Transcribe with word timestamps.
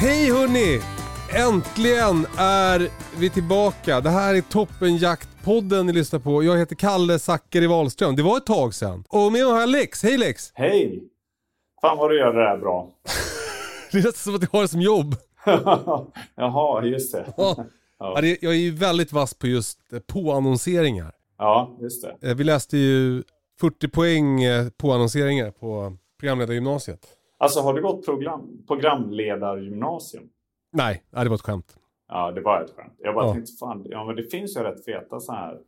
Hej 0.00 0.32
hörni! 0.32 0.80
Äntligen 1.34 2.26
är 2.38 2.88
vi 3.20 3.30
tillbaka. 3.30 4.00
Det 4.00 4.10
här 4.10 4.34
är 4.34 4.40
Toppenjaktpodden 4.40 5.86
ni 5.86 5.92
lyssnar 5.92 6.20
på. 6.20 6.44
Jag 6.44 6.58
heter 6.58 6.76
Kalle 6.76 7.18
Zackari 7.18 7.66
Wahlström. 7.66 8.16
Det 8.16 8.22
var 8.22 8.36
ett 8.36 8.46
tag 8.46 8.74
sedan. 8.74 9.04
Och 9.08 9.22
med 9.22 9.32
mig 9.32 9.42
har 9.42 9.60
jag 9.60 9.68
Lex. 9.68 10.02
Hej 10.02 10.18
Lex! 10.18 10.50
Hej! 10.54 11.02
Fan 11.80 11.98
vad 11.98 12.10
du 12.10 12.18
gör 12.18 12.32
det 12.34 12.40
där 12.44 12.56
bra. 12.58 12.88
Det 13.92 13.98
är 13.98 14.02
nästan 14.02 14.12
som 14.12 14.34
att 14.34 14.42
jag 14.42 14.58
har 14.58 14.62
det 14.62 14.68
som 14.68 14.80
jobb. 14.80 15.16
Jaha, 16.36 16.84
just 16.84 17.12
det. 17.12 17.24
Ja. 17.36 17.66
Jag 18.40 18.52
är 18.52 18.58
ju 18.58 18.70
väldigt 18.70 19.12
vass 19.12 19.34
på 19.34 19.46
just 19.46 19.92
eh, 19.92 19.98
påannonseringar. 19.98 21.12
Ja, 21.38 21.76
just 21.80 22.02
det. 22.20 22.28
Eh, 22.30 22.34
Vi 22.36 22.44
läste 22.44 22.76
ju 22.78 23.22
40 23.60 23.88
poäng 23.88 24.42
eh, 24.42 24.68
påannonseringar 24.68 25.50
på 25.50 25.96
programledargymnasiet. 26.20 27.00
Alltså 27.38 27.60
har 27.60 27.74
du 27.74 27.82
gått 27.82 28.04
program, 28.04 28.62
programledargymnasium? 28.66 30.28
Nej, 30.70 31.02
det 31.10 31.28
var 31.28 31.34
ett 31.34 31.40
skämt. 31.42 31.76
Ja, 32.08 32.32
det 32.32 32.40
var 32.40 32.62
ett 32.64 32.70
skämt. 32.76 32.92
Jag 32.98 33.14
bara 33.14 33.26
Ja. 33.26 33.32
tänkte, 33.32 33.52
fan, 33.52 33.86
ja 33.90 34.04
men 34.04 34.16
det 34.16 34.22
finns 34.22 34.56
ju 34.56 34.60
rätt 34.60 34.84
feta 34.84 35.20
så 35.20 35.32
här. 35.32 35.58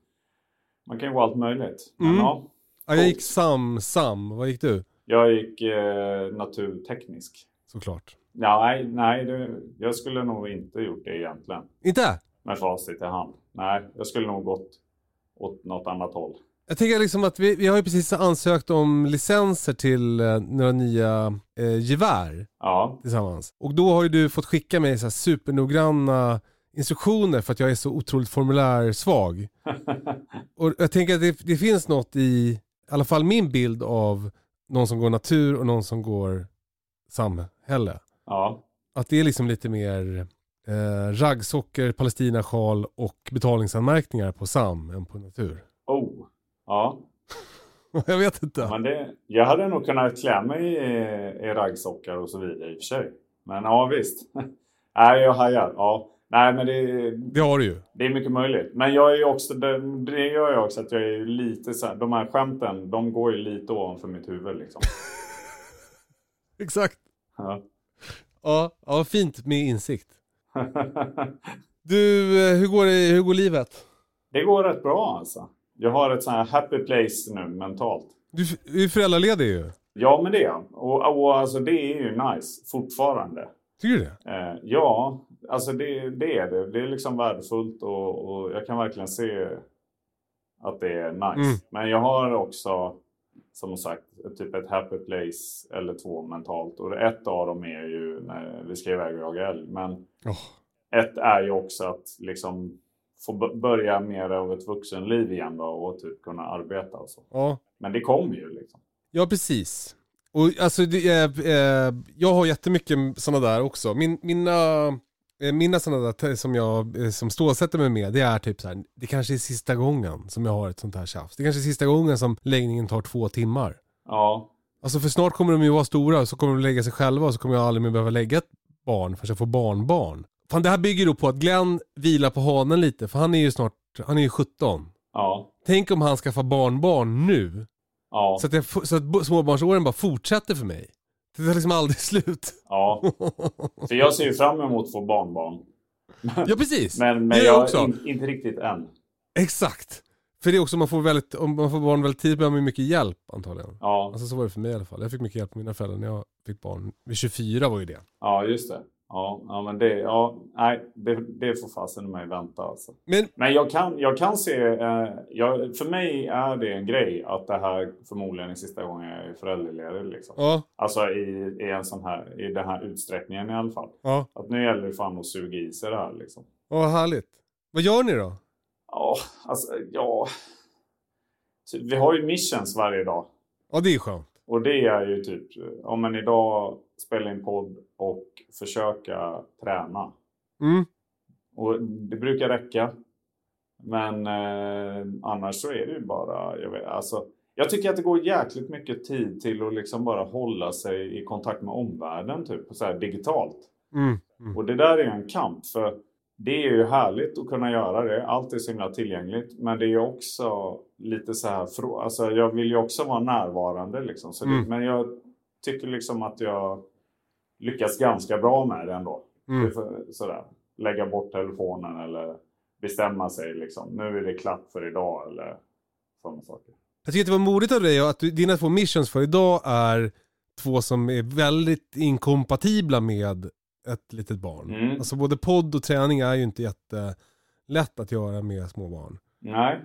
Man 0.87 0.98
kan 0.98 1.09
ju 1.09 1.15
gå 1.15 1.21
allt 1.21 1.37
möjligt. 1.37 1.95
Men 1.97 2.09
Mm. 2.09 2.19
ja, 2.21 2.43
Ja, 2.87 2.95
jag 2.97 3.07
gick 3.07 3.23
SAM, 3.23 3.81
SAM. 3.81 4.37
Vad 4.37 4.48
gick 4.48 4.61
du? 4.61 4.85
jag 5.05 5.33
gick 5.33 5.63
eh, 5.63 6.33
naturteknisk. 6.33 7.47
Såklart. 7.67 8.17
Ja, 8.33 8.61
nej, 8.61 8.85
nej 8.89 9.25
det, 9.25 9.51
jag 9.79 9.95
skulle 9.95 10.25
nog 10.25 10.48
inte 10.48 10.81
gjort 10.81 11.05
det 11.05 11.17
egentligen. 11.17 11.63
Inte? 11.85 12.21
Med 12.43 12.59
facit 12.59 13.03
i 13.03 13.05
hand. 13.05 13.35
Nej, 13.53 13.83
jag 13.97 14.07
skulle 14.07 14.27
nog 14.27 14.45
gått 14.45 14.69
åt 15.37 15.65
något 15.65 15.87
annat 15.87 16.15
håll. 16.15 16.35
Jag 16.71 16.79
tänker 16.79 16.99
liksom 16.99 17.25
att 17.25 17.39
vi, 17.39 17.55
vi 17.55 17.67
har 17.67 17.77
ju 17.77 17.83
precis 17.83 18.13
ansökt 18.13 18.71
om 18.71 19.07
licenser 19.07 19.73
till 19.73 20.21
eh, 20.21 20.41
några 20.41 20.73
nya 20.73 21.41
eh, 21.59 21.79
gevär 21.79 22.47
Ja, 22.61 22.98
tillsammans. 23.03 23.55
Och 23.61 23.75
då 23.75 23.92
har 23.92 24.03
ju 24.03 24.08
du 24.08 24.29
fått 24.29 24.47
skicka 24.47 24.80
mig 24.80 24.98
så 24.98 25.07
här 25.07 25.11
supernoggranna 25.11 26.41
instruktioner 26.77 27.41
för 27.41 27.53
att 27.53 27.61
jag 27.61 27.70
är 27.70 27.75
så 27.75 27.91
otroligt 27.91 28.29
formulärsvag. 28.29 29.48
Och 30.57 30.75
jag 30.79 30.91
tänker 30.91 31.14
att 31.14 31.20
det, 31.20 31.39
det 31.41 31.57
finns 31.57 31.89
något 31.89 32.17
i, 32.17 32.20
i 32.20 32.61
alla 32.91 33.05
fall 33.05 33.25
min 33.25 33.51
bild 33.51 33.83
av 33.83 34.30
någon 34.69 34.86
som 34.86 34.98
går 34.98 35.11
natur 35.11 35.57
och 35.57 35.67
någon 35.67 35.85
som 35.85 36.03
går 36.03 36.47
samhälle. 37.11 37.98
ja, 38.27 38.64
Att 38.95 39.09
det 39.09 39.20
är 39.20 39.25
liksom 39.25 39.48
lite 39.48 39.69
mer 39.69 40.27
eh, 40.67 41.13
raggsocker, 41.13 41.92
palestinasjal 41.92 42.86
och 42.97 43.30
betalningsanmärkningar 43.30 44.33
på 44.33 44.47
sam 44.47 44.91
än 44.91 45.07
på 45.07 45.19
natur. 45.19 45.64
Ja. 46.70 46.98
jag 48.07 48.19
vet 48.19 48.42
inte. 48.42 48.69
Men 48.70 48.83
det, 48.83 49.14
jag 49.27 49.45
hade 49.45 49.69
nog 49.69 49.86
kunnat 49.86 50.20
klä 50.20 50.42
mig 50.42 50.73
i, 50.75 50.77
i 51.47 51.55
raggsockar 51.55 52.17
och 52.17 52.31
så 52.31 52.39
vidare 52.39 52.70
i 52.70 52.75
och 52.75 52.79
för 52.79 52.85
sig. 52.85 53.13
Men 53.45 53.64
ja, 53.64 53.86
visst. 53.86 54.35
Nej, 54.95 55.20
jag 55.20 55.33
hajar. 55.33 55.75
Ja. 55.77 56.07
Nej, 56.29 56.53
men 56.53 56.67
det, 56.67 57.11
Det 57.17 57.41
har 57.41 57.59
du 57.59 57.64
ju. 57.64 57.77
det 57.95 58.05
är 58.05 58.09
mycket 58.11 58.33
möjligt. 58.33 58.70
Men 58.75 58.95
jag 58.95 59.19
är 59.20 59.25
också, 59.25 59.55
det, 59.55 59.79
det 60.05 60.27
gör 60.27 60.53
jag 60.53 60.64
också 60.64 60.80
att 60.80 60.92
jag 60.92 61.03
är 61.03 61.27
lite 61.27 61.75
så 61.75 61.86
här, 61.86 61.95
de 61.95 62.13
här 62.13 62.27
skämten, 62.27 62.91
de 62.91 63.13
går 63.13 63.33
ju 63.33 63.39
lite 63.39 63.73
ovanför 63.73 64.09
mitt 64.09 64.29
huvud 64.29 64.57
liksom. 64.57 64.83
Exakt. 66.59 66.98
Ja. 67.39 67.63
Ja, 68.42 68.70
ja 68.86 69.05
fint 69.05 69.47
med 69.47 69.59
insikt. 69.59 70.09
Du, 71.83 72.30
eh, 72.51 72.57
hur 72.57 72.67
går, 72.67 72.85
det, 72.85 73.14
hur 73.14 73.23
går 73.23 73.35
livet? 73.35 73.86
det 74.33 74.42
går 74.42 74.64
rätt 74.64 74.83
bra 74.83 75.17
alltså. 75.19 75.48
Jag 75.83 75.91
har 75.91 76.11
ett 76.11 76.23
sånt 76.23 76.36
här 76.36 76.45
happy 76.45 76.79
place 76.79 77.35
nu 77.35 77.48
mentalt. 77.48 78.07
Du 78.30 78.45
du 78.64 78.85
är 78.85 78.89
föräldraledig 78.89 79.46
ju. 79.46 79.70
Ja, 79.92 80.20
men 80.23 80.33
det 80.33 80.45
är. 80.45 80.63
Och, 80.73 81.18
och 81.18 81.39
alltså 81.39 81.61
det 81.61 81.73
är 81.73 81.96
ju 81.96 82.11
nice 82.11 82.70
fortfarande. 82.70 83.48
Tycker 83.80 83.96
du 83.98 84.11
det? 84.24 84.30
Eh, 84.30 84.57
ja, 84.63 85.20
alltså 85.48 85.73
det, 85.73 86.11
det 86.11 86.39
är 86.39 86.51
det. 86.51 86.70
Det 86.70 86.80
är 86.80 86.89
liksom 86.89 87.17
värdefullt 87.17 87.83
och, 87.83 88.29
och 88.29 88.52
jag 88.52 88.67
kan 88.67 88.79
verkligen 88.79 89.08
se 89.08 89.48
att 90.63 90.80
det 90.80 90.92
är 90.92 91.13
nice. 91.13 91.48
Mm. 91.48 91.58
Men 91.70 91.91
jag 91.91 92.01
har 92.01 92.33
också, 92.33 92.95
som 93.52 93.77
sagt, 93.77 94.05
typ 94.39 94.55
ett 94.55 94.70
happy 94.70 94.98
place 94.98 95.68
eller 95.74 95.95
två 95.95 96.23
mentalt. 96.23 96.80
Och 96.80 96.97
ett 96.97 97.27
av 97.27 97.47
dem 97.47 97.64
är 97.64 97.86
ju 97.86 98.20
när 98.20 98.64
vi 98.68 98.77
ska 98.77 98.91
iväg 98.91 99.14
och 99.14 99.20
jaga 99.20 99.48
älg. 99.48 99.67
Men 99.67 99.91
Åh. 100.27 100.39
ett 101.01 101.17
är 101.17 101.42
ju 101.42 101.51
också 101.51 101.85
att 101.85 102.17
liksom 102.18 102.79
få 103.27 103.33
börja 103.55 104.01
mer 104.01 104.31
av 104.31 104.53
ett 104.53 104.67
vuxenliv 104.67 105.33
igen 105.33 105.57
då 105.57 105.64
och 105.64 105.98
typ 105.98 106.23
kunna 106.23 106.42
arbeta 106.42 106.97
och 106.97 107.11
så. 107.11 107.23
Ja. 107.31 107.58
Men 107.79 107.92
det 107.92 108.01
kommer 108.01 108.35
ju 108.35 108.51
liksom. 108.61 108.81
ja, 109.11 109.27
precis. 109.27 109.97
Och 110.33 110.51
alltså, 110.61 110.83
är, 110.83 111.47
eh, 111.47 111.95
jag 112.17 112.35
har 112.35 112.47
jättemycket 112.47 112.98
sådana 113.17 113.47
där 113.47 113.63
också. 113.63 113.95
Min, 113.95 114.19
mina, 114.23 114.86
eh, 115.42 115.53
mina 115.53 115.80
sådana 115.80 116.13
där 116.13 116.35
som 116.35 116.55
jag 116.55 117.05
eh, 117.05 117.11
som 117.11 117.30
stålsätter 117.30 117.79
mig 117.79 117.89
med, 117.89 118.13
det 118.13 118.20
är 118.20 118.39
typ 118.39 118.61
så 118.61 118.69
här, 118.69 118.85
det 118.95 119.07
kanske 119.07 119.35
är 119.35 119.39
sista 119.39 119.75
gången 119.75 120.29
som 120.29 120.45
jag 120.45 120.53
har 120.53 120.70
ett 120.70 120.80
sånt 120.80 120.95
här 120.95 121.07
tjafs. 121.07 121.36
Det 121.36 121.42
kanske 121.42 121.61
är 121.61 121.63
sista 121.63 121.86
gången 121.86 122.19
som 122.19 122.36
läggningen 122.42 122.86
tar 122.86 123.03
två 123.03 123.29
timmar. 123.29 123.77
Ja, 124.09 124.51
Alltså 124.83 125.01
för 125.01 125.09
snart 125.09 125.33
kommer 125.33 125.53
de 125.53 125.63
ju 125.63 125.70
vara 125.70 125.85
stora 125.85 126.27
så 126.27 126.36
kommer 126.36 126.53
de 126.53 126.63
lägga 126.63 126.83
sig 126.83 126.92
själva 126.92 127.27
och 127.27 127.35
så 127.35 127.41
kommer 127.41 127.55
jag 127.55 127.64
aldrig 127.64 127.83
mer 127.83 127.91
behöva 127.91 128.11
lägga 128.11 128.38
ett 128.38 128.49
barn 128.87 129.17
förrän 129.17 129.29
jag 129.29 129.38
får 129.38 129.47
barnbarn. 129.47 130.26
Fan 130.50 130.62
det 130.62 130.69
här 130.69 130.78
bygger 130.78 131.06
då 131.06 131.14
på 131.14 131.28
att 131.28 131.37
Glenn 131.37 131.81
vilar 132.00 132.31
på 132.31 132.40
hanen 132.40 132.81
lite 132.81 133.08
för 133.08 133.19
han 133.19 133.34
är 133.34 133.38
ju 133.38 133.50
snart, 133.50 133.72
han 134.06 134.19
är 134.19 134.22
ju 134.22 134.28
17. 134.28 134.88
ja, 135.12 135.50
Tänk 135.66 135.90
om 135.90 136.00
han 136.02 136.16
skaffar 136.16 136.43
barnbarn 136.43 137.26
nu. 137.26 137.66
ja, 138.11 138.38
Så 138.40 138.46
att, 138.46 138.52
jag, 138.52 138.64
så 138.64 138.96
att 138.96 139.26
småbarnsåren 139.26 139.84
bara 139.84 139.93
fortsätter 139.93 140.55
för 140.55 140.66
mig. 140.66 140.90
Det 141.37 141.46
tar 141.46 141.55
liksom 141.55 141.70
aldrig 141.72 141.96
slut. 142.00 142.52
ja. 142.69 143.02
För 143.88 143.94
jag 143.94 144.14
ser 144.14 144.25
ju 144.25 144.32
fram 144.34 144.61
emot 144.61 144.87
att 144.87 144.93
få 144.93 145.00
barnbarn. 145.06 145.58
Ja 146.49 146.56
precis, 146.56 146.99
Men, 146.99 147.28
men 147.28 147.38
jag 147.38 147.46
jag 147.46 147.62
också. 147.62 147.78
In, 147.78 148.00
inte 148.08 148.26
riktigt 148.26 148.58
än. 148.58 148.88
Exakt. 149.38 150.02
För 150.43 150.50
det 150.50 150.56
är 150.56 150.61
också, 150.61 150.76
man 150.76 150.88
får 150.88 151.00
väldigt, 151.03 151.35
om 151.35 151.56
man 151.56 151.70
får 151.70 151.81
barn 151.81 152.03
väldigt 152.03 152.20
tidigt 152.20 152.38
behöver 152.38 152.56
man 152.56 152.64
mycket 152.64 152.85
hjälp 152.85 153.19
antagligen. 153.32 153.76
Ja, 153.81 154.11
Alltså 154.12 154.26
så 154.26 154.37
var 154.37 154.44
det 154.44 154.50
för 154.50 154.61
mig 154.61 154.70
i 154.70 154.75
alla 154.75 154.85
fall. 154.85 155.03
Jag 155.03 155.11
fick 155.11 155.20
mycket 155.20 155.37
hjälp 155.38 155.53
av 155.53 155.58
mina 155.58 155.75
föräldrar 155.75 155.99
när 155.99 156.06
jag 156.06 156.25
fick 156.46 156.61
barn. 156.61 156.93
Vid 157.05 157.17
24 157.17 157.69
var 157.69 157.79
ju 157.81 157.85
det. 157.85 158.00
ja 158.20 158.44
just 158.44 158.69
det. 158.70 158.81
Ja, 159.12 159.41
ja 159.49 159.62
men 159.62 159.79
det, 159.79 159.99
ja, 159.99 160.37
nej, 160.55 160.85
det, 160.95 161.15
det 161.15 161.61
får 161.61 161.69
fasen 161.69 162.11
mig 162.11 162.27
vänta 162.27 162.62
alltså. 162.62 162.93
Men 163.05 163.27
Men 163.35 163.53
jag 163.53 163.71
kan, 163.71 163.99
jag 163.99 164.17
kan 164.17 164.37
se, 164.37 164.57
eh, 164.67 165.09
jag, 165.31 165.77
för 165.77 165.91
mig 165.91 166.27
är 166.27 166.57
det 166.57 166.73
en 166.73 166.87
grej 166.87 167.25
att 167.27 167.47
det 167.47 167.59
här 167.59 167.93
förmodligen 168.09 168.51
är 168.51 168.55
sista 168.55 168.83
gången 168.85 169.09
jag 169.09 169.27
är 169.27 169.35
föräldraledig. 169.35 170.12
Liksom. 170.12 170.35
ja, 170.39 170.62
Alltså 170.77 171.11
i, 171.11 171.57
i, 171.61 171.71
en 171.71 171.85
sån 171.85 172.05
här, 172.05 172.41
i 172.41 172.53
den 172.53 172.65
här 172.69 172.85
utsträckningen 172.85 173.51
i 173.51 173.55
alla 173.55 173.71
fall. 173.71 173.89
ja, 174.03 174.27
Att 174.33 174.51
nu 174.51 174.65
gäller 174.65 174.87
det 174.87 174.93
fan 174.93 175.19
att 175.19 175.27
suga 175.27 175.59
i 175.59 175.73
sig 175.73 175.91
det 175.91 175.97
här 175.97 176.13
liksom. 176.13 176.45
ja, 176.69 176.77
vad 176.77 176.91
härligt. 176.91 177.27
Vad 177.71 177.83
gör 177.83 178.03
ni 178.03 178.13
då? 178.13 178.33
Ja, 178.93 179.17
alltså 179.47 179.73
ja. 179.93 180.27
Vi 181.83 181.97
har 181.97 182.15
ju 182.15 182.27
missions 182.27 182.77
varje 182.77 183.05
dag. 183.05 183.27
Ja 183.73 183.81
det 183.81 183.95
är 183.95 183.99
skönt. 183.99 184.27
Och 184.50 184.62
det 184.62 184.87
är 184.87 185.06
ju 185.06 185.23
typ, 185.23 185.49
om 185.85 186.05
en 186.05 186.14
idag 186.14 186.79
spela 186.99 187.31
in 187.31 187.44
podd 187.44 187.76
och 187.97 188.25
försöka 188.58 189.43
träna. 189.62 190.12
Mm. 190.61 190.85
Och 191.56 191.82
det 191.82 192.17
brukar 192.17 192.49
räcka. 192.49 192.91
Men 193.82 194.26
eh, 194.26 195.06
annars 195.23 195.56
så 195.56 195.70
är 195.70 195.87
det 195.87 195.93
ju 195.93 196.00
bara, 196.00 196.61
jag, 196.61 196.70
vet, 196.70 196.87
alltså, 196.87 197.26
jag 197.55 197.70
tycker 197.70 197.91
att 197.91 197.97
det 197.97 198.02
går 198.02 198.26
jäkligt 198.26 198.69
mycket 198.69 199.05
tid 199.05 199.41
till 199.41 199.62
att 199.62 199.75
liksom 199.75 200.05
bara 200.05 200.25
hålla 200.25 200.73
sig 200.73 201.20
i 201.20 201.25
kontakt 201.25 201.62
med 201.62 201.75
omvärlden 201.75 202.44
typ, 202.44 202.67
så 202.70 202.85
här 202.85 202.99
digitalt. 202.99 203.58
Mm. 203.94 204.19
Mm. 204.41 204.56
Och 204.56 204.64
det 204.64 204.75
där 204.75 204.99
är 204.99 205.05
en 205.05 205.29
kamp 205.29 205.67
för 205.67 205.99
det 206.37 206.67
är 206.67 206.70
ju 206.70 206.85
härligt 206.85 207.38
att 207.38 207.46
kunna 207.46 207.70
göra 207.70 208.05
det. 208.05 208.26
Allt 208.26 208.53
är 208.53 208.58
så 208.58 208.70
himla 208.70 208.91
tillgängligt. 208.91 209.58
Men 209.58 209.79
det 209.79 209.85
är 209.85 209.88
ju 209.88 209.99
också 209.99 210.79
lite 211.00 211.35
så 211.35 211.49
här, 211.49 212.00
alltså 212.02 212.31
jag 212.31 212.55
vill 212.55 212.70
ju 212.70 212.76
också 212.76 213.05
vara 213.05 213.20
närvarande 213.20 214.00
liksom. 214.00 214.32
Så 214.32 214.44
det, 214.44 214.50
Mm. 214.50 214.69
Men 214.69 214.82
jag 214.82 215.06
tycker 215.64 215.87
liksom 215.87 216.23
att 216.23 216.41
jag 216.41 216.82
lyckas 217.58 217.99
ganska 217.99 218.38
bra 218.38 218.64
med 218.64 218.87
det 218.87 218.94
ändå. 218.94 219.25
Mm. 219.49 219.64
Det 219.64 220.14
Sådär. 220.14 220.44
Lägga 220.76 221.06
bort 221.06 221.32
telefonen 221.32 222.00
eller 222.00 222.37
bestämma 222.81 223.31
sig 223.31 223.55
liksom. 223.55 223.88
Nu 223.97 224.02
är 224.02 224.23
det 224.23 224.35
klart 224.35 224.67
för 224.73 224.88
idag 224.88 225.29
eller 225.31 225.56
sådana 226.23 226.43
saker. 226.43 226.75
Jag 227.05 227.14
tycker 227.14 227.23
att 227.23 227.26
det 227.26 227.32
var 227.32 227.53
modigt 227.53 227.73
av 227.73 227.82
dig 227.82 228.00
att 228.00 228.19
du, 228.19 228.31
dina 228.31 228.56
två 228.56 228.69
missions 228.69 229.11
för 229.11 229.23
idag 229.23 229.61
är 229.64 230.12
två 230.62 230.82
som 230.82 231.11
är 231.11 231.37
väldigt 231.37 231.96
inkompatibla 231.96 233.00
med 233.00 233.44
ett 233.88 234.12
litet 234.12 234.38
barn. 234.38 234.75
Mm. 234.75 234.96
Alltså 234.96 235.17
både 235.17 235.37
podd 235.37 235.75
och 235.75 235.82
träning 235.82 236.20
är 236.20 236.35
ju 236.35 236.43
inte 236.43 236.62
jättelätt 236.62 238.00
att 238.00 238.12
göra 238.12 238.43
med 238.43 238.70
små 238.70 238.88
barn. 238.88 239.19
Nej. 239.41 239.81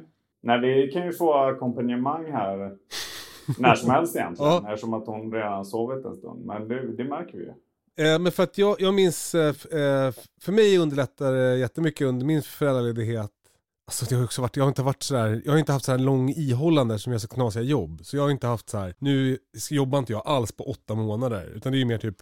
Nej, 0.46 0.60
vi 0.60 0.92
kan 0.92 1.06
ju 1.06 1.14
få 1.14 1.34
ackompanjemang 1.34 2.32
här 2.32 2.78
när 3.60 3.76
som 3.76 3.90
helst 3.90 4.16
egentligen. 4.16 4.52
Ja. 4.52 4.64
Eftersom 4.68 4.94
att 4.94 5.08
hon 5.08 5.34
redan 5.34 5.66
sovit 5.66 6.06
en 6.06 6.16
stund. 6.16 6.46
Men 6.46 6.68
det, 6.68 6.96
det 6.98 7.04
märker 7.04 7.38
vi 7.38 7.44
ju. 7.44 7.54
Eh, 7.98 8.20
men 8.20 8.32
för 8.32 8.44
att 8.44 8.58
jag, 8.58 8.82
jag 8.82 8.94
minns, 8.94 9.36
eh, 9.36 9.48
eh, 9.48 10.14
för 10.42 10.52
mig 10.52 10.78
underlättar 10.78 11.32
det 11.32 11.58
jättemycket 11.58 12.08
under 12.08 12.26
min 12.26 12.42
föräldraledighet. 12.42 13.32
Alltså 13.88 14.06
det 14.06 14.16
har 14.16 14.24
också 14.24 14.42
varit, 14.42 14.58
jag 14.58 14.64
har 14.64 14.70
inte 14.70 14.82
varit 14.82 15.04
sådär, 15.04 15.42
jag 15.46 15.52
har 15.52 15.60
inte 15.60 15.72
haft 15.72 15.86
så 15.86 15.92
här 15.92 16.00
lång 16.00 16.30
ihållande 16.30 17.00
som 17.00 17.12
jag 17.12 17.22
så 17.22 17.28
knasiga 17.28 17.64
jobb. 17.64 18.00
Så 18.04 18.18
jag 18.18 18.24
har 18.24 18.32
inte 18.32 18.48
haft 18.48 18.70
så 18.70 18.78
här, 18.78 18.96
nu 19.00 19.38
jobbar 19.70 20.00
inte 20.00 20.14
jag 20.14 20.22
alls 20.26 20.52
på 20.52 20.64
åtta 20.64 20.96
månader. 20.96 21.52
Utan 21.56 21.72
det 21.72 21.78
är 21.78 21.80
ju 21.80 21.86
mer 21.86 21.98
typ 21.98 22.18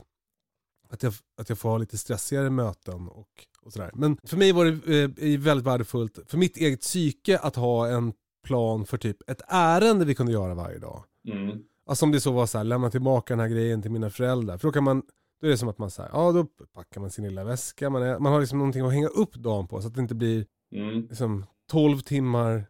att 0.90 1.04
jag, 1.04 1.14
att 1.38 1.50
jag 1.50 1.58
får 1.58 1.70
ha 1.70 1.78
lite 1.78 1.98
stressigare 1.98 2.50
möten 2.50 3.08
och, 3.08 3.48
och 3.66 3.74
sådär. 3.74 3.92
Men 3.94 4.18
för 4.24 4.38
mig 4.38 4.52
var 4.52 4.66
det 4.66 5.04
eh, 5.34 5.40
väldigt 5.40 5.68
värdefullt, 5.68 6.20
för 6.28 6.38
mitt 6.38 6.58
eget 6.58 6.82
psyke, 6.82 7.38
att 7.38 7.56
ha 7.56 7.88
en 7.88 8.14
plan 8.48 8.86
för 8.86 8.98
typ 8.98 9.30
ett 9.30 9.42
ärende 9.48 10.06
vi 10.06 10.16
kunde 10.16 10.32
göra 10.32 10.54
varje 10.56 10.80
dag. 10.80 11.04
Mm. 11.28 11.58
Alltså 11.86 12.06
om 12.06 12.12
det 12.12 12.22
så 12.22 12.32
var 12.32 12.46
så 12.46 12.58
här, 12.58 12.66
lämna 12.66 12.90
tillbaka 12.90 13.34
den 13.34 13.40
här 13.40 13.48
grejen 13.48 13.82
till 13.82 13.92
mina 13.92 14.10
föräldrar. 14.10 14.58
För 14.58 14.68
då 14.68 14.72
kan 14.72 14.84
man, 14.84 15.02
då 15.42 15.48
är 15.48 15.52
det 15.52 15.58
som 15.58 15.70
att 15.70 15.78
man 15.78 15.92
säger, 15.92 16.10
ja 16.14 16.32
då 16.32 16.46
packar 16.74 17.02
man 17.02 17.10
sin 17.10 17.24
lilla 17.26 17.44
väska, 17.44 17.90
man, 17.90 18.04
är, 18.04 18.20
man 18.20 18.34
har 18.34 18.40
liksom 18.40 18.58
någonting 18.58 18.86
att 18.86 18.94
hänga 18.94 19.08
upp 19.08 19.34
dagen 19.36 19.68
på 19.68 19.82
så 19.82 19.88
att 19.88 19.96
det 19.96 20.02
inte 20.02 20.16
blir 20.16 20.46
Mm. 20.76 21.02
liksom 21.10 21.46
12 21.72 22.00
timmar 22.00 22.66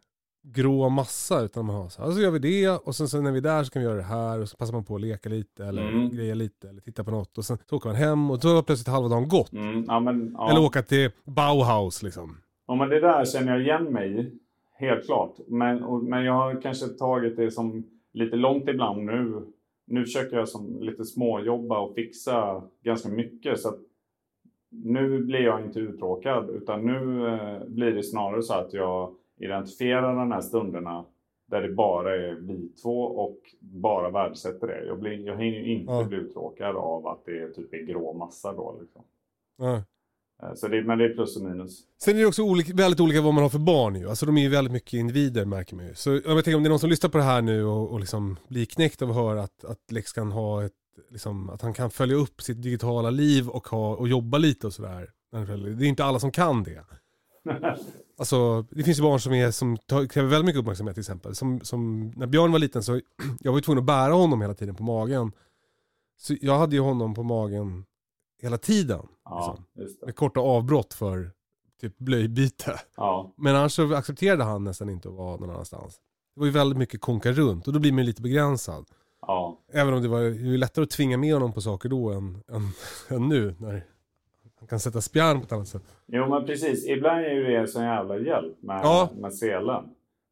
grå 0.46 0.88
massa 0.88 1.40
utan 1.42 1.66
man 1.66 1.76
har 1.76 1.88
så 1.88 2.02
här, 2.02 2.10
så 2.10 2.20
gör 2.20 2.30
vi 2.30 2.38
det 2.38 2.68
och 2.68 2.94
sen 2.94 3.08
så 3.08 3.20
när 3.20 3.32
vi 3.32 3.38
är 3.38 3.42
där 3.42 3.64
så 3.64 3.70
kan 3.70 3.82
vi 3.82 3.88
göra 3.88 3.96
det 3.96 4.02
här 4.02 4.40
och 4.40 4.48
så 4.48 4.56
passar 4.56 4.72
man 4.72 4.84
på 4.84 4.94
att 4.94 5.00
leka 5.00 5.28
lite 5.28 5.64
eller 5.64 5.88
Mm. 5.88 6.10
greja 6.10 6.34
lite 6.34 6.68
eller 6.68 6.80
titta 6.80 7.04
på 7.04 7.10
något 7.10 7.38
och 7.38 7.44
sen 7.44 7.58
så 7.70 7.76
åker 7.76 7.88
man 7.88 7.96
hem 7.96 8.30
och 8.30 8.38
då 8.40 8.48
har 8.48 8.62
plötsligt 8.62 8.88
halva 8.94 9.08
dagen 9.08 9.28
gått. 9.28 9.52
Mm. 9.52 9.84
Ja, 9.88 10.00
men, 10.00 10.34
ja. 10.38 10.50
Eller 10.50 10.60
åka 10.64 10.82
till 10.82 11.10
Bauhaus 11.24 12.02
liksom. 12.02 12.36
Ja, 12.66 12.74
men 12.74 12.88
det 12.88 13.00
där 13.00 13.24
känner 13.24 13.52
jag 13.52 13.60
igen 13.62 13.84
mig 13.92 14.20
i. 14.20 14.38
Helt 14.78 15.06
klart. 15.06 15.34
Men, 15.48 15.82
och, 15.84 16.02
men 16.04 16.24
jag 16.24 16.32
har 16.32 16.60
kanske 16.62 16.86
tagit 16.86 17.36
det 17.36 17.50
som 17.50 17.84
lite 18.12 18.36
långt 18.36 18.68
ibland 18.68 19.04
nu. 19.04 19.42
Nu 19.86 20.04
försöker 20.04 20.36
jag 20.36 20.48
som 20.48 20.78
lite 20.80 21.04
småjobba 21.04 21.78
och 21.78 21.94
fixa 21.94 22.62
ganska 22.82 23.08
mycket. 23.08 23.60
Så 23.60 23.68
att 23.68 23.78
nu 24.70 25.24
blir 25.24 25.40
jag 25.40 25.64
inte 25.64 25.78
uttråkad. 25.80 26.50
Utan 26.50 26.86
nu 26.86 27.28
eh, 27.28 27.64
blir 27.68 27.92
det 27.92 28.02
snarare 28.02 28.42
så 28.42 28.54
att 28.54 28.72
jag 28.72 29.14
identifierar 29.40 30.14
de 30.16 30.30
här 30.32 30.40
stunderna 30.40 31.04
där 31.50 31.62
det 31.62 31.72
bara 31.72 32.14
är 32.16 32.34
vi 32.34 32.68
två 32.82 33.00
och 33.02 33.38
bara 33.60 34.10
värdesätter 34.10 34.66
det. 34.66 34.84
Jag, 34.86 35.00
blir, 35.00 35.26
jag 35.26 35.36
hinner 35.42 35.58
ju 35.58 35.72
inte 35.72 35.92
Ja. 35.92 36.04
bli 36.04 36.18
uttråkad 36.18 36.76
av 36.76 37.06
att 37.06 37.24
det 37.24 37.38
är 37.38 37.48
typ 37.50 37.74
är 37.74 37.78
grå 37.86 38.12
massa 38.12 38.52
då. 38.52 38.78
Liksom. 38.80 39.02
Ja. 39.58 39.74
Eh, 40.42 40.54
Så 40.54 40.68
det, 40.68 40.82
men 40.82 40.98
det 40.98 41.04
är 41.04 41.14
plus 41.14 41.36
och 41.36 41.42
minus. 41.42 41.82
Sen 42.02 42.16
är 42.16 42.20
det 42.20 42.26
också 42.26 42.42
olika, 42.42 42.72
väldigt 42.74 43.00
olika 43.00 43.20
vad 43.20 43.34
man 43.34 43.42
har 43.42 43.50
för 43.50 43.58
barn 43.58 43.94
ju. 43.94 44.08
Alltså 44.08 44.26
de 44.26 44.36
är 44.38 44.42
ju 44.42 44.48
väldigt 44.48 44.72
mycket 44.72 44.92
individer 44.92 45.44
märker 45.44 45.76
man 45.76 45.86
ju. 45.86 45.94
Så 45.94 46.10
jag 46.10 46.24
tänker 46.24 46.56
om 46.56 46.62
det 46.62 46.66
är 46.66 46.70
någon 46.70 46.78
som 46.78 46.90
lyssnar 46.90 47.10
på 47.10 47.18
det 47.18 47.24
här 47.24 47.42
nu 47.42 47.64
och, 47.64 47.90
och 47.90 48.00
liksom 48.00 48.36
blir 48.48 48.64
knäckt 48.66 49.02
av 49.02 49.10
att 49.10 49.16
höra 49.16 49.42
att, 49.42 49.64
att 49.64 49.92
Lex 49.92 50.12
kan 50.12 50.32
ha 50.32 50.64
ett, 50.64 50.72
liksom, 51.10 51.50
att 51.50 51.62
han 51.62 51.74
kan 51.74 51.90
följa 51.90 52.16
upp 52.16 52.42
sitt 52.42 52.62
digitala 52.62 53.10
liv 53.10 53.48
och, 53.48 53.66
ha, 53.66 53.96
och 53.96 54.08
jobba 54.08 54.38
lite 54.38 54.66
och 54.66 54.72
sådär. 54.72 55.10
Det 55.78 55.84
är 55.84 55.88
inte 55.88 56.04
alla 56.04 56.18
som 56.18 56.30
kan 56.30 56.62
det. 56.62 56.84
Alltså 58.16 58.62
det 58.70 58.82
finns 58.84 58.98
ju 58.98 59.02
barn 59.02 59.20
som, 59.20 59.32
är, 59.32 59.50
som 59.50 59.76
tar, 59.76 60.06
kräver 60.06 60.28
väldigt 60.28 60.46
mycket 60.46 60.60
uppmärksamhet 60.60 60.94
till 60.94 61.00
exempel. 61.00 61.34
Som, 61.34 61.60
som, 61.60 62.12
när 62.16 62.26
Björn 62.26 62.52
var 62.52 62.58
liten 62.58 62.82
så 62.82 63.00
jag 63.40 63.52
var 63.52 63.58
ju 63.58 63.62
tvungen 63.62 63.78
att 63.78 63.86
bära 63.86 64.12
honom 64.12 64.40
hela 64.40 64.54
tiden 64.54 64.74
på 64.74 64.82
magen. 64.82 65.32
Så 66.20 66.34
jag 66.40 66.58
hade 66.58 66.76
ju 66.76 66.82
honom 66.82 67.14
på 67.14 67.22
magen 67.22 67.84
hela 68.42 68.58
tiden. 68.58 69.00
Ja, 69.24 69.56
Liksom, 69.58 69.86
med 70.06 70.16
korta 70.16 70.40
avbrott 70.40 70.94
för 70.94 71.30
typ 71.80 71.98
blöjbyte. 71.98 72.80
Ja, 72.96 73.32
Men 73.36 73.56
annars 73.56 73.72
så 73.72 73.94
accepterade 73.94 74.44
han 74.44 74.64
nästan 74.64 74.88
inte 74.90 75.08
att 75.08 75.14
vara 75.14 75.36
någon 75.36 75.50
annanstans. 75.50 76.00
Det 76.34 76.40
var 76.40 76.46
ju 76.46 76.52
väldigt 76.52 76.78
mycket 76.78 77.00
konka 77.00 77.32
runt 77.32 77.66
och 77.66 77.72
då 77.72 77.78
blir 77.78 77.92
man 77.92 77.98
ju 77.98 78.04
lite 78.06 78.22
begränsad. 78.22 78.86
ja. 79.26 79.58
Även 79.72 79.94
om 79.94 80.02
det 80.02 80.08
var 80.08 80.20
ju 80.20 80.56
lättare 80.56 80.82
att 80.82 80.90
tvinga 80.90 81.16
med 81.18 81.34
honom 81.34 81.52
på 81.52 81.60
saker 81.60 81.88
då 81.88 82.10
än, 82.10 82.42
än, 82.48 82.72
än 83.16 83.28
nu 83.28 83.54
när 83.58 83.86
han 84.64 84.68
kan 84.68 84.80
sätta 84.80 85.00
spjärn 85.00 85.40
på 85.40 85.44
ett 85.46 85.52
annat 85.52 85.68
sätt. 85.68 85.82
Jo 86.06 86.28
men 86.28 86.46
precis, 86.46 86.86
ibland 86.88 87.24
är 87.24 87.30
ju 87.30 87.42
det 87.44 87.56
en 87.56 87.68
sån 87.68 87.82
jävla 87.84 88.18
hjälp 88.18 88.62
med, 88.62 88.80
Ja. 88.84 89.08
med 89.16 89.34
selen. 89.34 89.84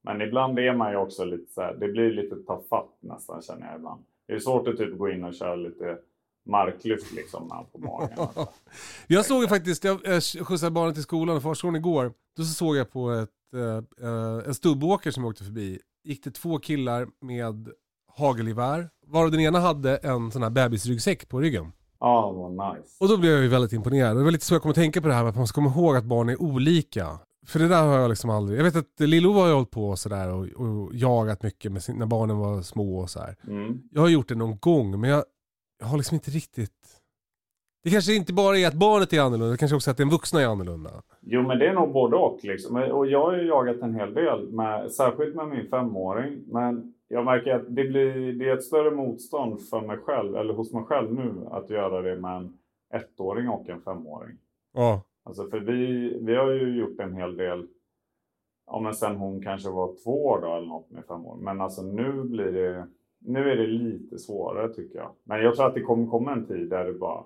Men 0.04 0.20
ibland 0.20 0.58
är 0.58 0.74
man 0.74 0.90
ju 0.90 0.96
också 0.96 1.24
lite 1.24 1.52
så 1.52 1.60
här, 1.60 1.74
det 1.74 1.88
blir 1.88 2.12
lite 2.12 2.36
tafatt 2.36 2.96
nästan 3.00 3.42
känner 3.42 3.66
jag 3.66 3.76
ibland. 3.76 4.02
Det 4.28 4.32
är 4.34 4.38
svårt 4.38 4.68
att 4.68 4.76
typ 4.76 4.98
gå 4.98 5.10
in 5.10 5.24
och 5.24 5.34
köra 5.34 5.54
lite 5.56 5.98
marklyft 6.46 7.12
liksom 7.12 7.46
när 7.48 7.54
han 7.56 7.64
på 7.72 7.78
magen. 7.78 8.28
Jag 9.06 9.24
såg 9.26 9.42
ju 9.42 9.48
faktiskt, 9.48 9.84
jag 9.84 10.00
skjutsade 10.22 10.70
barnen 10.70 10.94
till 10.94 11.02
skolan 11.02 11.36
och 11.36 11.42
förskolan 11.42 11.76
igår. 11.76 12.12
Då 12.36 12.42
så 12.42 12.54
såg 12.54 12.76
jag 12.76 12.90
på 12.92 13.10
ett, 13.10 13.28
eh, 13.54 14.06
eh, 14.08 14.46
en 14.46 14.54
stubbåker 14.54 15.10
som 15.10 15.22
jag 15.22 15.30
åkte 15.30 15.44
förbi. 15.44 15.78
Gick 16.04 16.24
det 16.24 16.30
två 16.30 16.58
killar 16.58 17.06
med 17.20 17.68
hagelgevär. 18.16 18.88
Varav 19.06 19.30
den 19.30 19.40
ena 19.40 19.60
hade 19.60 19.96
en 19.96 20.30
sån 20.30 20.42
här 20.42 20.50
bebisryggsäck 20.50 21.28
på 21.28 21.40
ryggen. 21.40 21.72
Ja, 22.02 22.32
vad 22.32 22.74
nice. 22.74 22.96
Och 23.00 23.08
då 23.08 23.16
blev 23.16 23.32
jag 23.32 23.42
ju 23.42 23.48
väldigt 23.48 23.72
imponerad. 23.72 24.16
Det 24.16 24.22
var 24.22 24.30
lite 24.30 24.44
så 24.44 24.54
jag 24.54 24.62
kom 24.62 24.70
att 24.70 24.74
tänka 24.74 25.00
på 25.00 25.08
det 25.08 25.14
här 25.14 25.22
med 25.22 25.30
att 25.30 25.36
man 25.36 25.46
ska 25.46 25.54
komma 25.54 25.70
ihåg 25.70 25.96
att 25.96 26.04
barn 26.04 26.28
är 26.28 26.42
olika. 26.42 27.18
För 27.46 27.58
det 27.58 27.68
där 27.68 27.82
har 27.82 27.98
jag 27.98 28.08
liksom 28.08 28.30
aldrig, 28.30 28.58
jag 28.58 28.64
vet 28.64 28.76
att 28.76 29.00
Lillo 29.00 29.32
har 29.32 29.46
ju 29.46 29.52
hållit 29.52 29.70
på 29.70 29.96
sådär 29.96 30.32
och, 30.32 30.46
och 30.46 30.94
jagat 30.94 31.42
mycket 31.42 31.72
med 31.72 31.82
sin, 31.82 31.96
när 31.96 32.06
barnen 32.06 32.38
var 32.38 32.62
små 32.62 32.98
och 32.98 33.10
så 33.10 33.20
här. 33.20 33.36
Mm. 33.48 33.82
Jag 33.90 34.00
har 34.00 34.08
gjort 34.08 34.28
det 34.28 34.34
någon 34.34 34.58
gång 34.58 35.00
men 35.00 35.10
jag, 35.10 35.24
jag 35.80 35.86
har 35.86 35.96
liksom 35.96 36.14
inte 36.14 36.30
riktigt... 36.30 36.98
Det 37.84 37.90
kanske 37.90 38.14
inte 38.14 38.32
bara 38.32 38.58
är 38.58 38.68
att 38.68 38.74
barnet 38.74 39.12
är 39.12 39.20
annorlunda, 39.20 39.52
det 39.52 39.56
kanske 39.56 39.76
också 39.76 39.90
är 39.90 39.92
att 39.92 39.98
den 39.98 40.10
vuxna 40.10 40.40
är 40.40 40.46
annorlunda. 40.46 40.90
Jo 41.20 41.42
men 41.42 41.58
det 41.58 41.68
är 41.68 41.74
nog 41.74 41.92
både 41.92 42.16
och 42.16 42.38
liksom. 42.42 42.76
Och 42.76 43.06
jag 43.06 43.24
har 43.24 43.36
ju 43.36 43.46
jagat 43.46 43.82
en 43.82 43.94
hel 43.94 44.14
del, 44.14 44.52
med, 44.52 44.92
särskilt 44.92 45.34
med 45.34 45.48
min 45.48 45.68
femåring. 45.70 46.40
Men 46.46 46.94
jag 47.12 47.24
märker 47.24 47.54
att 47.54 47.66
det, 47.68 47.84
blir, 47.84 48.32
det 48.32 48.48
är 48.48 48.56
ett 48.56 48.64
större 48.64 48.90
motstånd 48.90 49.60
för 49.60 49.80
mig 49.80 49.98
själv, 49.98 50.36
eller 50.36 50.54
hos 50.54 50.72
mig 50.72 50.84
själv 50.84 51.14
nu, 51.14 51.46
att 51.50 51.70
göra 51.70 52.02
det 52.02 52.20
med 52.20 52.36
en 52.36 52.58
ettåring 52.92 53.48
och 53.48 53.68
en 53.68 53.80
femåring. 53.80 54.36
Ja. 54.72 55.02
Alltså 55.22 55.48
för 55.48 55.60
vi, 55.60 56.08
vi 56.22 56.34
har 56.34 56.50
ju 56.50 56.78
gjort 56.78 57.00
en 57.00 57.14
hel 57.14 57.36
del, 57.36 57.66
ja 58.66 58.80
men 58.80 58.94
sen 58.94 59.16
hon 59.16 59.42
kanske 59.42 59.70
var 59.70 59.94
två 60.04 60.26
år 60.26 60.40
då 60.40 60.54
eller 60.54 60.66
något 60.66 60.90
med 60.90 61.04
fem 61.04 61.26
år. 61.26 61.36
Men 61.36 61.60
alltså 61.60 61.82
nu 61.82 62.22
blir 62.22 62.52
det, 62.52 62.86
nu 63.18 63.50
är 63.50 63.56
det 63.56 63.66
lite 63.66 64.18
svårare 64.18 64.74
tycker 64.74 64.98
jag. 64.98 65.10
Men 65.24 65.42
jag 65.42 65.56
tror 65.56 65.66
att 65.66 65.74
det 65.74 65.82
kommer 65.82 66.06
komma 66.06 66.32
en 66.32 66.46
tid 66.46 66.68
där 66.70 66.84
det 66.84 66.92
bara, 66.92 67.24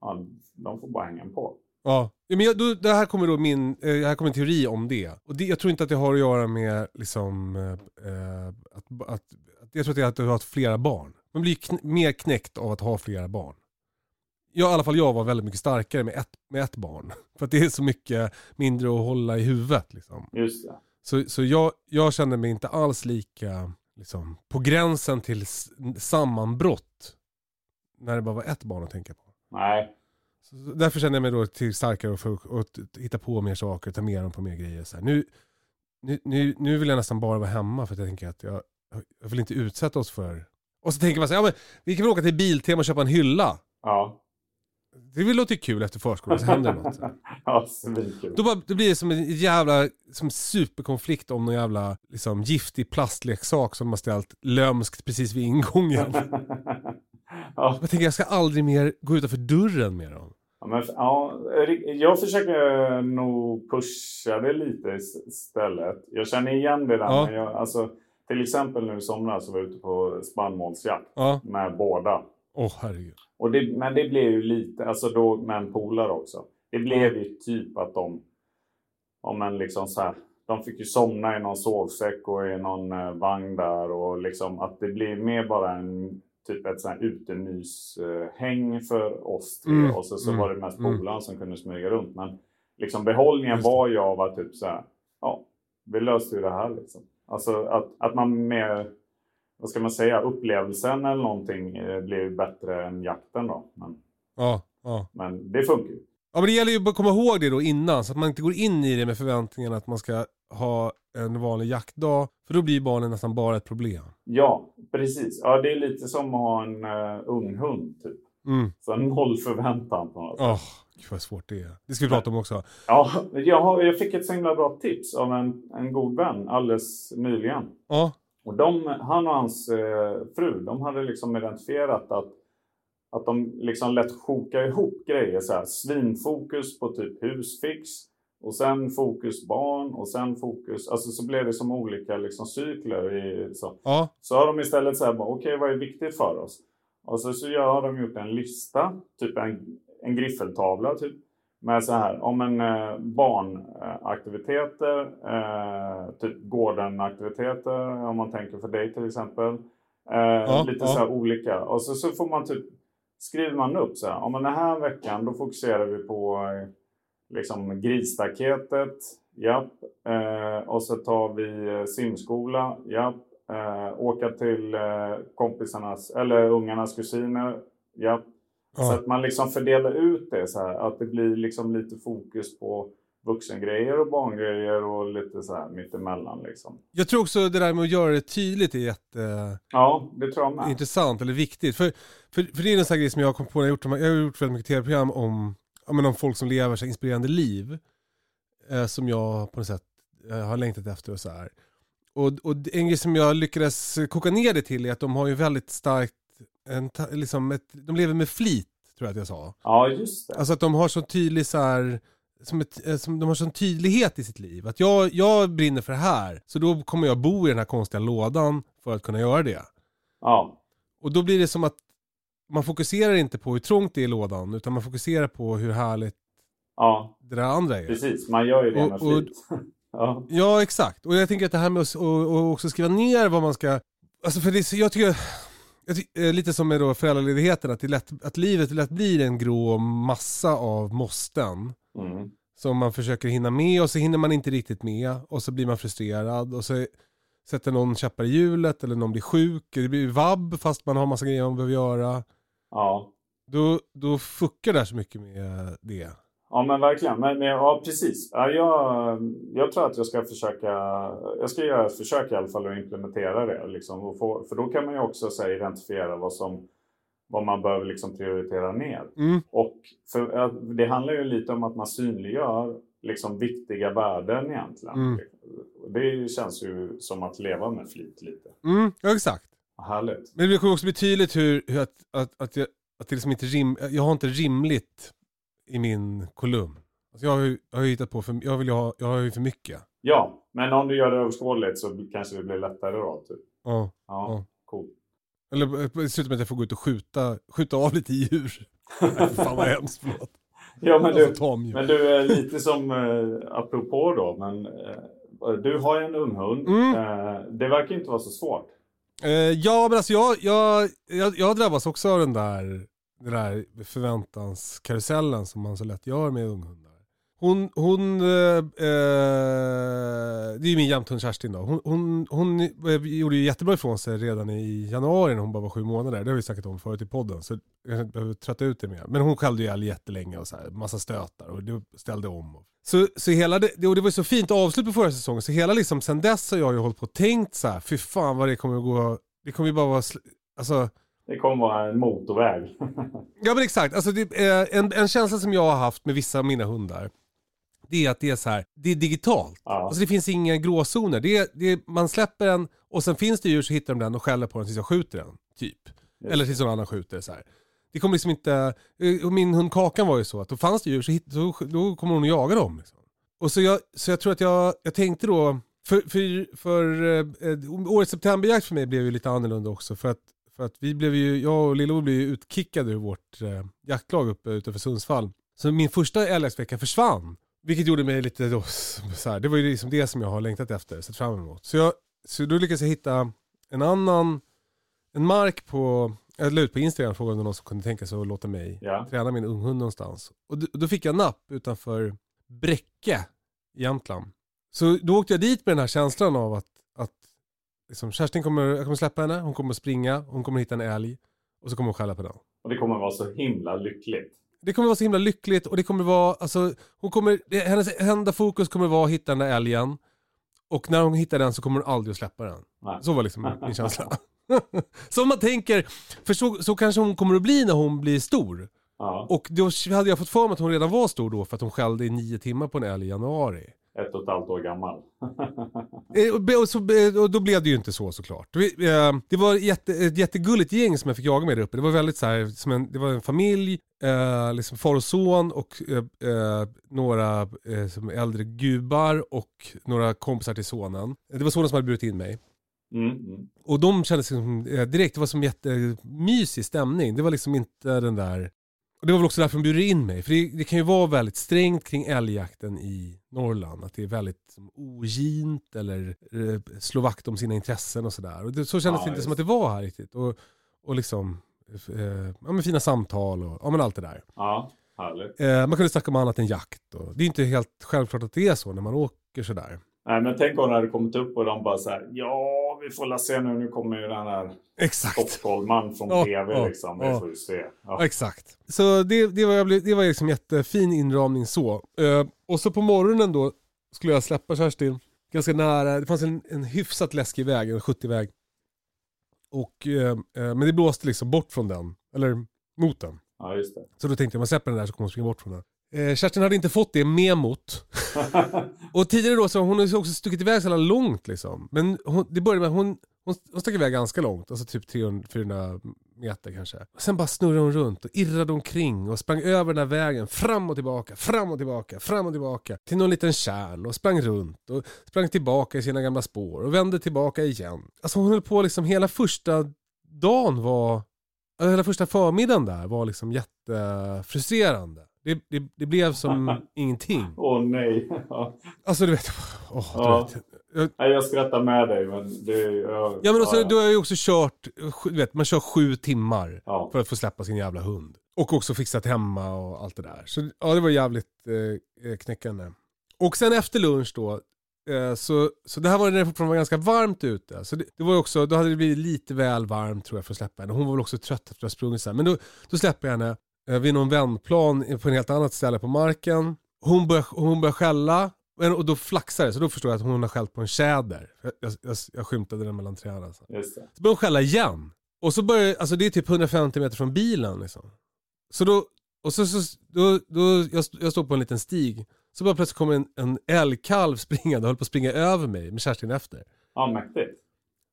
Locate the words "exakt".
230.62-231.06, 279.14-279.53, 343.62-343.94, 474.80-475.30, 478.04-478.58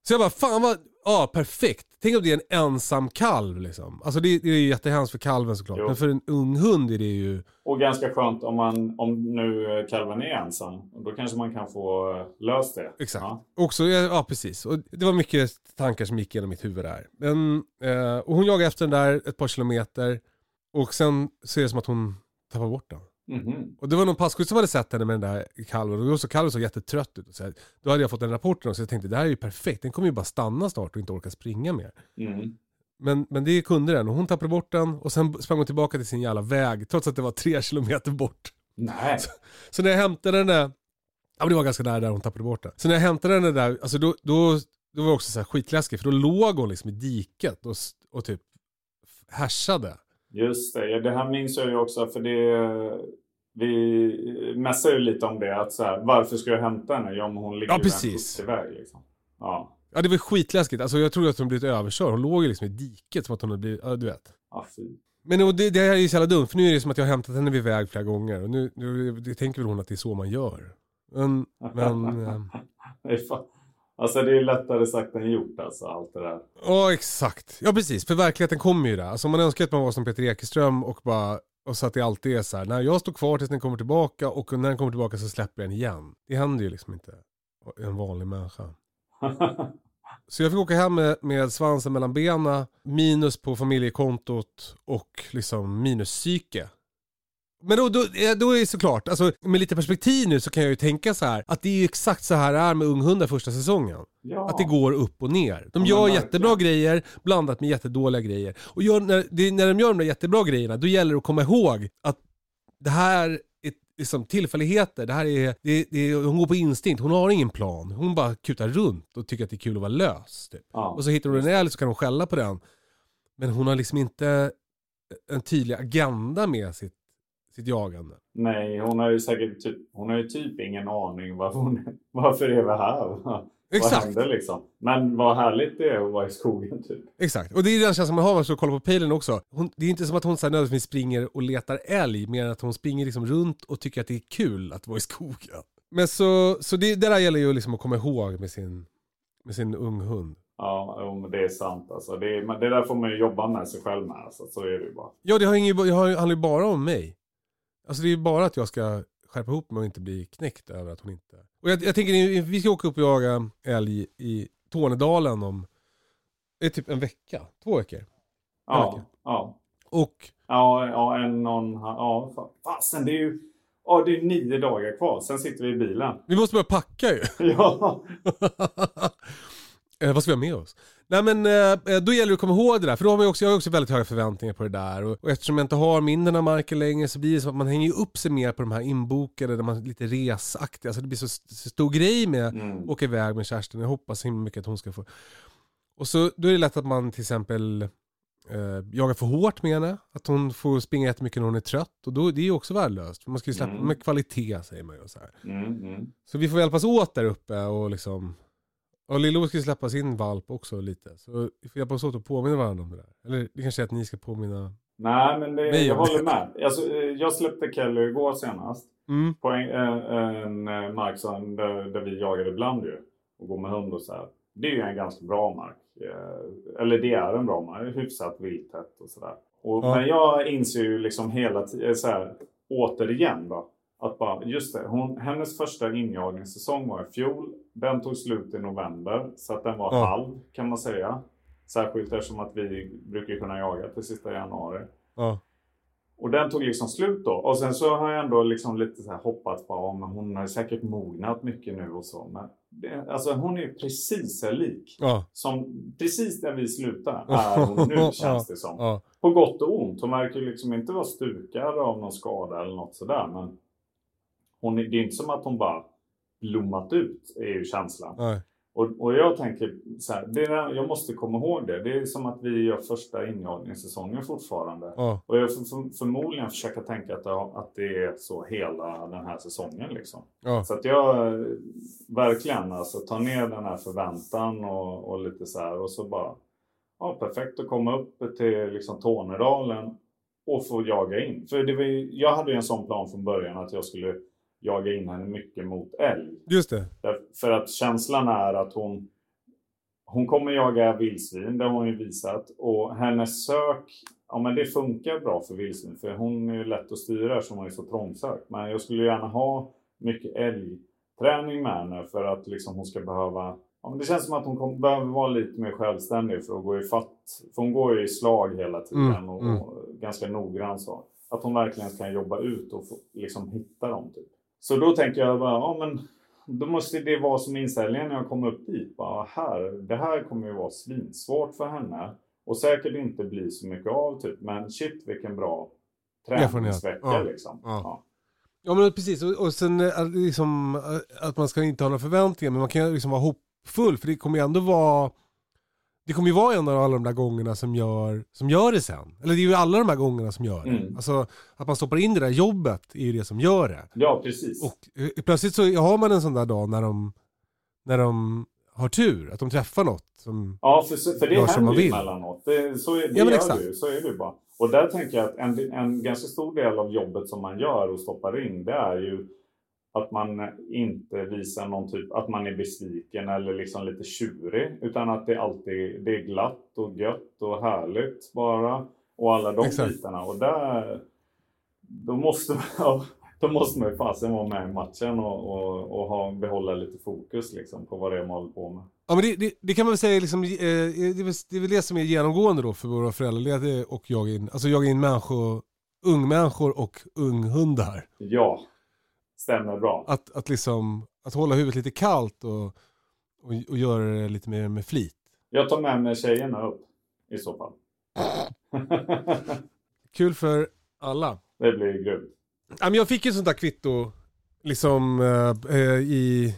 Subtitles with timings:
[0.08, 1.88] Så jag bara, fan vad, ja perfekt.
[2.02, 4.02] Tänk om det är en ensam kalv liksom.
[4.06, 5.78] Alltså det, det är ju jättehemskt för kalven såklart.
[5.80, 5.88] Jo.
[5.88, 9.86] Men för en ung hund är det ju, Och ganska skönt om, man, om nu
[9.90, 10.82] kalven är ensam.
[11.06, 12.92] Då kanske man kan få eh, löst det.
[13.00, 13.24] Exakt.
[13.24, 13.46] Ja.
[13.58, 14.66] Också, ja, precis.
[14.66, 17.08] Och det var mycket tankar som gick genom mitt huvud där.
[17.18, 20.20] Men, eh, och hon jagade efter den där ett par kilometer.
[20.74, 22.16] Och sen så är det som att hon
[22.54, 23.00] tappar bort den.
[23.28, 23.76] Mhm.
[23.80, 26.12] Och det var någon passkytt som hade sett henne med den där kalven.
[26.12, 27.28] Och så kalven såg jättetrött ut.
[27.28, 27.54] Och så här,
[27.84, 28.80] då hade jag fått den rapporten också.
[28.80, 29.82] Så jag tänkte det här är ju perfekt.
[29.82, 31.92] Den kommer ju bara stanna snart och inte orka springa mer.
[32.18, 32.58] Mm.
[33.00, 34.94] Men, men det kunde den och hon tappade bort den.
[34.94, 36.90] Och sen sprang hon tillbaka till sin jävla väg.
[36.90, 38.54] Trots att det var tre kilometer bort.
[38.76, 39.20] Nej.
[39.70, 40.72] Så när jag hämtade den där, ja
[41.40, 42.72] men det var ganska nära där hon tappade bort den.
[42.76, 44.60] Så när jag hämtade den där, alltså då, då,
[44.94, 46.00] då var jag också så här skitläskig.
[46.00, 47.76] För då låg hon liksom i diket och,
[48.12, 48.42] och typ
[49.28, 49.98] härsade.
[50.32, 51.00] Just det.
[51.00, 52.08] Det här minns jag ju också.
[52.08, 53.02] För det...
[53.54, 55.56] Vi mässade ju lite om det.
[55.62, 57.12] Att så här, varför ska jag hämta henne?
[57.28, 58.40] Men hon ligger Ja, precis.
[58.40, 59.04] iväg liksom.
[59.40, 59.78] Ja.
[59.94, 60.82] Ja det var skitläskigt.
[60.82, 62.12] Alltså jag trodde att hon blivit överkörd.
[62.12, 64.34] Hon låg ju liksom i diket som att hon hade blivit, ja du vet.
[64.52, 64.82] Ja, fy.
[65.24, 66.92] Men och det, det här är ju så jävla dumt, för nu är det som
[66.92, 68.44] att jag har hämtat henne vid väg flera gånger.
[68.44, 70.74] Och nu, nu tänker väl hon att det är så man gör.
[71.12, 72.42] Men, men eh,
[73.04, 73.46] Det är fan-
[74.02, 76.40] Alltså det är lättare sagt än gjort alltså, allt det där.
[76.66, 77.58] ja exakt.
[77.62, 79.04] Ja precis, för verkligheten kommer ju där.
[79.04, 82.02] Alltså man önskar att man var som Peter Ekeström och bara, och så att det
[82.02, 84.78] alltid är så här, när jag står kvar tills den kommer tillbaka och när den
[84.78, 86.14] kommer tillbaka så släpper jag den igen.
[86.28, 87.12] Det händer ju liksom inte
[87.78, 88.64] en vanlig människa.
[90.28, 95.82] Så jag fick åka hem med, med svansen mellan benen, minus på familjekontot och liksom
[95.82, 96.70] minus psyke.
[97.64, 98.00] Men då, då,
[98.38, 101.26] då är det såklart, alltså, med lite perspektiv nu så kan jag ju tänka så
[101.26, 103.98] här att det är ju exakt så här det är med unghundar första säsongen.
[104.22, 104.50] ja.
[104.50, 105.70] Att det går upp och ner.
[105.74, 106.24] De gör verkligen.
[106.24, 108.58] jättebra grejer blandat med jättedåliga grejer.
[108.60, 111.24] Och gör, när, det, när de gör de där jättebra grejerna, då gäller det att
[111.24, 112.18] komma ihåg att
[112.80, 113.40] det här är
[113.98, 115.06] liksom tillfälligheter.
[115.06, 117.92] Det här är, det, det hon går på instinkt, hon har ingen plan.
[117.92, 120.50] Hon bara kutar runt och tycker att det är kul att vara lös.
[120.50, 120.62] Typ.
[120.74, 120.90] Ja.
[120.90, 122.60] Och så hittar hon en älg så kan hon skälla på den.
[123.38, 124.52] Men hon har liksom inte
[125.32, 126.94] en tydlig agenda med sitt,
[127.54, 128.16] sitt jagande.
[128.34, 132.50] Nej, hon har ju säkert typ, hon har ju typ ingen aning varför, hon, varför
[132.50, 133.18] är vi här?
[133.74, 134.06] Vad Exakt.
[134.06, 134.62] händer liksom?
[134.80, 137.00] Men vad härligt det är att vara i skogen typ.
[137.22, 139.12] Exakt, och det är den känslan man har när man står och kollar på pejlen
[139.12, 139.42] också.
[139.52, 142.46] Hon, det är inte som att hon så här nödvändigtvis springer och letar älg, mer
[142.46, 145.02] än att hon springer liksom runt och tycker att det är kul att vara i
[145.02, 145.62] skogen.
[145.92, 148.86] Men så, så det, det där gäller ju liksom att komma ihåg med sin,
[149.46, 150.38] med sin ung hund.
[150.58, 152.18] Ja, men det är sant alltså.
[152.18, 154.18] Det, är, det där får man ju jobba med sig själv med.
[154.18, 154.48] Alltså.
[154.48, 155.10] Så är det ju bara.
[155.22, 157.16] Ja, det har ingen, har- handlar ju bara om mig.
[157.88, 160.92] Alltså det är bara att jag ska skärpa ihop mig och inte bli knäckt över
[160.94, 161.36] att hon inte...
[161.62, 165.66] Och jag, jag tänker, vi ska åka upp och jaga älg i Tornedalen om,
[166.60, 168.06] det är typ en vecka, två veckor.
[168.68, 169.06] Ja, verkar.
[169.24, 169.58] ja.
[169.90, 173.40] Och Ja, ja, en någon, ja, fa- fasen det är ju,
[173.86, 175.22] ja det är nio dagar kvar.
[175.22, 176.18] Sen sitter vi i bilen.
[176.28, 177.22] vi måste börja packa ju.
[177.52, 178.04] Ja,
[180.00, 180.76] Eh, vad ska vi ha med oss?
[181.12, 183.28] Nej men eh, då gäller det att komma ihåg det där, för då har man
[183.28, 185.04] också, jag har också väldigt höga förväntningar på det där.
[185.04, 187.56] Och, och eftersom jag inte har mindre av marken längre så blir det så att
[187.56, 190.90] man hänger upp sig mer på de här inbokade, där man är lite resaktiga.
[190.90, 192.78] Alltså det blir så, så stor grej med Mm.
[192.84, 193.82] att åka iväg med Kerstin.
[193.82, 195.06] Jag hoppas så himla mycket att hon ska få.
[196.00, 197.82] Och så då är det lätt att man till exempel
[198.50, 198.60] eh,
[198.92, 199.98] jagar för hårt med henne.
[200.14, 202.08] Att hon får springa jättemycket när hon är trött.
[202.08, 203.24] Och då, det är ju också värdelöst.
[203.24, 203.88] För man ska ju släppa Mm.
[203.88, 205.08] med kvalitet säger man ju.
[205.08, 205.30] Så, här.
[205.44, 206.06] mm, mm.
[206.32, 208.34] så vi får hjälpas åt där uppe och liksom
[209.12, 211.18] och Lillo ska släppa sin valp också lite.
[211.18, 213.10] Så vi får hjälpas åt att påminna varandra om det där.
[213.26, 214.72] Eller det kanske är att ni ska påminna.
[214.98, 216.48] Nej, men det, Nej, jag håller med.
[216.64, 218.88] Alltså, eh, jag släppte Kelly igår senast.
[219.10, 219.34] Mm.
[219.34, 222.98] På en, eh, en eh, mark som, där, där vi jagade ibland ju.
[223.40, 224.28] Och går med hund och så här.
[224.54, 225.78] Det är ju en ganska bra mark.
[226.02, 227.96] Eh, Eller det är en bra mark.
[227.96, 229.36] Hyfsat vilttätt och sådär.
[229.64, 229.96] Ja.
[229.96, 232.34] Men jag inser ju liksom hela tiden, så här,
[232.70, 233.70] återigen då.
[234.02, 237.54] Att bara, just det, hon, hennes första injagningssäsong var i fjol.
[237.74, 239.32] Den tog slut i november.
[239.36, 240.06] Så att den var Ja.
[240.06, 241.22] halv kan man säga.
[241.68, 244.84] Särskilt eftersom att vi brukar kunna jaga till sista januari.
[245.16, 245.40] Ja.
[246.18, 247.32] Och den tog liksom slut då.
[247.32, 250.48] Och sen så har jag ändå liksom lite så här hoppats på, men hon har
[250.48, 252.28] säkert mognat mycket nu och så.
[252.34, 254.98] Men det, alltså hon är precis lik.
[255.00, 255.26] Ja.
[255.34, 255.66] Som
[256.00, 258.76] precis där vi slutar är hon nu känns det som.
[258.80, 259.02] Ja.
[259.22, 260.02] På gott och ont.
[260.02, 263.28] Hon verkar liksom inte vara stukad av någon skada eller något sådär.
[263.34, 263.58] Men
[264.62, 265.84] hon, det är inte som att hon bara
[266.42, 268.16] blommat ut, är ju känslan.
[268.18, 268.40] Nej.
[268.74, 271.84] Och, och jag tänker så här, det är, jag måste komma ihåg det.
[271.84, 274.94] Det är som att vi gör första injagningssäsongen fortfarande.
[274.98, 275.22] Ja.
[275.26, 279.26] Och jag får för, förmodligen försöka tänka att, det- att det är så hela den
[279.26, 279.94] här säsongen.
[279.94, 280.22] Liksom.
[280.46, 280.64] Ja.
[280.64, 281.16] Så att jag
[282.08, 285.80] verkligen alltså, tar ner den här förväntan och, och lite så här.
[285.80, 286.36] Och så bara,
[287.00, 289.98] ja perfekt att komma upp till liksom, Tornedalen
[290.48, 291.48] och få jaga in.
[291.50, 294.16] För det var ju, jag hade ju en sån plan från början att jag skulle
[294.62, 296.36] jaga in henne mycket mot älg.
[296.48, 296.86] Just det.
[297.42, 299.08] För att känslan är att hon,
[300.06, 302.52] hon kommer jaga vildsvin, det har hon ju visat.
[302.58, 305.98] Och hennes sök, ja men det funkar bra för vildsvin.
[305.98, 308.50] För hon är ju lätt att styra som hon är så trångsökt.
[308.50, 313.58] Men jag skulle gärna ha mycket älgträning med henne för att liksom hon ska behöva
[313.84, 316.64] Ja, men det känns som att hon kom, behöver vara lite mer självständig för att
[316.64, 317.42] gå i fatt.
[317.56, 319.64] För hon går ju i slag hela tiden Mm, och, mm.
[320.00, 321.04] ganska noggrann så.
[321.30, 324.12] Att hon verkligen kan jobba ut och få, liksom hitta dem.
[324.16, 324.28] Typ.
[324.62, 326.08] Så då tänker jag bara, ja men
[326.46, 328.98] då måste det vara som inställningen när jag kommer upp dit.
[328.98, 332.16] Bara, här, det här kommer ju vara svinsvårt för henne.
[332.46, 334.42] Och säkert inte bli så mycket av typ.
[334.42, 335.70] Men shit vilken bra
[336.28, 337.60] träningsvecka Ja, liksom.
[337.64, 337.82] ja.
[337.84, 338.04] Ja.
[338.64, 342.00] Ja men precis, och, och sen eh, liksom, eh, att man ska inte ha några
[342.00, 345.12] förväntningar, men man kan liksom vara hoppfull, för det kommer ju ändå vara
[346.08, 348.82] det kommer ju vara en av alla de där gångerna som gör, som gör det
[348.82, 349.16] sen.
[349.24, 350.70] Eller det är ju alla de här gångerna som gör det.
[350.70, 350.96] Mm.
[350.96, 353.88] Alltså att man stoppar in det där jobbet är ju det som gör det.
[353.94, 354.64] ja, precis.
[354.64, 357.14] Och eh, plötsligt så har man en sån där dag när de,
[357.86, 360.06] när de har tur, att de träffar något.
[360.18, 360.58] Som...
[360.62, 362.42] Ja, för, för det Gör händer ju emellanåt.
[362.46, 363.74] Det, så är, det Ja, gör.
[363.74, 364.34] Så är det bara.
[364.60, 367.88] Och där tänker jag att en, en ganska stor del av jobbet som man gör
[367.94, 369.28] och stoppar in, det är ju
[369.92, 374.78] att man inte visar någon typ, att man är besviken eller liksom lite tjurig.
[374.82, 378.88] Utan att det alltid det är glatt och gött och härligt bara.
[379.16, 379.90] Och alla de Exakt.
[379.92, 380.22] bitarna.
[380.22, 381.02] Och där,
[381.82, 383.06] då måste man,
[383.40, 387.04] då måste man ju fasen vara med i matchen och, och, och ha, behålla lite
[387.04, 388.84] fokus liksom på vad det är man håller på med.
[389.08, 391.20] Ja men det, det, det kan man väl säga liksom, eh, det,
[391.56, 394.86] är väl, det som är genomgående då för våra föräldralediga och jag in, alltså jag
[394.86, 395.62] in människor,
[396.06, 398.06] ungmänniskor och unghundar.
[398.18, 398.60] Ja,
[399.42, 400.06] stämmer bra.
[400.08, 402.66] Att, att liksom, att hålla huvudet lite kallt och,
[403.42, 405.16] och, och göra det lite mer med flit.
[405.50, 406.82] Jag tar med mig tjejerna upp
[407.32, 407.74] i så fall.
[410.14, 410.68] Kul för
[411.00, 411.40] alla.
[411.60, 412.96] det blir grymt.
[412.96, 414.12] Jag fick ju sånt där kvitto
[414.64, 416.56] liksom eh, eh, i,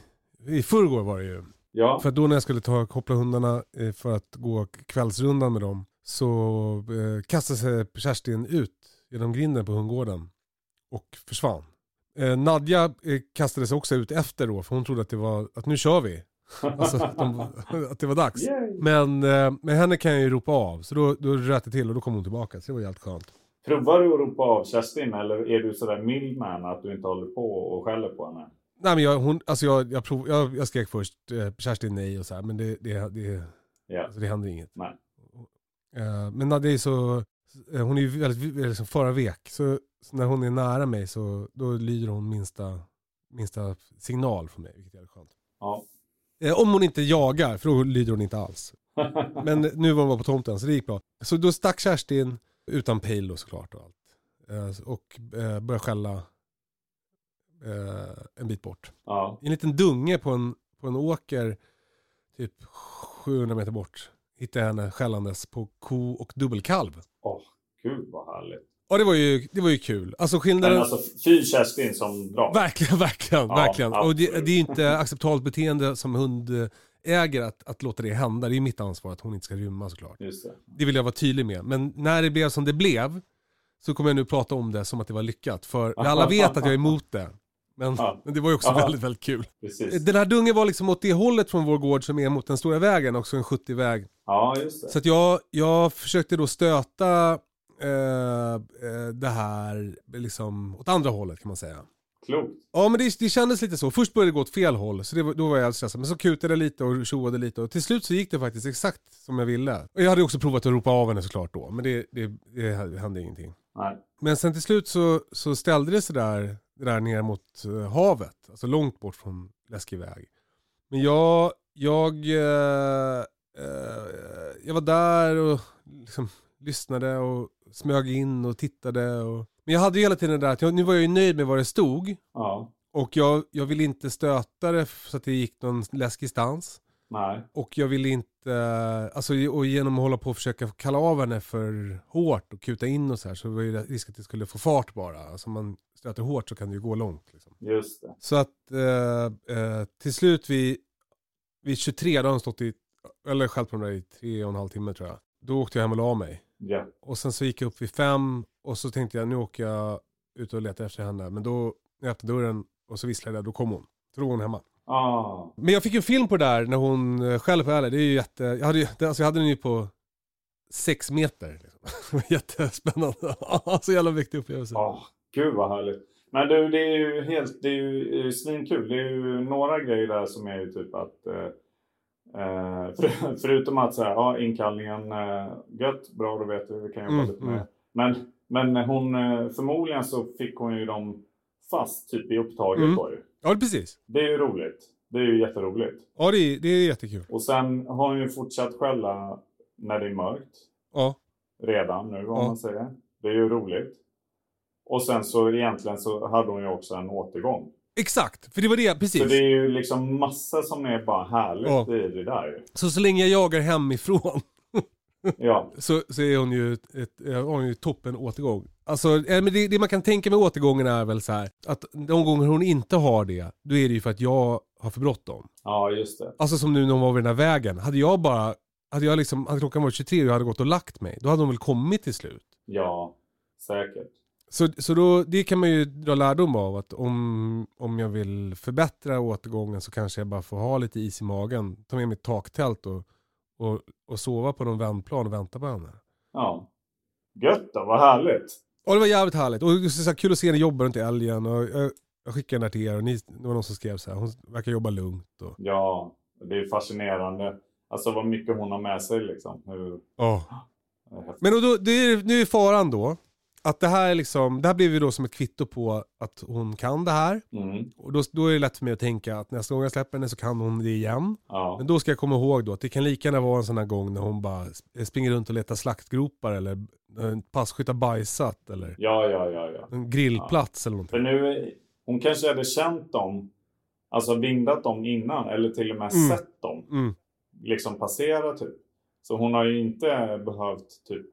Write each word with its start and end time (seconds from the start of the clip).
i 0.47 0.63
förrgår 0.63 1.03
var 1.03 1.19
det 1.19 1.25
ju. 1.25 1.43
Ja, 1.71 1.99
För 1.99 2.11
då 2.11 2.27
när 2.27 2.35
jag 2.35 2.43
skulle 2.43 2.61
ta, 2.61 2.85
koppla 2.85 3.15
hundarna 3.15 3.63
eh, 3.77 3.91
för 3.91 4.15
att 4.15 4.35
gå 4.35 4.67
kvällsrundan 4.85 5.53
med 5.53 5.61
dem 5.61 5.85
så 6.03 6.83
kastade 7.27 7.57
sig 7.57 7.85
Kerstin 7.95 8.45
ut 8.45 8.71
genom 9.11 9.33
grinden 9.33 9.65
på 9.65 9.71
hundgården 9.71 10.29
och 10.91 11.17
försvann. 11.27 11.63
Eh, 12.19 12.37
Nadja 12.37 12.83
eh, 12.83 13.19
kastade 13.35 13.67
sig 13.67 13.75
också 13.77 13.95
ut 13.95 14.11
efter 14.11 14.47
då 14.47 14.63
för 14.63 14.75
hon 14.75 14.85
trodde 14.85 15.01
att 15.01 15.09
det 15.09 15.15
var, 15.15 15.47
att 15.55 15.65
nu 15.65 15.77
kör 15.77 16.01
vi. 16.01 16.23
Alltså 16.61 16.97
att, 16.97 17.17
de, 17.17 17.39
att 17.91 17.99
det 17.99 18.07
var 18.07 18.15
dags. 18.15 18.43
Yay. 18.43 18.73
Men 18.81 19.23
eh, 19.23 19.53
med 19.61 19.75
henne 19.75 19.97
kan 19.97 20.11
jag 20.11 20.21
ju 20.21 20.29
ropa 20.29 20.51
av 20.51 20.81
så 20.81 20.95
då, 20.95 21.13
då 21.19 21.33
röt 21.33 21.63
det 21.63 21.71
till 21.71 21.89
och 21.89 21.95
då 21.95 22.01
kom 22.01 22.13
hon 22.13 22.23
tillbaka 22.23 22.61
så 22.61 22.71
det 22.71 22.73
var 22.73 22.81
jävligt 22.81 22.99
skönt. 23.01 23.33
provar 23.65 23.99
du 24.01 24.13
att 24.13 24.19
ropa 24.19 24.43
av 24.43 24.65
Kerstin 24.65 25.13
eller 25.13 25.51
är 25.51 25.59
du 25.63 25.73
sådär 25.73 26.01
mild 26.01 26.37
med 26.37 26.51
henne 26.51 26.67
att 26.67 26.83
du 26.83 26.95
inte 26.95 27.07
håller 27.07 27.27
på 27.27 27.53
och 27.53 27.85
skäller 27.85 28.09
på 28.09 28.27
henne? 28.27 28.49
Nej 28.83 28.95
men 28.95 29.03
jag, 29.03 29.19
hon, 29.19 29.39
alltså 29.45 29.65
jag, 29.65 29.91
jag, 29.91 30.03
prov, 30.03 30.27
jag, 30.27 30.55
jag 30.55 30.67
skrek 30.67 30.89
först 30.89 31.13
eh, 31.31 31.53
Kerstin 31.57 31.95
nej 31.95 32.19
och 32.19 32.25
så 32.25 32.35
här 32.35 32.41
men 32.41 32.57
det, 32.57 32.77
det, 32.81 33.09
det, 33.13 33.43
Ja, 33.87 34.03
alltså 34.03 34.19
det 34.19 34.27
hände 34.27 34.49
inget. 34.49 34.69
nej. 34.73 34.95
Eh, 35.95 36.31
men 36.31 36.49
Nadja 36.49 36.71
är 36.71 36.77
så, 36.77 37.23
eh, 37.73 37.81
hon 37.87 37.97
är 37.97 38.01
ju 38.01 38.07
väldigt, 38.07 38.55
liksom 38.55 38.85
förvek. 38.85 39.49
Så, 39.49 39.79
så 40.03 40.15
när 40.15 40.25
hon 40.25 40.43
är 40.43 40.49
nära 40.49 40.85
mig 40.85 41.07
så 41.07 41.49
då 41.53 41.71
lyder 41.71 42.07
hon 42.07 42.29
minsta, 42.29 42.79
minsta 43.29 43.75
signal 43.97 44.49
från 44.49 44.63
mig, 44.63 44.73
vilket 44.75 45.01
är 45.01 45.07
skönt. 45.07 45.31
Ja. 45.59 45.83
Eh, 46.39 46.59
om 46.59 46.73
hon 46.73 46.83
inte 46.83 47.01
jagar, 47.01 47.57
för 47.57 47.69
då 47.69 47.83
lyder 47.83 48.11
hon 48.11 48.21
inte 48.21 48.37
alls. 48.37 48.73
Men 49.45 49.61
nu 49.61 49.93
var 49.93 50.01
hon 50.01 50.09
bara 50.09 50.17
på 50.17 50.23
tomten 50.23 50.59
så 50.59 50.65
det 50.65 50.73
gick 50.73 50.85
bra. 50.85 51.01
Så 51.21 51.37
då 51.37 51.51
stack 51.51 51.79
Kerstin, 51.79 52.39
utan 52.65 52.99
pejl 52.99 53.27
då 53.27 53.35
såklart 53.37 53.73
och 53.73 53.81
allt. 53.81 53.95
Eh, 54.49 54.87
och 54.87 55.19
eh, 55.19 55.59
började 55.59 55.79
skälla 55.79 56.23
en 58.35 58.47
bit 58.47 58.61
bort. 58.61 58.91
ja. 59.05 59.39
En 59.41 59.51
liten 59.51 59.75
dunge 59.75 60.17
på 60.17 60.29
en, 60.29 60.55
på 60.79 60.87
en 60.87 60.95
åker, 60.95 61.57
typ 62.37 62.63
700 62.63 63.55
meter 63.55 63.71
bort, 63.71 64.11
hittade 64.37 64.65
jag 64.65 64.73
henne 64.73 64.91
skällandes 64.91 65.45
på 65.45 65.69
ko 65.79 66.11
och 66.11 66.33
dubbelkalv. 66.35 67.01
Åh, 67.21 67.41
gud 67.83 68.09
vad 68.11 68.25
härligt. 68.25 68.72
Ja 68.93 68.97
det 68.97 69.03
var 69.03 69.13
ju, 69.13 69.47
det 69.51 69.61
var 69.61 69.69
ju 69.69 69.77
kul. 69.77 70.15
Alltså 70.17 70.39
skillnaden... 70.39 70.73
Men 70.79 70.81
alltså, 70.81 71.19
fy 71.23 71.43
Kerstin 71.45 71.93
som 71.93 72.31
drar. 72.31 72.53
Verkligen, 72.53 72.97
verkligen, 72.97 73.47
Ja, 73.47 73.55
verkligen. 73.55 73.93
Och 73.93 74.15
det, 74.15 74.31
det 74.31 74.51
är 74.51 74.53
ju 74.53 74.59
inte 74.59 74.97
acceptabelt 74.97 75.43
beteende 75.43 75.95
som 75.95 76.15
hundägare 76.15 77.43
att, 77.43 77.63
att 77.65 77.83
låta 77.83 78.03
det 78.03 78.13
hända. 78.13 78.47
Det 78.47 78.53
är 78.53 78.55
ju 78.55 78.61
mitt 78.61 78.81
ansvar 78.81 79.11
att 79.11 79.21
hon 79.21 79.33
inte 79.33 79.45
ska 79.45 79.55
rymma 79.55 79.89
såklart. 79.89 80.21
Just 80.21 80.43
det. 80.43 80.51
Det 80.65 80.85
vill 80.85 80.95
jag 80.95 81.03
vara 81.03 81.11
tydlig 81.13 81.45
med. 81.45 81.63
Men 81.65 81.93
när 81.95 82.21
det 82.21 82.29
blev 82.29 82.49
som 82.49 82.65
det 82.65 82.73
blev 82.73 83.21
så 83.85 83.93
kommer 83.93 84.09
jag 84.09 84.15
nu 84.15 84.25
prata 84.25 84.55
om 84.55 84.71
det 84.71 84.85
som 84.85 85.01
att 85.01 85.07
det 85.07 85.13
var 85.13 85.23
lyckat. 85.23 85.65
För 85.65 85.87
vi 85.87 85.93
alla 86.07 86.27
vet 86.27 86.49
att 86.49 86.63
jag 86.63 86.67
är 86.67 86.73
emot 86.73 87.11
det. 87.11 87.29
Men, 87.77 87.95
Ja. 87.95 88.21
men 88.25 88.33
det 88.33 88.39
var 88.41 88.49
ju 88.49 88.55
också 88.55 88.69
Aha. 88.69 88.79
väldigt, 88.79 89.01
väldigt 89.01 89.23
kul. 89.23 89.45
Precis. 89.61 90.05
Den 90.05 90.15
här 90.15 90.25
dungen 90.25 90.55
var 90.55 90.65
liksom 90.65 90.89
åt 90.89 91.01
det 91.01 91.13
hållet 91.13 91.51
från 91.51 91.65
vår 91.65 91.77
gård 91.77 92.05
som 92.05 92.19
är 92.19 92.29
mot 92.29 92.47
den 92.47 92.57
stora 92.57 92.79
vägen, 92.79 93.15
också 93.15 93.37
en 93.37 93.43
70-väg. 93.43 94.05
Ja, 94.25 94.55
just 94.59 94.81
det. 94.81 94.89
Så 94.89 94.97
att 94.97 95.05
jag, 95.05 95.39
jag 95.51 95.93
försökte 95.93 96.37
då 96.37 96.47
stöta 96.47 97.39
det 99.13 99.29
här 99.29 99.95
liksom 100.13 100.75
åt 100.75 100.87
andra 100.87 101.09
hållet 101.09 101.39
kan 101.39 101.49
man 101.49 101.57
säga. 101.57 101.77
Klokt. 102.25 102.51
Ja 102.73 102.89
men 102.89 102.99
det, 102.99 103.19
det 103.19 103.29
kändes 103.29 103.61
lite 103.61 103.77
så. 103.77 103.91
Först 103.91 104.13
började 104.13 104.31
det 104.31 104.33
gå 104.33 104.41
åt 104.41 104.49
fel 104.49 104.75
håll, 104.75 105.05
så 105.05 105.15
det, 105.15 105.33
då 105.33 105.49
var 105.49 105.57
jag 105.57 105.63
alldeles 105.63 105.77
stressad. 105.77 105.99
Men 105.99 106.07
så 106.07 106.17
kutade 106.17 106.53
det 106.53 106.57
lite 106.59 106.83
och 106.83 107.05
tjoade 107.05 107.37
lite 107.37 107.61
och 107.61 107.71
till 107.71 107.83
slut 107.83 108.05
så 108.05 108.13
gick 108.13 108.31
det 108.31 108.39
faktiskt 108.39 108.65
exakt 108.65 109.01
som 109.13 109.39
jag 109.39 109.45
ville. 109.45 109.87
Och 109.93 110.01
jag 110.01 110.09
hade 110.09 110.23
också 110.23 110.39
provat 110.39 110.65
att 110.65 110.71
ropa 110.71 110.89
av 110.89 111.07
henne 111.07 111.21
såklart 111.21 111.53
då, 111.53 111.69
men 111.69 111.83
det, 111.83 112.05
det, 112.11 112.31
det 112.55 112.99
hände 112.99 113.21
ingenting. 113.21 113.53
Nej. 113.75 113.97
Men 114.21 114.37
sen 114.37 114.53
till 114.53 114.61
slut 114.61 114.87
så, 114.87 115.21
så 115.31 115.55
ställde 115.55 115.91
det 115.91 116.01
sig 116.01 116.13
där, 116.13 116.57
där 116.79 116.99
ner 116.99 117.21
mot 117.21 117.65
eh, 117.65 117.91
havet, 117.91 118.49
alltså 118.49 118.67
långt 118.67 118.99
bort 118.99 119.15
från 119.15 119.49
läskig 119.69 119.99
väg. 119.99 120.27
Men 120.89 121.01
jag, 121.01 121.51
jag, 121.73 122.25
eh, 122.25 123.19
eh, 123.57 124.53
jag 124.63 124.73
var 124.73 124.81
där 124.81 125.35
och 125.35 125.59
liksom 125.99 126.29
lyssnade 126.59 127.17
och 127.17 127.49
smög 127.73 128.09
in 128.09 128.45
och 128.45 128.57
tittade. 128.57 129.21
Och... 129.21 129.45
Men 129.65 129.73
jag 129.73 129.81
hade 129.81 129.99
ju 129.99 130.05
hela 130.05 130.15
tiden 130.15 130.39
det 130.39 130.47
där 130.47 130.53
att 130.53 130.61
jag, 130.61 130.73
nu 130.73 130.83
var 130.83 130.93
jag 130.93 131.01
ju 131.01 131.07
nöjd 131.07 131.35
med 131.35 131.47
vad 131.47 131.57
det 131.57 131.65
stod. 131.65 132.15
Ja. 132.33 132.71
Och 132.93 133.17
jag, 133.17 133.43
jag 133.51 133.65
ville 133.65 133.83
inte 133.83 134.09
stöta 134.09 134.71
det 134.71 134.85
så 134.85 135.17
att 135.17 135.23
det 135.23 135.31
gick 135.31 135.61
någon 135.61 135.83
läskig 135.91 136.29
stans. 136.29 136.81
Nej. 137.09 137.41
Och 137.53 137.77
jag 137.77 137.87
ville 137.87 138.09
inte, 138.09 139.11
alltså 139.13 139.33
och 139.33 139.65
genom 139.65 139.93
att 139.93 140.01
hålla 140.01 140.17
på 140.17 140.29
och 140.29 140.35
försöka 140.35 140.67
kalla 140.67 140.97
av 140.97 141.19
henne 141.19 141.41
för 141.41 141.99
hårt 142.07 142.53
och 142.53 142.61
kuta 142.61 142.87
in 142.87 143.11
och 143.11 143.19
så 143.19 143.27
här 143.27 143.35
så 143.35 143.49
var 143.49 143.61
ju 143.61 143.77
risk 143.77 144.09
att 144.09 144.15
det 144.15 144.23
skulle 144.23 144.45
få 144.45 144.57
fart 144.57 144.93
bara. 144.93 145.19
Alltså 145.19 145.47
om 145.47 145.53
man 145.53 145.77
stöter 145.95 146.23
hårt 146.23 146.49
så 146.49 146.55
kan 146.55 146.69
det 146.69 146.73
ju 146.73 146.81
gå 146.81 146.95
långt. 146.95 147.29
Liksom. 147.33 147.53
Just 147.59 148.01
det. 148.01 148.15
Så 148.19 148.35
att 148.35 148.71
eh, 148.71 149.57
eh, 149.57 149.85
till 150.01 150.13
slut 150.13 150.49
vid, 150.49 150.77
vid 151.63 151.77
23, 151.77 152.21
då 152.21 152.27
har 152.27 152.31
hon 152.31 152.39
stått 152.39 152.61
i, 152.61 152.73
eller 153.27 153.47
skällt 153.47 153.69
på 153.69 153.75
den 153.75 153.85
där 153.85 153.91
i 153.91 154.01
tre 154.01 154.43
och 154.43 154.49
en 154.49 154.55
halv 154.55 154.69
timme 154.69 154.93
tror 154.93 155.09
jag. 155.09 155.19
Då 155.41 155.61
åkte 155.61 155.77
jag 155.77 155.83
hem 155.83 155.91
och 155.91 155.97
la 155.97 156.13
mig. 156.13 156.43
Ja. 156.67 156.85
Och 157.01 157.17
sen 157.17 157.31
så 157.31 157.45
gick 157.45 157.61
jag 157.61 157.67
upp 157.67 157.81
vid 157.81 157.91
fem 157.91 158.45
och 158.63 158.77
så 158.77 158.91
tänkte 158.91 159.17
jag 159.17 159.27
nu 159.27 159.35
åker 159.35 159.63
jag 159.63 159.99
ut 160.39 160.53
och 160.53 160.61
letar 160.61 160.85
efter 160.85 161.03
henne. 161.03 161.29
Men 161.29 161.43
då, 161.43 161.73
när 162.01 162.07
jag 162.07 162.11
öppnade 162.11 162.33
dörren 162.33 162.63
och 162.87 162.99
så 162.99 163.07
visslade 163.07 163.37
jag, 163.37 163.45
då 163.45 163.51
kom 163.51 163.69
hon. 163.69 163.85
Då 164.15 164.21
var 164.21 164.29
hon 164.29 164.41
hemma. 164.41 164.61
Ah. 164.85 165.45
Men 165.55 165.73
jag 165.73 165.83
fick 165.83 165.95
en 165.95 166.01
film 166.01 166.27
på 166.27 166.37
det 166.37 166.45
där 166.45 166.65
när 166.65 166.77
hon 166.77 167.31
eh, 167.31 167.39
skäller 167.39 167.63
på. 167.63 167.69
Det 167.71 167.97
är 167.97 168.01
ju 168.01 168.13
jätte, 168.13 168.43
jag 168.43 168.65
hade, 168.65 168.79
alltså 168.79 169.23
jag 169.23 169.25
hade 169.25 169.39
den 169.39 169.47
ju 169.47 169.55
på 169.55 169.87
sex 170.71 171.11
meter. 171.11 171.59
Liksom. 171.63 171.79
Det 172.11 172.17
var 172.17 172.23
jättespännande. 172.29 173.35
så 173.81 173.91
jävla 173.91 174.11
viktig 174.11 174.37
upplevelse. 174.37 174.75
Ah, 174.75 175.03
gud 175.33 175.53
vad 175.53 175.69
härligt. 175.69 176.01
Men 176.31 176.47
du, 176.47 176.69
det 176.69 176.79
är 176.79 176.97
ju 176.97 177.21
helt, 177.21 177.61
det 177.61 177.67
är 177.67 178.23
ju 178.23 178.31
svinkul. 178.31 178.89
Det 178.89 178.95
är 178.95 179.09
ju 179.09 179.41
några 179.41 179.79
grejer 179.79 180.07
där 180.07 180.25
som 180.25 180.47
är 180.47 180.59
ju 180.59 180.71
typ 180.71 180.95
att 180.95 181.27
eh, 181.27 181.47
för, 182.95 183.35
förutom 183.41 183.77
att 183.77 183.97
här, 183.97 184.09
ja, 184.11 184.37
inkallningen, 184.39 185.11
eh, 185.11 185.47
gött, 185.79 186.09
bra 186.11 186.37
då 186.37 186.45
vet 186.45 186.71
vi, 186.71 186.79
vi 186.87 186.93
kan 186.93 187.03
jobba 187.03 187.15
Mm, 187.15 187.27
lite 187.27 187.45
med. 187.45 187.53
mm. 187.53 187.65
Men, 188.47 188.73
men 188.73 188.89
hon, 188.89 189.15
eh, 189.15 189.49
förmodligen 189.49 190.03
så 190.03 190.25
fick 190.37 190.55
hon 190.57 190.77
ju 190.77 190.85
dem 190.85 191.23
fast 191.71 192.09
typ 192.09 192.31
i 192.31 192.37
upptaget 192.37 192.83
Mm. 192.83 192.95
då 192.95 193.11
ju. 193.11 193.17
Ja, 193.43 193.55
precis. 193.59 193.99
Det 194.05 194.19
är 194.19 194.29
ju 194.29 194.37
roligt. 194.37 194.89
Det 195.09 195.17
är 195.19 195.23
ju 195.23 195.39
jätteroligt. 195.39 196.03
Ja, 196.17 196.31
det 196.31 196.37
är, 196.37 196.59
det 196.59 196.67
är 196.67 196.87
jättekul. 196.87 197.23
Och 197.29 197.43
sen 197.43 197.87
har 197.87 198.07
hon 198.09 198.19
ju 198.19 198.29
fortsatt 198.29 198.73
skälla 198.75 199.39
när 199.75 199.99
det 199.99 200.05
är 200.05 200.13
mörkt. 200.13 200.57
Ja. 200.93 201.15
redan 201.63 202.11
nu 202.11 202.17
om 202.17 202.25
Ja. 202.25 202.47
man 202.47 202.57
säger. 202.57 202.87
Det 203.21 203.27
är 203.27 203.33
ju 203.33 203.49
roligt. 203.49 203.93
Och 204.85 205.03
sen 205.03 205.23
så 205.23 205.49
egentligen 205.49 205.97
så 205.97 206.27
hade 206.27 206.51
hon 206.51 206.61
ju 206.61 206.67
också 206.67 206.95
en 206.95 207.09
återgång. 207.09 207.71
Exakt, 207.99 208.53
för 208.53 208.61
det 208.61 208.67
var 208.67 208.77
det, 208.77 208.99
precis. 208.99 209.21
Så 209.21 209.27
det 209.27 209.37
är 209.37 209.49
ju 209.49 209.67
liksom 209.67 210.19
massa 210.19 210.61
som 210.61 210.85
är 210.85 211.03
bara 211.05 211.23
härligt 211.27 211.67
Ja. 211.67 211.95
i 211.95 212.07
det 212.07 212.23
där 212.23 212.47
ju. 212.47 212.65
Så 212.73 212.89
så 212.89 212.99
länge 212.99 213.25
jag 213.25 213.29
jagar 213.41 213.59
hemifrån 213.59 214.41
Ja, 215.37 215.71
så, 215.77 216.01
så 216.09 216.21
är 216.21 216.37
hon 216.37 216.51
ju, 216.51 216.73
ett, 216.73 216.95
ett, 216.95 217.13
har 217.25 217.41
hon 217.43 217.67
ju 217.67 217.73
toppen 217.73 218.15
återgång. 218.15 218.67
Alltså, 218.85 219.09
eh, 219.27 219.43
det, 219.43 219.67
det 219.67 219.79
man 219.79 219.89
kan 219.89 220.01
tänka 220.01 220.29
med 220.29 220.39
återgången 220.39 220.87
är 220.87 221.05
väl 221.05 221.21
så 221.21 221.31
här 221.31 221.49
att 221.67 221.85
de 221.91 222.25
gånger 222.25 222.47
hon 222.47 222.61
inte 222.63 222.95
har 222.95 223.25
det, 223.25 223.51
då 223.63 223.75
är 223.77 223.87
det 223.87 223.93
ju 223.93 224.01
för 224.01 224.09
att 224.09 224.19
jag 224.19 224.59
har 224.79 224.89
för 224.89 224.99
bråttom. 224.99 225.47
ja 225.63 225.91
just 225.91 226.19
det. 226.19 226.33
Alltså 226.37 226.57
som 226.57 226.73
nu 226.73 226.85
när 226.85 226.91
hon 226.91 227.01
var 227.01 227.13
vid 227.13 227.23
den 227.23 227.37
här 227.37 227.45
vägen. 227.45 227.77
Hade 227.77 227.97
jag 227.97 228.19
bara, 228.19 228.55
hade 228.91 229.05
jag 229.05 229.17
liksom, 229.17 229.47
hade 229.47 229.59
klockan 229.59 229.81
varit 229.83 229.93
23 229.95 230.21
och 230.21 230.27
jag 230.27 230.33
hade 230.33 230.45
gått 230.45 230.59
och 230.59 230.65
lagt 230.65 231.01
mig, 231.01 231.17
då 231.21 231.29
hade 231.29 231.41
hon 231.41 231.49
väl 231.49 231.57
kommit 231.57 232.03
till 232.03 232.13
slut. 232.13 232.43
Ja, 232.65 233.15
säkert. 233.61 234.07
Så, 234.53 234.67
så 234.77 234.93
då, 234.93 235.23
det 235.23 235.43
kan 235.43 235.59
man 235.59 235.69
ju 235.69 235.85
dra 235.85 236.15
lärdom 236.15 236.55
av 236.55 236.75
att 236.75 236.93
om, 236.93 237.67
om 237.77 237.99
jag 237.99 238.09
vill 238.09 238.55
förbättra 238.55 239.19
återgången 239.19 239.81
så 239.81 239.91
kanske 239.91 240.21
jag 240.21 240.27
bara 240.27 240.41
får 240.41 240.57
ha 240.57 240.77
lite 240.77 240.99
is 240.99 241.21
i 241.21 241.23
magen. 241.23 241.85
Ta 241.87 241.95
med 241.95 242.07
mitt 242.07 242.23
taktält 242.23 242.85
och, 242.85 243.03
och, 243.59 243.79
och 244.07 244.19
sova 244.19 244.53
på 244.53 244.63
någon 244.63 244.77
vändplan 244.77 245.25
och 245.25 245.33
vänta 245.33 245.59
på 245.59 245.65
henne. 245.65 245.89
Ja. 246.33 246.71
Gött 247.41 247.73
då, 247.73 247.85
vad 247.85 247.99
härligt. 247.99 248.45
Ja 248.85 248.93
det 248.93 248.99
var 248.99 249.07
jävligt 249.07 249.35
härligt. 249.35 249.63
Och 249.63 249.69
det 249.69 249.89
så 249.89 250.09
här, 250.09 250.15
kul 250.15 250.31
att 250.31 250.39
se 250.39 250.47
henne 250.47 250.59
jobba 250.59 250.85
runt 250.85 250.95
älgen. 250.95 251.45
Och 251.45 251.63
jag, 251.63 251.91
jag 252.25 252.33
skickade 252.33 252.57
den 252.57 252.61
där 252.61 252.69
till 252.69 252.81
er 252.81 252.95
och 252.95 253.03
ni, 253.03 253.13
det 253.15 253.47
var 253.47 253.53
någon 253.53 253.63
som 253.63 253.75
skrev 253.75 253.97
så 253.97 254.11
här, 254.11 254.17
hon 254.17 254.29
verkar 254.47 254.71
jobba 254.71 254.89
lugnt. 254.89 255.41
Och, 255.41 255.55
Ja, 255.57 256.15
det 256.49 256.55
är 256.55 256.69
fascinerande. 256.69 257.57
Alltså 257.89 258.11
vad 258.11 258.25
mycket 258.25 258.57
hon 258.57 258.71
har 258.71 258.81
med 258.81 259.01
sig 259.01 259.19
liksom. 259.19 259.61
Hur... 259.65 259.99
ja. 260.17 260.43
Men 261.39 261.61
då, 261.61 261.77
det 261.77 261.91
är, 261.91 262.23
nu 262.23 262.41
är 262.41 262.45
faran 262.45 262.91
då, 262.91 263.17
att 263.63 263.79
det 263.79 263.87
här, 263.87 264.11
är 264.11 264.15
liksom, 264.15 264.61
det 264.61 264.67
här 264.67 264.75
blir 264.75 264.89
ju 264.89 264.99
då 264.99 265.11
som 265.11 265.25
ett 265.25 265.33
kvitto 265.33 265.65
på 265.65 266.03
att 266.19 266.43
hon 266.47 266.75
kan 266.75 267.05
det 267.05 267.11
här. 267.11 267.41
Mm. 267.53 267.91
Och 267.97 268.11
då, 268.13 268.21
då 268.31 268.47
är 268.47 268.53
det 268.53 268.59
lätt 268.59 268.77
för 268.77 268.85
mig 268.85 268.93
att 268.93 268.99
tänka 268.99 269.37
att 269.37 269.51
nästa 269.51 269.73
gång 269.75 269.81
jag 269.83 269.91
släpper 269.91 270.17
henne 270.17 270.29
så 270.29 270.35
kan 270.35 270.59
hon 270.61 270.83
det 270.83 270.89
igen. 270.89 271.37
Ja. 271.49 271.75
Men 271.77 271.87
då 271.87 271.99
ska 271.99 272.11
jag 272.11 272.17
komma 272.17 272.35
ihåg 272.35 272.65
då 272.65 272.73
att 272.73 272.81
det 272.81 272.89
kan 272.89 273.03
lika 273.03 273.27
gärna 273.27 273.41
vara 273.41 273.57
en 273.57 273.63
sån 273.63 273.77
här 273.77 273.85
gång 273.85 274.13
när 274.13 274.21
hon 274.21 274.41
bara 274.41 274.63
sp- 274.65 275.05
springer 275.05 275.31
runt 275.31 275.49
och 275.49 275.55
letar 275.55 275.75
slaktgropar 275.75 276.51
eller 276.53 276.77
en 277.19 277.41
passkytt 277.41 277.87
har 277.87 277.93
bajsat 277.95 278.69
eller 278.69 278.95
ja, 278.97 279.29
ja, 279.29 279.49
ja, 279.49 279.69
ja. 279.71 279.87
en 279.91 280.09
grillplats 280.09 280.87
eller 280.87 280.97
För 281.03 281.19
någonting. 281.19 281.23
nu, 281.23 281.73
hon 282.05 282.19
kanske 282.19 282.47
hade 282.47 282.63
känt 282.65 283.11
dem, 283.11 283.49
alltså 284.11 284.35
vindat 284.35 284.83
dem 284.83 285.05
innan 285.05 285.49
eller 285.49 285.69
till 285.69 285.91
och 285.91 285.97
med 285.97 286.11
Mm. 286.13 286.29
sett 286.37 286.61
dem 286.61 286.85
Mm. 286.91 287.15
liksom 287.61 287.99
passera 287.99 288.53
typ. 288.53 288.73
Så 289.21 289.37
hon 289.37 289.53
har 289.53 289.65
ju 289.65 289.79
inte 289.79 290.41
behövt 290.45 291.05
typ, 291.07 291.25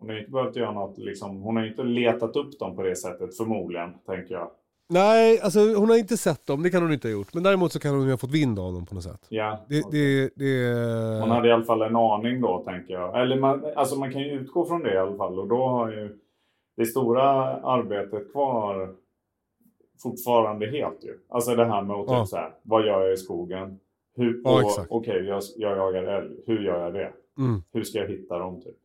hon 0.00 0.08
har 0.08 0.14
ju 0.14 0.20
inte 0.20 0.32
behövt 0.32 0.56
göra 0.56 0.72
något 0.72 0.98
liksom, 0.98 1.42
hon 1.42 1.56
har 1.56 1.62
ju 1.62 1.70
inte 1.70 1.82
letat 1.82 2.36
upp 2.36 2.58
dem 2.58 2.76
på 2.76 2.82
det 2.82 2.96
sättet 2.96 3.36
förmodligen, 3.36 3.90
tänker 4.06 4.34
jag. 4.34 4.50
Nej, 4.90 5.40
alltså 5.40 5.60
hon 5.60 5.88
har 5.88 5.96
inte 5.96 6.16
sett 6.16 6.46
dem, 6.46 6.62
det 6.62 6.70
kan 6.70 6.82
hon 6.82 6.92
inte 6.92 7.08
ha 7.08 7.12
gjort. 7.12 7.34
Men 7.34 7.42
däremot 7.42 7.72
så 7.72 7.78
kan 7.80 7.94
hon 7.94 8.04
ju 8.04 8.10
ha 8.10 8.18
fått 8.18 8.30
vind 8.34 8.58
av 8.58 8.72
dem 8.72 8.86
på 8.86 8.94
något 8.94 9.04
sätt. 9.04 9.26
Ja. 9.28 9.58
Det, 9.68 9.84
det, 9.90 10.30
det... 10.36 11.20
Hon 11.20 11.30
hade 11.30 11.48
i 11.48 11.52
alla 11.52 11.64
fall 11.64 11.82
en 11.82 11.96
aning 11.96 12.40
då, 12.40 12.58
tänker 12.66 12.94
jag. 12.94 13.20
Eller 13.22 13.40
man, 13.40 13.64
alltså 13.76 13.96
man 13.98 14.12
kan 14.12 14.20
ju 14.22 14.30
utgå 14.30 14.64
från 14.64 14.82
det 14.82 14.94
i 14.94 14.98
alla 14.98 15.16
fall. 15.16 15.38
Och 15.38 15.48
då 15.48 15.66
har 15.66 15.90
ju 15.90 16.18
det 16.76 16.86
stora 16.86 17.24
arbetet 17.62 18.32
kvar 18.32 18.94
fortfarande 20.02 20.66
helt 20.66 21.04
ju. 21.04 21.18
Alltså 21.28 21.54
det 21.54 21.64
här 21.64 21.82
med 21.82 21.96
att 21.96 22.06
typ 22.06 22.12
Ja. 22.16 22.26
så 22.26 22.36
här, 22.36 22.50
vad 22.62 22.86
gör 22.86 23.02
jag 23.04 23.12
i 23.12 23.16
skogen? 23.16 23.78
Hur, 24.16 24.40
Ja. 24.44 24.86
Okej, 24.88 25.24
jag, 25.24 25.42
jag 25.56 25.76
jagar 25.76 26.02
älg. 26.02 26.36
Hur 26.46 26.62
gör 26.62 26.84
jag 26.84 26.94
det? 26.94 27.12
Mm, 27.38 27.62
Hur 27.72 27.82
ska 27.82 27.98
jag 27.98 28.08
hitta 28.08 28.38
dem 28.38 28.60
typ? 28.62 28.76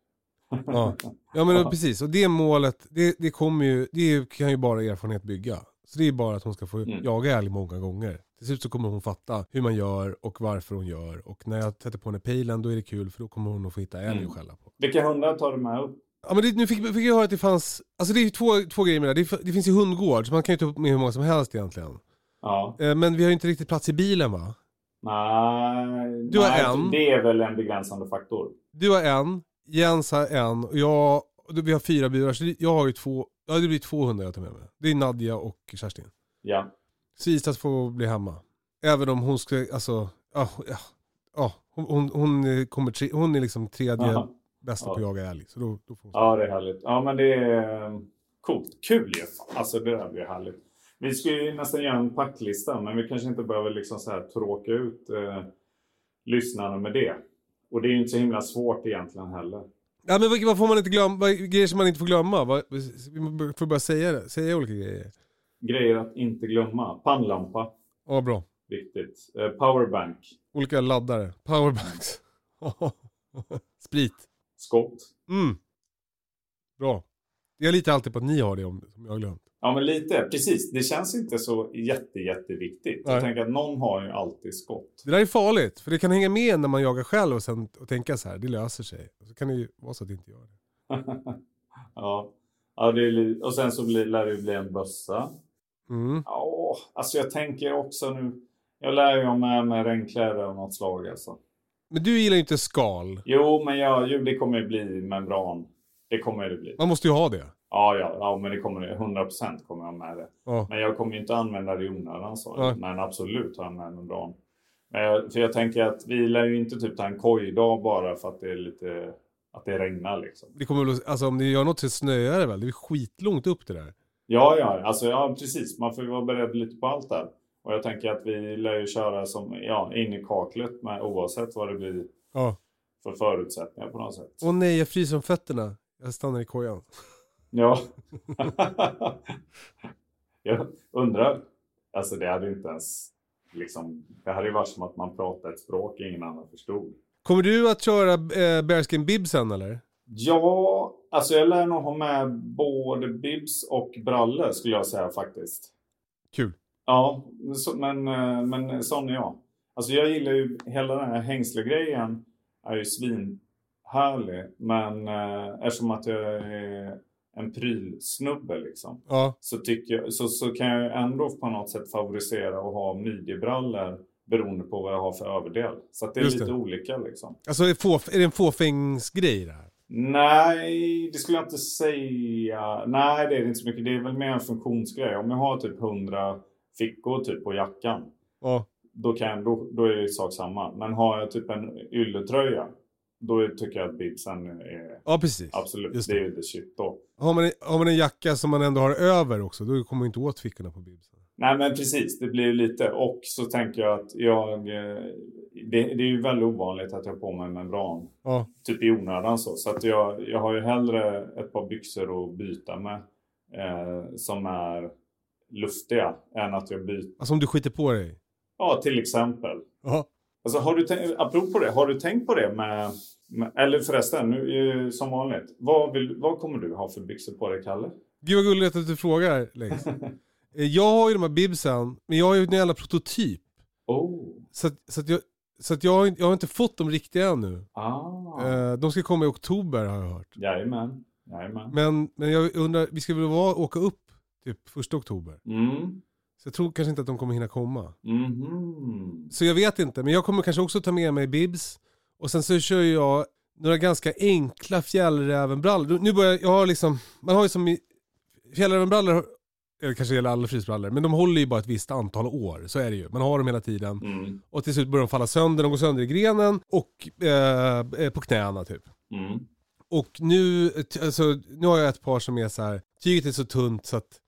Ja. 0.68 0.96
ja 1.34 1.44
men 1.46 1.70
precis, 1.70 2.02
och 2.02 2.10
det 2.10 2.28
målet, 2.28 2.88
det, 2.90 3.16
det 3.20 3.32
kommer 3.32 3.66
ju, 3.66 3.88
det 3.92 4.30
kan 4.30 4.50
ju 4.50 4.58
bara 4.58 4.84
erfarenhet 4.84 5.24
bygga. 5.24 5.58
Så 5.88 6.00
det 6.00 6.08
är 6.08 6.12
bara 6.12 6.36
att 6.38 6.44
hon 6.44 6.54
ska 6.54 6.68
få 6.68 6.78
Mm. 6.78 7.04
jaga 7.04 7.38
älg 7.38 7.50
många 7.50 7.80
gånger. 7.80 8.20
Till 8.38 8.48
slut 8.48 8.62
så 8.62 8.70
kommer 8.70 8.90
hon 8.90 9.02
fatta 9.02 9.46
hur 9.52 9.62
man 9.62 9.76
gör 9.76 10.16
och 10.26 10.42
varför 10.42 10.76
hon 10.76 10.86
gör. 10.88 11.28
Och 11.28 11.48
när 11.48 11.58
jag 11.60 11.74
sätter 11.84 11.98
på 11.98 12.10
henne 12.10 12.20
pilen 12.20 12.62
då 12.62 12.70
är 12.72 12.76
det 12.76 12.82
kul 12.82 13.10
för 13.10 13.20
då 13.20 13.28
kommer 13.28 13.52
hon 13.52 13.66
att 13.66 13.74
få 13.74 13.80
hitta 13.80 14.02
älg 14.02 14.18
Mm. 14.18 14.30
att 14.30 14.36
skälla 14.38 14.54
på. 14.56 14.72
Vilka 14.78 15.08
hundar 15.08 15.36
tar 15.38 15.52
du 15.52 15.58
med 15.58 15.80
upp? 15.84 15.96
Ja 16.28 16.34
men 16.34 16.44
det, 16.44 16.56
nu 16.56 16.68
fick, 16.68 16.78
fick 16.88 17.06
jag 17.06 17.14
höra 17.16 17.24
att 17.24 17.30
det 17.30 17.38
fanns, 17.38 17.82
alltså 18.00 18.14
det 18.14 18.20
är 18.20 18.24
ju 18.24 18.30
två, 18.30 18.46
två 18.72 18.84
grejer 18.84 19.00
med 19.00 19.16
det. 19.16 19.24
Det, 19.30 19.40
det 19.44 19.52
finns 19.54 19.68
ju 19.68 19.72
hundgård 19.72 20.28
så 20.28 20.34
man 20.34 20.44
kan 20.44 20.54
ju 20.54 20.58
ta 20.58 20.66
upp 20.66 20.78
med 20.78 20.92
hur 20.92 20.98
många 20.98 21.12
som 21.12 21.24
helst 21.24 21.56
egentligen. 21.56 21.92
Ja. 22.42 22.76
Eh, 22.80 22.96
men 22.96 23.16
vi 23.18 23.24
har 23.24 23.30
ju 23.30 23.34
inte 23.34 23.48
riktigt 23.48 23.68
plats 23.68 23.90
i 23.90 23.94
bilen 23.94 24.32
va? 24.32 24.54
Nej, 25.02 26.30
Du 26.32 26.40
har 26.40 26.50
nej, 26.50 26.66
en. 26.66 26.92
Det 26.92 27.12
är 27.12 27.24
väl 27.24 27.42
en 27.42 27.56
begränsande 27.56 28.08
faktor. 28.08 28.52
Du 28.72 28.90
har 28.92 29.04
en, 29.04 29.42
Jens 29.66 30.12
har 30.12 30.28
en 30.28 30.64
och 30.64 30.78
jag, 30.78 31.22
vi 31.64 31.72
har 31.74 31.80
fyra 31.80 32.10
burar 32.10 32.34
så 32.34 32.54
jag 32.60 32.74
har 32.74 32.88
ju 32.88 32.94
två, 32.94 33.28
ja 33.48 33.54
det 33.54 33.68
blir 33.68 33.80
två 33.80 34.06
hundar 34.06 34.26
jag 34.26 34.34
tar 34.34 34.42
med 34.42 34.52
mig. 34.52 34.62
Det 34.80 34.92
är 34.92 34.96
Nadja 34.96 35.36
och 35.36 35.58
Kerstin. 35.74 36.06
Ja. 36.42 36.72
Så 37.18 37.30
Isas 37.30 37.58
får 37.58 37.92
bli 37.92 38.06
hemma. 38.06 38.36
Även 38.86 39.10
om 39.10 39.20
hon 39.20 39.40
ska, 39.40 39.66
alltså, 39.74 40.10
ja, 40.34 40.50
ja, 40.68 40.78
ja 41.36 41.54
hon, 41.76 41.86
hon, 41.86 42.10
hon, 42.14 42.66
kommer 42.68 42.92
tre, 42.92 43.10
hon 43.14 43.36
är 43.36 43.40
liksom 43.42 43.68
tredje 43.68 44.06
Aha. 44.06 44.30
bästa 44.62 44.90
Ja. 44.90 44.96
på 44.96 45.02
jaga 45.02 45.26
älg. 45.30 45.46
Så 45.48 45.60
då, 45.60 45.80
då 45.88 45.96
får 45.96 46.04
hon 46.04 46.12
Ja, 46.14 46.36
det 46.36 46.44
är 46.44 46.50
härligt. 46.50 46.82
Ja, 46.84 47.02
men 47.02 47.18
det 47.18 47.34
är 47.34 47.92
eh, 47.92 48.00
coolt. 48.42 48.78
Kul 48.88 49.12
ju. 49.16 49.24
Alltså 49.58 49.80
det 49.80 49.92
där 49.98 50.10
blir 50.10 50.26
härligt. 50.26 50.64
Vi 51.00 51.14
ska 51.14 51.30
ju 51.30 51.54
nästan 51.54 51.84
göra 51.84 51.98
en 51.98 52.16
packlista, 52.16 52.82
men 52.82 52.98
vi 52.98 53.08
kanske 53.08 53.28
inte 53.28 53.44
behöver 53.44 53.70
liksom 53.70 54.00
så 54.00 54.12
här 54.12 54.22
tråka 54.22 54.72
ut 54.72 55.10
eh, 55.10 55.44
lyssnarna 56.26 56.78
med 56.78 56.94
det. 56.94 57.16
Och 57.74 57.82
det 57.82 57.88
är 57.88 57.90
ju 57.92 57.98
inte 57.98 58.10
så 58.10 58.18
himla 58.18 58.42
svårt 58.42 58.86
egentligen 58.86 59.28
heller. 59.28 59.64
Ja 60.08 60.20
men 60.20 60.46
vad, 60.46 60.58
får 60.58 60.68
man 60.68 60.78
inte 60.78 60.90
glömma, 60.90 61.16
vad, 61.16 61.38
grejer 61.38 61.68
som 61.68 61.78
man 61.78 61.88
inte 61.88 62.00
får 62.00 62.06
glömma? 62.06 62.44
Vad, 62.44 62.64
vi 62.70 62.82
får 63.58 63.66
bara 63.66 63.80
säga 63.80 64.12
det, 64.12 64.30
säga 64.30 64.58
olika 64.58 64.74
grejer. 64.74 65.12
Grejer 65.62 65.96
att 65.96 66.16
inte 66.16 66.48
glömma. 66.48 67.00
Pannlampa, 67.00 67.74
Ja 68.08 68.22
bra. 68.22 68.44
viktigt. 68.68 69.32
Eh, 69.40 69.48
powerbank, 69.50 70.18
Olika 70.54 70.82
laddare, 70.82 71.34
powerbanks. 71.44 72.22
Sprit. 73.86 74.14
skott. 74.56 74.98
Mm. 75.30 75.58
Bra. 76.80 77.04
Jag 77.58 77.72
litar 77.72 77.92
alltid 77.92 78.14
på 78.14 78.20
att 78.20 78.26
ni 78.26 78.40
har 78.42 78.56
det 78.56 78.66
om, 78.66 78.82
om 78.98 79.06
jag 79.06 79.12
har 79.12 79.20
glömt. 79.20 79.43
Ja, 79.64 79.74
men 79.74 79.86
lite. 79.86 80.28
Precis. 80.32 80.72
Det 80.72 80.84
känns 80.84 81.16
inte 81.16 81.40
så 81.40 81.72
jätte, 81.74 82.20
jätteviktigt. 82.20 83.06
Nej. 83.06 83.14
Jag 83.14 83.24
tänker 83.24 83.42
att 83.42 83.50
någon 83.50 83.82
har 83.82 84.04
ju 84.04 84.12
alltid 84.12 84.56
skott. 84.56 85.02
Det 85.06 85.12
där 85.12 85.20
är 85.20 85.26
farligt, 85.26 85.80
för 85.80 85.92
det 85.92 86.00
kan 86.00 86.12
hänga 86.12 86.30
med 86.30 86.60
när 86.60 86.68
man 86.68 86.82
jagar 86.82 87.04
själv 87.04 87.36
och, 87.36 87.44
sen, 87.44 87.68
och 87.80 87.88
tänka 87.88 88.18
så 88.18 88.30
här, 88.30 88.38
det 88.38 88.48
löser 88.48 88.84
sig. 88.84 89.10
Och 89.22 89.28
så 89.28 89.34
kan 89.34 89.48
det 89.48 89.54
ju 89.54 89.68
vara 89.76 89.94
så 89.94 90.04
att 90.04 90.08
det 90.08 90.14
inte 90.14 90.32
gör 90.32 90.40
det. 90.40 91.04
ja. 91.96 92.30
ja 92.76 92.92
det 92.92 93.02
är 93.02 93.44
och 93.44 93.56
sen 93.56 93.72
så 93.72 93.86
blir, 93.86 94.06
lär 94.06 94.26
det 94.26 94.32
ju 94.32 94.42
bli 94.42 94.54
en 94.54 94.74
bössa. 94.74 95.32
Mm. 95.90 96.24
Ja, 96.26 96.78
alltså 96.94 97.18
jag 97.18 97.32
tänker 97.32 97.74
också 97.74 98.10
nu. 98.10 98.32
Jag 98.80 98.94
lär 98.94 99.18
ju 99.18 99.24
ha 99.24 99.38
med 99.38 99.68
mig 99.68 99.84
regnkläder 99.84 100.44
av 100.44 100.56
något 100.56 100.74
slag 100.74 101.08
alltså. 101.08 101.38
Men 101.90 102.04
du 102.04 102.20
gillar 102.20 102.36
ju 102.36 102.40
inte 102.40 102.58
skal. 102.58 103.22
Jo, 103.26 103.64
men 103.66 103.78
ja, 103.78 104.08
jo, 104.08 104.24
det 104.24 104.36
kommer 104.36 104.58
ju 104.58 104.68
bli 104.68 104.86
membran. 104.86 105.68
Det 106.10 106.20
kommer 106.20 106.50
det 106.50 106.58
bli. 106.58 106.76
Man 106.78 106.88
måste 106.88 107.08
ju 107.08 107.14
ha 107.14 107.30
det. 107.30 107.46
Ja, 107.76 107.96
ja, 107.98 108.16
ja 108.20 108.38
men 108.38 108.52
det 108.52 108.60
kommer 108.60 108.82
det. 108.82 108.96
100% 108.96 109.66
kommer 109.68 109.86
jag 109.86 109.94
med 109.94 110.18
det. 110.18 110.28
Ja. 110.46 110.68
Men 110.70 110.80
jag 110.80 110.98
kommer 110.98 111.16
inte 111.16 111.36
använda 111.36 111.76
det 111.76 111.86
i 111.86 111.90
onödan 111.90 112.38
så. 112.38 112.56
Nej. 112.56 112.76
Men 112.76 113.00
absolut 113.00 113.58
har 113.58 113.64
jag 113.64 113.74
med. 113.74 113.94
Men 114.92 115.02
jag, 115.02 115.34
för 115.34 115.40
jag 115.40 115.54
tänker 115.54 115.84
att 115.84 116.08
vi 116.08 116.28
lär 116.28 116.46
ju 116.46 116.58
inte 116.58 116.80
typ 116.80 116.98
ta 116.98 117.06
en 117.06 117.20
kojdag 117.20 117.82
bara 117.82 118.16
för 118.16 118.30
att 118.30 118.42
det 118.42 118.52
är 118.52 118.56
lite, 118.56 119.14
att 119.54 119.66
det 119.66 119.80
regnar 119.80 120.18
liksom. 120.20 120.50
Det 120.56 120.66
kommer 120.66 120.86
väl, 120.86 120.96
alltså 121.06 121.28
om 121.28 121.38
ni 121.38 121.52
gör 121.52 121.64
något 121.64 121.80
så 121.80 121.90
snöar 121.90 122.40
det 122.40 122.46
väl? 122.46 122.60
Det 122.62 122.68
är 122.68 122.72
skitlångt 122.72 123.48
upp 123.48 123.68
det 123.68 123.74
där. 123.74 123.94
Ja, 124.26 124.56
ja, 124.60 124.82
alltså 124.84 125.06
ja, 125.06 125.36
precis. 125.40 125.80
Man 125.80 125.96
får 125.96 126.04
ju 126.04 126.10
vara 126.10 126.26
beredd 126.26 126.56
lite 126.56 126.76
på 126.76 126.88
allt 126.88 127.10
där. 127.10 127.28
Och 127.64 127.74
jag 127.74 127.84
tänker 127.84 128.12
att 128.12 128.22
vi 128.26 128.58
lär 128.58 128.80
ju 128.80 128.88
köra 128.88 129.26
som, 129.26 129.54
ja, 129.62 129.92
in 129.96 130.14
i 130.14 130.24
kaklet 130.24 130.84
med 130.84 131.02
oavsett 131.02 131.56
vad 131.56 131.68
det 131.68 131.76
blir 131.76 132.06
Ja. 132.34 132.56
för 133.04 133.12
förutsättningar 133.12 133.90
på 133.90 133.98
något 133.98 134.16
sätt. 134.16 134.32
Åh 134.44 134.54
nej, 134.54 134.78
jag 134.80 134.88
fryser 134.88 135.16
om 135.16 135.22
fötterna. 135.22 135.76
Jag 136.04 136.14
stannar 136.14 136.42
i 136.42 136.46
kojan. 136.46 136.82
Ja. 137.56 137.80
jag 140.44 140.68
undrar. 140.92 141.42
Alltså 141.92 142.16
det 142.16 142.28
hade 142.28 142.52
inte 142.52 142.68
ens, 142.68 143.10
liksom, 143.52 144.06
det 144.24 144.32
hade 144.32 144.48
ju 144.48 144.54
varit 144.54 144.68
som 144.68 144.84
att 144.84 144.98
man 144.98 145.16
pratade 145.16 145.54
ett 145.54 145.60
språk 145.60 146.00
ingen 146.00 146.24
annan 146.24 146.48
förstod. 146.48 146.94
Kommer 147.24 147.44
du 147.44 147.70
att 147.72 147.82
köra 147.82 148.14
eh, 148.14 148.62
bearskin 148.62 149.06
bib 149.06 149.28
sen 149.28 149.52
eller? 149.52 149.80
Ja, 150.06 150.94
alltså 151.12 151.34
jag 151.34 151.50
lär 151.50 151.66
nog 151.66 151.84
ha 151.84 151.98
med 151.98 152.34
både 152.34 153.08
bibs 153.08 153.64
och 153.64 153.96
brallor 154.06 154.52
skulle 154.52 154.76
jag 154.76 154.86
säga 154.86 155.10
faktiskt. 155.10 155.72
Kul. 156.32 156.52
Ja, 156.86 157.24
så, 157.56 157.76
men, 157.76 158.08
eh, 158.08 158.42
men 158.42 158.84
sån 158.84 159.10
är 159.10 159.14
jag. 159.14 159.38
Alltså 159.74 159.94
jag 159.94 160.10
gillar 160.10 160.32
ju 160.32 160.58
hela 160.66 160.96
den 160.96 161.10
här 161.10 161.22
hängslegrejen 161.22 162.26
är 162.64 162.76
ju 162.76 162.86
svinhärlig. 162.86 164.46
Men 164.58 165.08
eh, 165.08 165.48
eftersom 165.62 165.92
att 165.92 166.06
jag 166.06 166.22
är 166.24 167.00
en 167.36 167.52
prylsnubbe 167.52 168.60
liksom. 168.60 169.02
Ja. 169.10 169.38
Så, 169.40 169.58
tycker 169.58 169.96
jag, 169.96 170.14
så, 170.14 170.28
så 170.28 170.50
kan 170.50 170.68
jag 170.68 171.04
ändå 171.04 171.30
på 171.30 171.50
något 171.50 171.70
sätt 171.70 171.92
favorisera 171.92 172.58
att 172.58 172.74
ha 172.74 172.94
midjebrallor 172.94 174.00
beroende 174.26 174.64
på 174.64 174.82
vad 174.82 174.94
jag 174.94 175.02
har 175.02 175.14
för 175.14 175.38
överdel. 175.38 175.76
Så 175.92 176.12
det 176.12 176.20
är 176.20 176.24
Just 176.24 176.40
lite 176.40 176.52
det. 176.52 176.58
olika 176.58 176.98
liksom. 176.98 177.36
Alltså 177.48 177.64
är 177.64 177.68
det, 177.68 177.82
få, 177.82 177.96
är 177.96 178.18
det 178.18 178.24
en 178.24 178.32
fåfängsgrej 178.32 179.46
det 179.46 179.52
här? 179.52 179.70
Nej, 179.88 181.10
det 181.14 181.18
skulle 181.18 181.38
jag 181.38 181.46
inte 181.46 181.58
säga. 181.58 182.86
Nej, 182.86 183.28
det 183.28 183.36
är 183.36 183.40
det 183.40 183.48
inte 183.48 183.60
så 183.60 183.68
mycket. 183.68 183.86
Det 183.86 183.96
är 183.96 184.04
väl 184.04 184.18
mer 184.18 184.28
en 184.30 184.40
funktionsgrej. 184.40 185.16
Om 185.16 185.30
jag 185.30 185.38
har 185.38 185.58
typ 185.58 185.80
100 185.82 186.40
fickor 186.78 187.24
typ 187.24 187.44
på 187.44 187.54
jackan. 187.54 188.02
Ja. 188.42 188.66
Då, 188.94 189.14
kan, 189.14 189.44
då, 189.44 189.68
då 189.72 189.86
är 189.86 189.96
det 189.96 190.10
sak 190.10 190.34
samma. 190.34 190.72
Men 190.72 190.94
har 190.94 191.20
jag 191.20 191.32
typ 191.32 191.50
en 191.50 191.78
ylletröja. 191.92 192.68
Då 193.28 193.48
tycker 193.58 193.80
jag 193.80 193.90
att 193.90 193.98
bibsen 193.98 194.46
är 194.48 195.00
Ja 195.06 195.18
precis. 195.22 195.50
absolut, 195.54 195.96
Just 195.96 196.08
det 196.10 196.14
det. 196.14 196.20
är 196.20 196.24
ju 196.24 196.36
the 196.36 196.42
shit 196.44 196.78
då. 196.78 196.98
Har 197.18 197.34
man, 197.34 197.52
har 197.62 197.78
man 197.78 197.88
en 197.88 197.96
jacka 197.98 198.36
som 198.36 198.50
man 198.50 198.62
ändå 198.62 198.82
har 198.82 198.92
över 198.96 199.42
också, 199.42 199.64
då 199.66 199.84
kommer 199.84 200.00
man 200.00 200.06
inte 200.08 200.20
åt 200.20 200.40
fickorna 200.40 200.72
på 200.72 200.80
bibsen. 200.80 201.20
Nej 201.36 201.58
men 201.58 201.72
precis, 201.72 202.20
det 202.20 202.28
blir 202.28 202.54
lite. 202.54 202.92
Och 202.92 203.20
så 203.24 203.46
tänker 203.46 203.82
jag 203.82 204.00
att 204.00 204.16
jag... 204.16 204.60
eh, 204.60 205.04
Det, 205.72 205.82
det 205.84 206.04
är 206.04 206.08
ju 206.08 206.22
väldigt 206.22 206.44
ovanligt 206.44 206.94
att 206.94 207.06
jag 207.06 207.14
har 207.14 207.20
på 207.20 207.32
mig 207.32 207.50
membran. 207.50 208.08
Ja. 208.24 208.48
Typ 208.64 208.84
i 208.84 208.92
onödan 208.92 209.38
så. 209.38 209.56
Så 209.56 209.70
att 209.70 209.84
jag, 209.84 210.30
jag 210.30 210.40
har 210.40 210.54
ju 210.54 210.62
hellre 210.62 211.24
ett 211.40 211.54
par 211.54 211.68
byxor 211.68 212.24
att 212.24 212.34
byta 212.38 212.80
med. 212.80 213.02
eh, 213.54 214.06
som 214.16 214.46
är 214.46 214.90
luftiga 215.50 216.16
än 216.36 216.54
att 216.54 216.72
jag 216.72 216.86
byter. 216.86 217.12
Alltså 217.20 217.34
om 217.34 217.40
du 217.40 217.48
skiter 217.48 217.70
på 217.70 217.92
dig? 217.92 218.20
Ja, 218.58 218.80
till 218.84 219.00
exempel. 219.00 219.58
Ja. 219.84 220.06
Alltså, 220.44 220.60
har 220.60 220.76
du 220.76 220.84
tänkt, 220.84 221.14
apropå 221.18 221.60
det, 221.60 221.72
har 221.72 221.88
du 221.88 222.00
tänkt 222.00 222.28
på 222.28 222.36
det 222.36 222.54
med, 222.56 222.92
med 223.30 223.52
eller 223.56 223.80
förresten, 223.80 224.30
nu, 224.30 224.70
eh, 224.86 224.90
som 224.90 225.10
vanligt. 225.12 225.56
Vad, 225.60 225.94
vill, 225.94 226.16
vad 226.20 226.40
kommer 226.40 226.58
du 226.58 226.76
ha 226.76 226.90
för 226.90 227.02
byxor 227.02 227.34
på 227.34 227.50
dig, 227.50 227.64
Kalle? 227.64 227.92
Gud 228.22 228.36
vad 228.36 228.46
gulligt 228.46 228.76
att 228.76 228.88
du 228.88 228.96
frågar 228.96 229.50
längst. 229.54 229.88
Eh, 230.56 230.66
jag 230.66 230.84
har 230.92 231.10
ju 231.10 231.14
de 231.14 231.22
här 231.22 231.30
bibsen, 231.30 231.96
men 232.08 232.18
jag 232.18 232.26
har 232.26 232.36
ju 232.36 232.44
en 232.44 232.52
jävla 232.52 232.74
prototyp. 232.74 233.42
Oh, 233.88 234.28
Så, 234.52 234.70
så, 234.88 235.02
att 235.02 235.10
jag, 235.10 235.20
så 235.60 235.74
att 235.74 235.84
jag, 235.84 235.92
har 235.94 236.06
inte- 236.08 236.22
jag 236.22 236.28
har 236.28 236.34
inte 236.34 236.48
fått 236.48 236.78
de 236.78 236.90
riktiga 236.90 237.30
ännu. 237.30 237.66
ah, 237.74 238.48
Eh, 238.48 238.74
de 238.78 238.92
ska 238.92 239.02
komma 239.04 239.26
i 239.26 239.28
oktober 239.28 239.86
har 239.86 239.96
jag 240.04 240.10
hört. 240.14 240.28
jajamän, 240.38 241.04
jajamän. 241.32 241.70
Men, 241.74 242.10
men 242.16 242.32
jag 242.32 242.56
undrar, 242.56 242.88
vi 242.92 243.02
ska 243.02 243.14
väl 243.16 243.24
vara, 243.28 243.56
åka 243.56 243.80
upp 243.80 244.00
typ 244.46 244.70
första 244.70 244.98
oktober. 244.98 245.40
Mm, 245.46 246.02
Så 246.44 246.48
jag 246.48 246.54
tror 246.54 246.72
kanske 246.72 246.90
inte 246.90 247.02
att 247.02 247.08
de 247.08 247.18
kommer 247.18 247.34
hinna 247.34 247.48
komma. 247.48 247.94
mhm. 248.04 249.30
Så 249.32 249.46
jag 249.46 249.54
vet 249.56 249.80
inte, 249.80 250.04
men 250.04 250.14
jag 250.14 250.26
kommer 250.26 250.42
kanske 250.42 250.62
också 250.62 250.82
ta 250.82 250.92
med 250.92 251.14
mig 251.14 251.28
bibs. 251.28 251.80
Och 252.20 252.32
sen 252.32 252.44
så 252.44 252.60
kör 252.60 252.82
jag 252.82 253.26
några 253.60 253.78
ganska 253.78 254.14
enkla 254.20 254.82
fjällrävenbrallor. 254.82 256.00
Nu 256.00 256.14
börjar 256.14 256.40
jag 256.42 256.50
har 256.50 256.66
liksom, 256.68 257.00
man 257.20 257.36
har 257.36 257.44
ju 257.44 257.50
som 257.50 257.68
i, 257.68 257.80
fjällrävenbrallor, 258.56 259.26
eller 259.82 259.94
kanske 259.94 260.16
gäller 260.16 260.30
alla 260.30 260.48
frysbrallor, 260.48 260.90
men 260.90 261.04
de 261.04 261.12
håller 261.12 261.40
ju 261.42 261.48
bara 261.48 261.60
ett 261.60 261.68
visst 261.68 261.92
antal 261.92 262.26
år. 262.28 262.64
Så 262.68 262.80
är 262.80 262.90
det 262.92 262.96
ju. 262.98 263.10
Man 263.10 263.22
har 263.22 263.38
dem 263.38 263.48
hela 263.48 263.62
tiden. 263.62 264.02
Mm, 264.04 264.42
Och 264.50 264.64
till 264.64 264.74
slut 264.74 264.88
börjar 264.88 265.02
de 265.04 265.10
falla 265.10 265.28
sönder, 265.28 265.64
de 265.64 265.70
går 265.72 265.78
sönder 265.78 266.04
i 266.04 266.08
grenen 266.08 266.60
och 266.72 267.10
eh, 267.28 267.80
eh, 267.80 268.10
på 268.10 268.22
knäna 268.22 268.66
typ. 268.66 268.84
mm. 269.12 269.40
Och 269.90 270.10
nu, 270.20 270.72
alltså, 271.02 271.24
nu 271.50 271.68
har 271.68 271.78
jag 271.78 271.90
ett 271.90 272.02
par 272.02 272.20
som 272.20 272.38
är 272.38 272.48
så 272.50 272.62
här. 272.64 272.82
tyget 273.04 273.26
är 273.26 273.32
så 273.32 273.46
tunt 273.46 273.86
så 273.86 273.98
att 273.98 274.20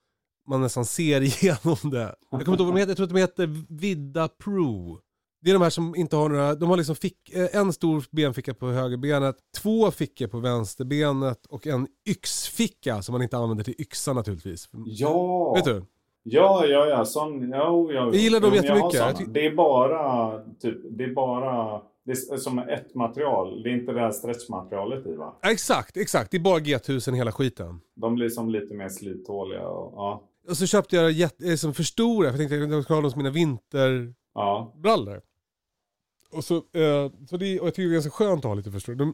man 0.47 0.61
nästan 0.61 0.85
ser 0.85 1.21
igenom 1.43 1.91
det. 1.91 2.15
Jag 2.29 2.29
kommer 2.29 2.51
inte 2.51 2.63
ihåg 2.63 2.67
vad 2.67 2.75
de 2.75 2.79
heter, 2.79 2.89
jag 2.89 2.97
tror 2.97 3.07
att 3.07 3.13
de 3.13 3.19
heter 3.19 3.63
Vidda 3.69 4.27
Pro. 4.27 4.99
Det 5.41 5.51
är 5.51 5.53
de 5.53 5.61
här 5.61 5.69
som 5.69 5.95
inte 5.95 6.15
har 6.15 6.29
några, 6.29 6.55
de 6.55 6.69
har 6.69 6.77
liksom 6.77 6.95
fick, 6.95 7.29
eh, 7.35 7.55
en 7.59 7.73
stor 7.73 8.05
benficka 8.11 8.53
på 8.53 8.67
högerbenet, 8.67 9.35
två 9.57 9.91
fickor 9.91 10.27
på 10.27 10.39
vänsterbenet 10.39 11.45
och 11.45 11.67
en 11.67 11.87
yxficka 12.09 13.01
som 13.01 13.13
man 13.13 13.21
inte 13.21 13.37
använder 13.37 13.63
till 13.63 13.75
yxa 13.81 14.13
naturligtvis. 14.13 14.69
Ja! 14.85 15.53
Vet 15.55 15.65
du? 15.65 15.85
Ja, 16.27 16.65
ja, 16.65 16.85
ja. 16.85 17.05
Sån, 17.05 17.49
ja, 17.49 17.87
ja. 17.91 17.93
Jag 17.93 18.15
gillar 18.15 18.39
dem 18.39 18.51
Jo, 18.55 18.63
jättemycket. 18.63 18.93
Jag 18.93 19.33
Det 19.33 19.45
är 19.45 19.55
bara, 19.55 20.39
typ, 20.59 20.77
det 20.89 21.03
är 21.03 21.13
bara, 21.13 21.81
det 22.05 22.11
är 22.11 22.37
som 22.37 22.59
ett 22.59 22.95
material. 22.95 23.63
Det 23.63 23.69
är 23.69 23.73
inte 23.73 23.91
det 23.91 23.99
här 23.99 24.11
stretchmaterialet 24.11 25.05
i 25.05 25.15
va? 25.15 25.35
Exakt, 25.43 25.97
exakt. 25.97 26.31
Det 26.31 26.37
är 26.37 26.41
bara 26.41 26.59
G1000 26.59 27.13
hela 27.13 27.31
skiten. 27.31 27.79
De 27.95 28.15
blir 28.15 28.29
som 28.29 28.49
lite 28.49 28.73
mer 28.73 28.89
slittåliga 28.89 29.67
och, 29.67 29.93
ja. 29.95 30.23
Och 30.49 30.57
så 30.57 30.65
köpte 30.65 30.95
jag 30.95 31.11
jätte, 31.11 31.49
eh, 31.49 31.55
som 31.55 31.73
för 31.73 31.83
stora, 31.83 32.31
för 32.31 32.39
jag 32.39 32.49
tänkte 32.49 32.65
att 32.65 32.71
jag 32.71 32.83
skulle 32.83 32.97
ha 32.97 33.01
dem 33.01 33.11
som 33.11 33.17
mina 33.17 33.29
vinterbrallor. 33.29 35.21
Och, 36.31 36.43
så, 36.43 36.55
eh, 36.55 37.11
så 37.29 37.37
det, 37.37 37.59
och 37.59 37.67
jag 37.67 37.73
tycker 37.75 37.83
det 37.83 37.91
är 37.91 37.93
ganska 37.93 38.11
skönt 38.11 38.45
att 38.45 38.49
ha 38.49 38.55
lite 38.55 38.71
för 38.71 38.79
stora. 38.79 38.95
De, 38.95 39.13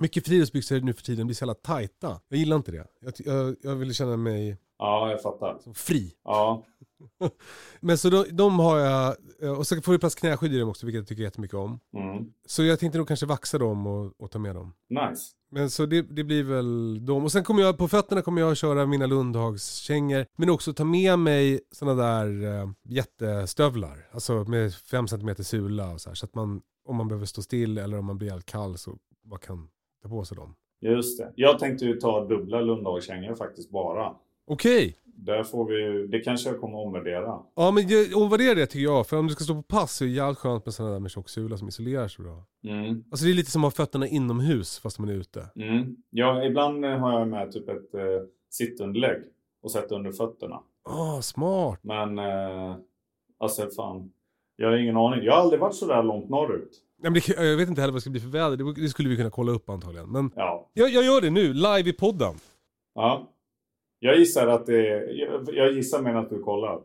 mycket 0.00 0.26
friluftsbyxor 0.26 0.80
nu 0.80 0.92
för 0.92 1.02
tiden 1.02 1.26
blir 1.26 1.34
så 1.34 1.42
jävla 1.42 1.54
tajta. 1.54 2.20
Jag 2.28 2.38
gillar 2.38 2.56
inte 2.56 2.72
det. 2.72 2.86
Jag, 3.00 3.14
jag, 3.18 3.56
jag 3.62 3.74
vill 3.76 3.94
känna 3.94 4.16
mig 4.16 4.56
Ja, 4.78 5.10
jag 5.10 5.22
fattar. 5.22 5.58
som 5.58 5.74
fri. 5.74 6.14
Ja. 6.24 6.64
Men 7.80 7.98
så 7.98 8.10
de, 8.10 8.24
de 8.30 8.58
har 8.58 8.78
jag, 8.78 9.16
eh, 9.42 9.58
och 9.58 9.66
så 9.66 9.82
får 9.82 9.92
vi 9.92 9.98
plats 9.98 10.14
knäskydd 10.14 10.54
i 10.54 10.58
dem 10.58 10.68
också, 10.68 10.86
vilket 10.86 10.98
jag 10.98 11.08
tycker 11.08 11.22
jättemycket 11.22 11.54
om. 11.54 11.80
Mm. 11.94 12.32
Så 12.46 12.64
jag 12.64 12.78
tänkte 12.78 12.98
nog 12.98 13.08
kanske 13.08 13.26
vaxa 13.26 13.58
dem 13.58 13.86
och, 13.86 14.12
och 14.18 14.30
ta 14.30 14.38
med 14.38 14.54
dem. 14.54 14.74
Nice. 14.88 15.32
Men 15.50 15.70
så 15.70 15.86
det, 15.86 16.02
det 16.02 16.24
blir 16.24 16.42
väl 16.42 17.06
dem. 17.06 17.24
Och 17.24 17.32
sen 17.32 17.44
kommer 17.44 17.62
jag, 17.62 17.78
på 17.78 17.88
fötterna 17.88 18.22
kommer 18.22 18.40
jag 18.40 18.52
att 18.52 18.58
köra 18.58 18.86
mina 18.86 19.06
Lundhagskängor. 19.06 20.26
Men 20.36 20.50
också 20.50 20.72
ta 20.72 20.84
med 20.84 21.18
mig 21.18 21.60
sådana 21.70 22.02
där 22.02 22.44
eh, 22.60 22.70
jättestövlar. 22.88 24.08
Alltså 24.10 24.32
med 24.32 24.74
5 24.74 25.08
cm 25.08 25.34
sula 25.34 25.92
och 25.92 26.00
så 26.00 26.10
här. 26.10 26.14
Så 26.14 26.26
att 26.26 26.34
man, 26.34 26.60
om 26.84 26.96
man 26.96 27.08
behöver 27.08 27.26
stå 27.26 27.42
still 27.42 27.78
eller 27.78 27.98
om 27.98 28.04
man 28.06 28.18
blir 28.18 28.40
kall 28.40 28.78
så 28.78 28.96
bara 29.24 29.40
kan 29.40 29.68
ta 30.02 30.08
på 30.08 30.24
sig 30.24 30.36
dem. 30.36 30.54
Just 30.80 31.18
det. 31.18 31.32
Jag 31.34 31.58
tänkte 31.58 31.84
ju 31.84 31.94
ta 31.94 32.24
dubbla 32.24 32.60
Lundhagskängor 32.60 33.34
faktiskt 33.34 33.70
bara. 33.70 34.14
Okej. 34.46 34.96
Där 35.20 35.44
får 35.44 35.64
vi 35.64 36.06
det 36.06 36.20
kanske 36.20 36.50
jag 36.50 36.60
kommer 36.60 36.80
att 36.80 36.86
omvärdera. 36.86 37.38
Ja 37.54 37.70
men 37.70 37.84
omvärdera 38.14 38.54
det 38.54 38.66
tycker 38.66 38.84
jag. 38.84 39.06
För 39.06 39.18
om 39.18 39.26
du 39.26 39.32
ska 39.32 39.44
stå 39.44 39.54
på 39.54 39.62
pass 39.62 39.96
så 39.96 40.04
är 40.04 40.08
det 40.08 40.14
jävligt 40.14 40.38
skönt 40.38 40.64
med 40.66 40.74
sådana 40.74 40.92
där 40.92 41.00
med 41.00 41.10
tjock 41.10 41.28
sula 41.28 41.56
som 41.56 41.68
isolerar 41.68 42.08
så 42.08 42.22
bra. 42.22 42.44
Mm. 42.64 43.04
Alltså 43.10 43.26
det 43.26 43.32
är 43.32 43.34
lite 43.34 43.50
som 43.50 43.64
att 43.64 43.76
ha 43.78 43.84
fötterna 43.84 44.06
inomhus 44.08 44.78
fast 44.78 44.98
man 44.98 45.08
är 45.08 45.12
ute. 45.14 45.46
Mm. 45.56 45.96
Ja, 46.10 46.44
ibland 46.44 46.84
har 46.84 47.18
jag 47.18 47.28
med 47.28 47.52
typ 47.52 47.68
ett 47.68 47.94
eh, 47.94 48.00
sittunderlägg 48.50 49.22
och 49.62 49.70
sätter 49.70 49.96
under 49.96 50.12
fötterna. 50.12 50.60
Ah, 50.84 51.22
smart. 51.22 51.78
Men 51.82 52.18
eh, 52.18 52.76
alltså 53.38 53.70
fan, 53.76 54.10
jag 54.56 54.68
har 54.68 54.76
ingen 54.76 54.96
aning. 54.96 55.24
Jag 55.24 55.32
har 55.32 55.40
aldrig 55.40 55.60
varit 55.60 55.74
så 55.74 55.86
där 55.86 56.02
långt 56.02 56.28
norrut. 56.28 56.70
Nej, 57.02 57.10
men 57.12 57.20
det, 57.26 57.50
jag 57.50 57.56
vet 57.56 57.68
inte 57.68 57.80
heller 57.80 57.92
vad 57.92 57.96
det 57.96 58.00
ska 58.00 58.10
bli 58.10 58.20
för 58.20 58.28
väder. 58.28 58.56
Det, 58.56 58.72
det 58.82 58.88
skulle 58.88 59.08
vi 59.08 59.16
kunna 59.16 59.30
kolla 59.30 59.52
upp 59.52 59.70
antagligen. 59.70 60.08
Men 60.12 60.30
Ja. 60.36 60.68
jag, 60.74 60.90
jag 60.90 61.04
gör 61.04 61.20
det 61.20 61.30
nu, 61.30 61.52
live 61.54 61.90
i 61.90 61.92
podden. 61.92 62.34
ja. 62.94 63.28
Jag 63.98 64.18
gissar 64.18 64.46
att 64.46 64.66
det 64.66 64.88
är, 64.88 65.12
jag, 65.52 65.72
gissar 65.72 66.02
medan 66.02 66.24
att 66.24 66.30
du 66.30 66.42
kollar. 66.42 66.82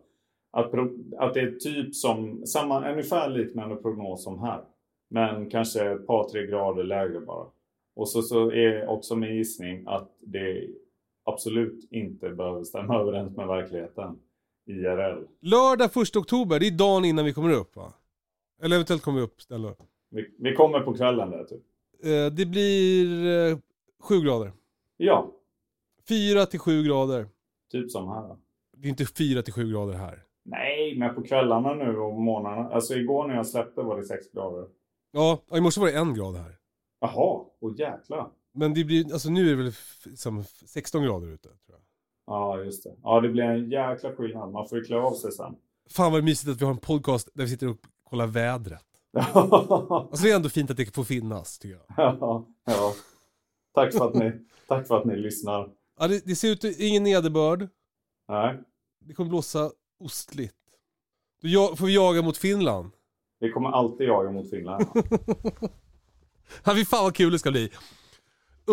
Att, 0.52 0.74
att 1.18 1.34
det 1.34 1.40
är 1.40 1.52
typ 1.52 1.96
som, 1.96 2.46
samma, 2.46 2.92
ungefär 2.92 3.30
liknande 3.30 3.76
prognos 3.76 4.24
som 4.24 4.40
här. 4.40 4.62
Men 5.10 5.50
kanske 5.50 5.92
ett 5.92 6.08
par, 6.08 6.30
tre 6.30 6.48
grader 6.48 6.84
lägre 6.84 7.20
bara. 7.20 7.46
Och 7.96 8.10
så, 8.10 8.22
så 8.22 8.52
är 8.52 8.88
också 8.88 9.16
min 9.16 9.36
gissning 9.36 9.84
att 9.88 10.12
det 10.20 10.68
absolut 11.24 11.88
inte 11.92 12.30
behöver 12.30 12.64
stämma 12.64 13.00
överens 13.02 13.38
med 13.38 13.48
verkligheten. 13.48 14.20
IRL. 14.66 15.28
Lördag 15.42 15.90
1 15.98 16.16
oktober, 16.16 16.60
det 16.60 16.68
är 16.68 16.78
dagen 16.78 17.06
innan 17.06 17.26
vi 17.26 17.34
kommer 17.34 17.54
upp 17.54 17.76
va? 17.76 17.94
Eller 18.62 18.76
eventuellt 18.76 19.04
kommer 19.04 19.20
vi 19.20 19.26
upp 19.26 19.42
snälla. 19.42 19.74
Vi, 20.10 20.36
vi 20.40 20.56
kommer 20.56 20.80
på 20.80 20.94
kvällen 20.94 21.30
där 21.30 21.44
typ. 21.44 21.64
Eh, 22.04 22.34
det 22.36 22.46
blir 22.46 23.28
eh, 23.52 23.58
7 24.00 24.22
grader. 24.22 24.52
Ja, 24.98 25.32
4 26.10 26.46
till 26.46 26.60
7 26.60 26.84
grader. 26.84 27.28
typ 27.72 27.92
som 27.92 28.08
här. 28.08 28.22
Då. 28.28 28.38
Det 28.78 28.88
är 28.88 28.90
inte 28.90 29.06
4 29.06 29.42
till 29.42 29.54
7 29.54 29.72
grader 29.72 29.94
här. 29.94 30.24
Nej, 30.46 30.98
men 30.98 31.16
på 31.16 31.24
kvällarna 31.24 31.74
nu 31.74 31.98
och 31.98 32.14
morgnarna. 32.22 32.70
Alltså 32.70 32.94
igår 32.96 33.28
när 33.28 33.36
jag 33.36 33.48
släppte 33.48 33.82
var 33.82 33.98
det 33.98 34.04
6 34.04 34.32
grader. 34.32 34.68
Ja, 35.12 35.42
i 35.52 35.62
morse 35.62 35.80
var 35.82 35.88
det 35.88 35.98
en 35.98 36.14
grad 36.14 36.36
här. 36.36 36.58
Jaha, 37.02 37.46
och 37.62 37.80
jäklar. 37.80 38.30
Men 38.54 38.74
det 38.74 38.84
blir, 38.84 39.14
alltså 39.14 39.30
nu 39.30 39.52
är 39.52 39.56
det 39.56 39.64
väl 39.64 39.74
som 40.18 40.44
16 40.44 41.04
grader 41.04 41.28
ute 41.28 41.50
tror 41.50 41.58
jag. 41.68 41.80
Ja, 42.26 42.60
just 42.60 42.84
det. 42.84 42.96
Ja, 43.04 43.22
det 43.22 43.30
blir 43.30 43.44
en 43.44 43.70
jäkla 43.70 44.12
skillnad. 44.16 44.52
Man 44.52 44.68
får 44.70 44.78
ju 44.78 44.84
klä 44.84 44.98
av 44.98 45.14
sig 45.14 45.32
sen. 45.32 45.56
Fan 45.90 46.12
vad 46.12 46.24
mysigt 46.24 46.52
att 46.52 46.62
vi 46.62 46.66
har 46.66 46.72
en 46.72 46.78
podcast 46.78 47.30
där 47.34 47.44
vi 47.44 47.50
sitter 47.50 47.70
och 47.70 47.78
kollar 48.10 48.28
vädret. 48.28 48.84
Alltså 49.34 50.24
det 50.26 50.32
är 50.32 50.36
ändå 50.36 50.50
fint 50.50 50.72
att 50.72 50.78
det 50.78 50.96
får 50.96 51.04
finnas 51.04 51.60
tycker 51.60 51.76
jag. 51.76 51.86
ja, 51.98 52.46
ja. 52.66 52.94
Tack 53.74 53.94
för 53.94 54.08
att 54.08 54.14
ni, 54.14 54.32
tack 54.68 54.88
för 54.88 54.98
att 54.98 55.06
ni 55.06 55.16
lyssnar. 55.16 55.70
Ja, 56.04 56.08
det, 56.08 56.26
det 56.26 56.36
ser 56.36 56.52
ut, 56.52 56.64
ingen 56.64 57.04
nederbörd. 57.04 57.68
Nej, 58.28 58.60
Det 59.00 59.14
kommer 59.14 59.30
blåsa 59.30 59.72
ostligt. 60.00 60.56
Då 61.42 61.48
ja, 61.48 61.76
får 61.76 61.86
vi 61.86 61.96
jaga 61.96 62.22
mot 62.22 62.38
Finland. 62.38 62.92
vi 63.40 63.52
kommer 63.52 63.70
alltid 63.70 64.08
jaga 64.08 64.32
mot 64.32 64.50
Finland. 64.50 64.86
Ja, 66.64 66.74
fy 66.76 66.86
fan 66.86 67.04
vad 67.04 67.16
kul 67.16 67.32
det 67.32 67.40
ska 67.40 67.52
bli. 67.52 67.70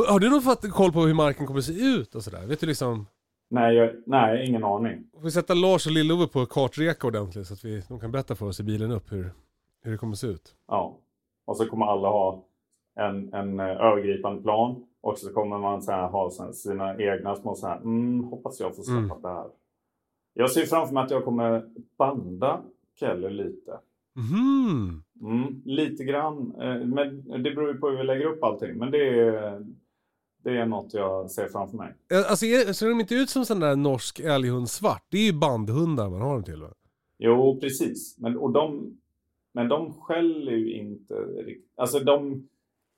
Har 0.09 0.21
du 0.21 0.31
någon 0.31 0.43
fått 0.43 0.71
koll 0.71 0.93
på 0.93 1.01
hur 1.01 1.15
marken 1.15 1.47
kommer 1.47 1.59
att 1.59 1.65
se 1.65 1.81
ut 1.81 2.15
och 2.15 2.25
sådär? 2.25 2.47
Vet 2.47 2.61
du 2.61 2.67
liksom? 2.67 3.07
nej, 3.51 3.75
jag, 3.75 3.91
nej, 4.07 4.49
ingen 4.49 4.65
aning. 4.65 5.11
Får 5.13 5.21
vi 5.21 5.31
sätta 5.31 5.55
Lars 5.55 5.87
och 5.87 5.93
Lill-Ove 5.93 6.27
på 6.27 6.47
kartreka 6.47 7.07
ordentligt 7.07 7.47
så 7.47 7.55
att 7.55 7.65
vi, 7.65 7.83
de 7.89 8.01
kan 8.01 8.13
berätta 8.13 8.35
för 8.35 8.47
oss 8.47 8.61
i 8.61 8.63
bilen 8.63 8.91
upp 8.91 9.13
hur, 9.13 9.31
hur 9.83 9.93
det 9.93 9.99
kommer 9.99 10.13
att 10.13 10.19
se 10.19 10.27
ut. 10.27 10.55
Ja. 10.69 10.97
Och 11.45 11.57
så 11.57 11.67
kommer 11.67 11.87
alla 11.87 12.09
ha 12.09 12.45
en, 12.95 13.35
en 13.35 13.61
eh, 13.61 13.67
övergripande 13.67 14.43
plan. 14.43 14.87
Och 15.03 15.19
så 15.19 15.33
kommer 15.33 15.59
man 15.59 15.83
så 15.83 15.93
här 15.93 16.09
ha 16.09 16.31
här 16.39 16.53
sina 16.53 16.99
egna 16.99 17.37
små 17.37 17.55
så 17.55 17.67
här, 17.67 17.77
mm, 17.77 18.25
hoppas 18.25 18.61
jag 18.61 18.77
får 18.77 18.83
släppa 18.83 19.01
Mm. 19.01 19.23
där. 19.23 19.45
Jag 20.35 20.51
ser 20.51 20.63
framför 20.67 20.95
mig 20.95 21.03
att 21.05 21.11
jag 21.11 21.25
kommer 21.25 21.69
banda 21.99 22.61
Keller 23.01 23.31
lite. 23.31 23.79
Mhm. 24.17 25.03
Mm, 25.21 25.63
lite 25.65 26.05
grann. 26.05 26.55
Eh, 26.61 26.87
men 26.87 27.29
det 27.43 27.51
beror 27.51 27.73
ju 27.73 27.79
på 27.79 27.89
hur 27.89 27.97
vi 27.97 28.05
lägger 28.05 28.25
upp 28.27 28.43
allting. 28.45 28.79
Men 28.79 28.91
det 28.91 29.09
är, 29.19 29.67
det 30.45 30.51
är 30.57 30.67
något 30.67 30.95
jag 30.95 31.31
ser 31.31 31.49
framför 31.49 31.77
mig. 31.77 31.95
Alltså 32.29 32.47
ser 32.75 32.89
de 32.89 33.01
inte 33.01 33.15
ut 33.15 33.31
som 33.31 33.45
sån 33.45 33.61
där 33.61 33.77
norsk 33.77 34.21
älghund 34.21 34.71
svart? 34.71 35.05
Det 35.11 35.19
är 35.19 35.33
ju 35.33 35.39
bandhundar 35.39 36.11
man 36.11 36.21
har 36.21 36.35
dem 36.35 36.45
till 36.45 36.61
va? 36.61 36.71
Jo, 37.19 37.59
precis. 37.61 38.19
Men, 38.19 38.37
och 38.37 38.53
de, 38.53 38.97
men 39.55 39.69
de 39.69 39.93
skäller 39.93 40.53
ju 40.53 40.73
inte 40.73 41.15
riktigt. 41.15 41.73
Alltså 41.77 41.99
de 41.99 42.49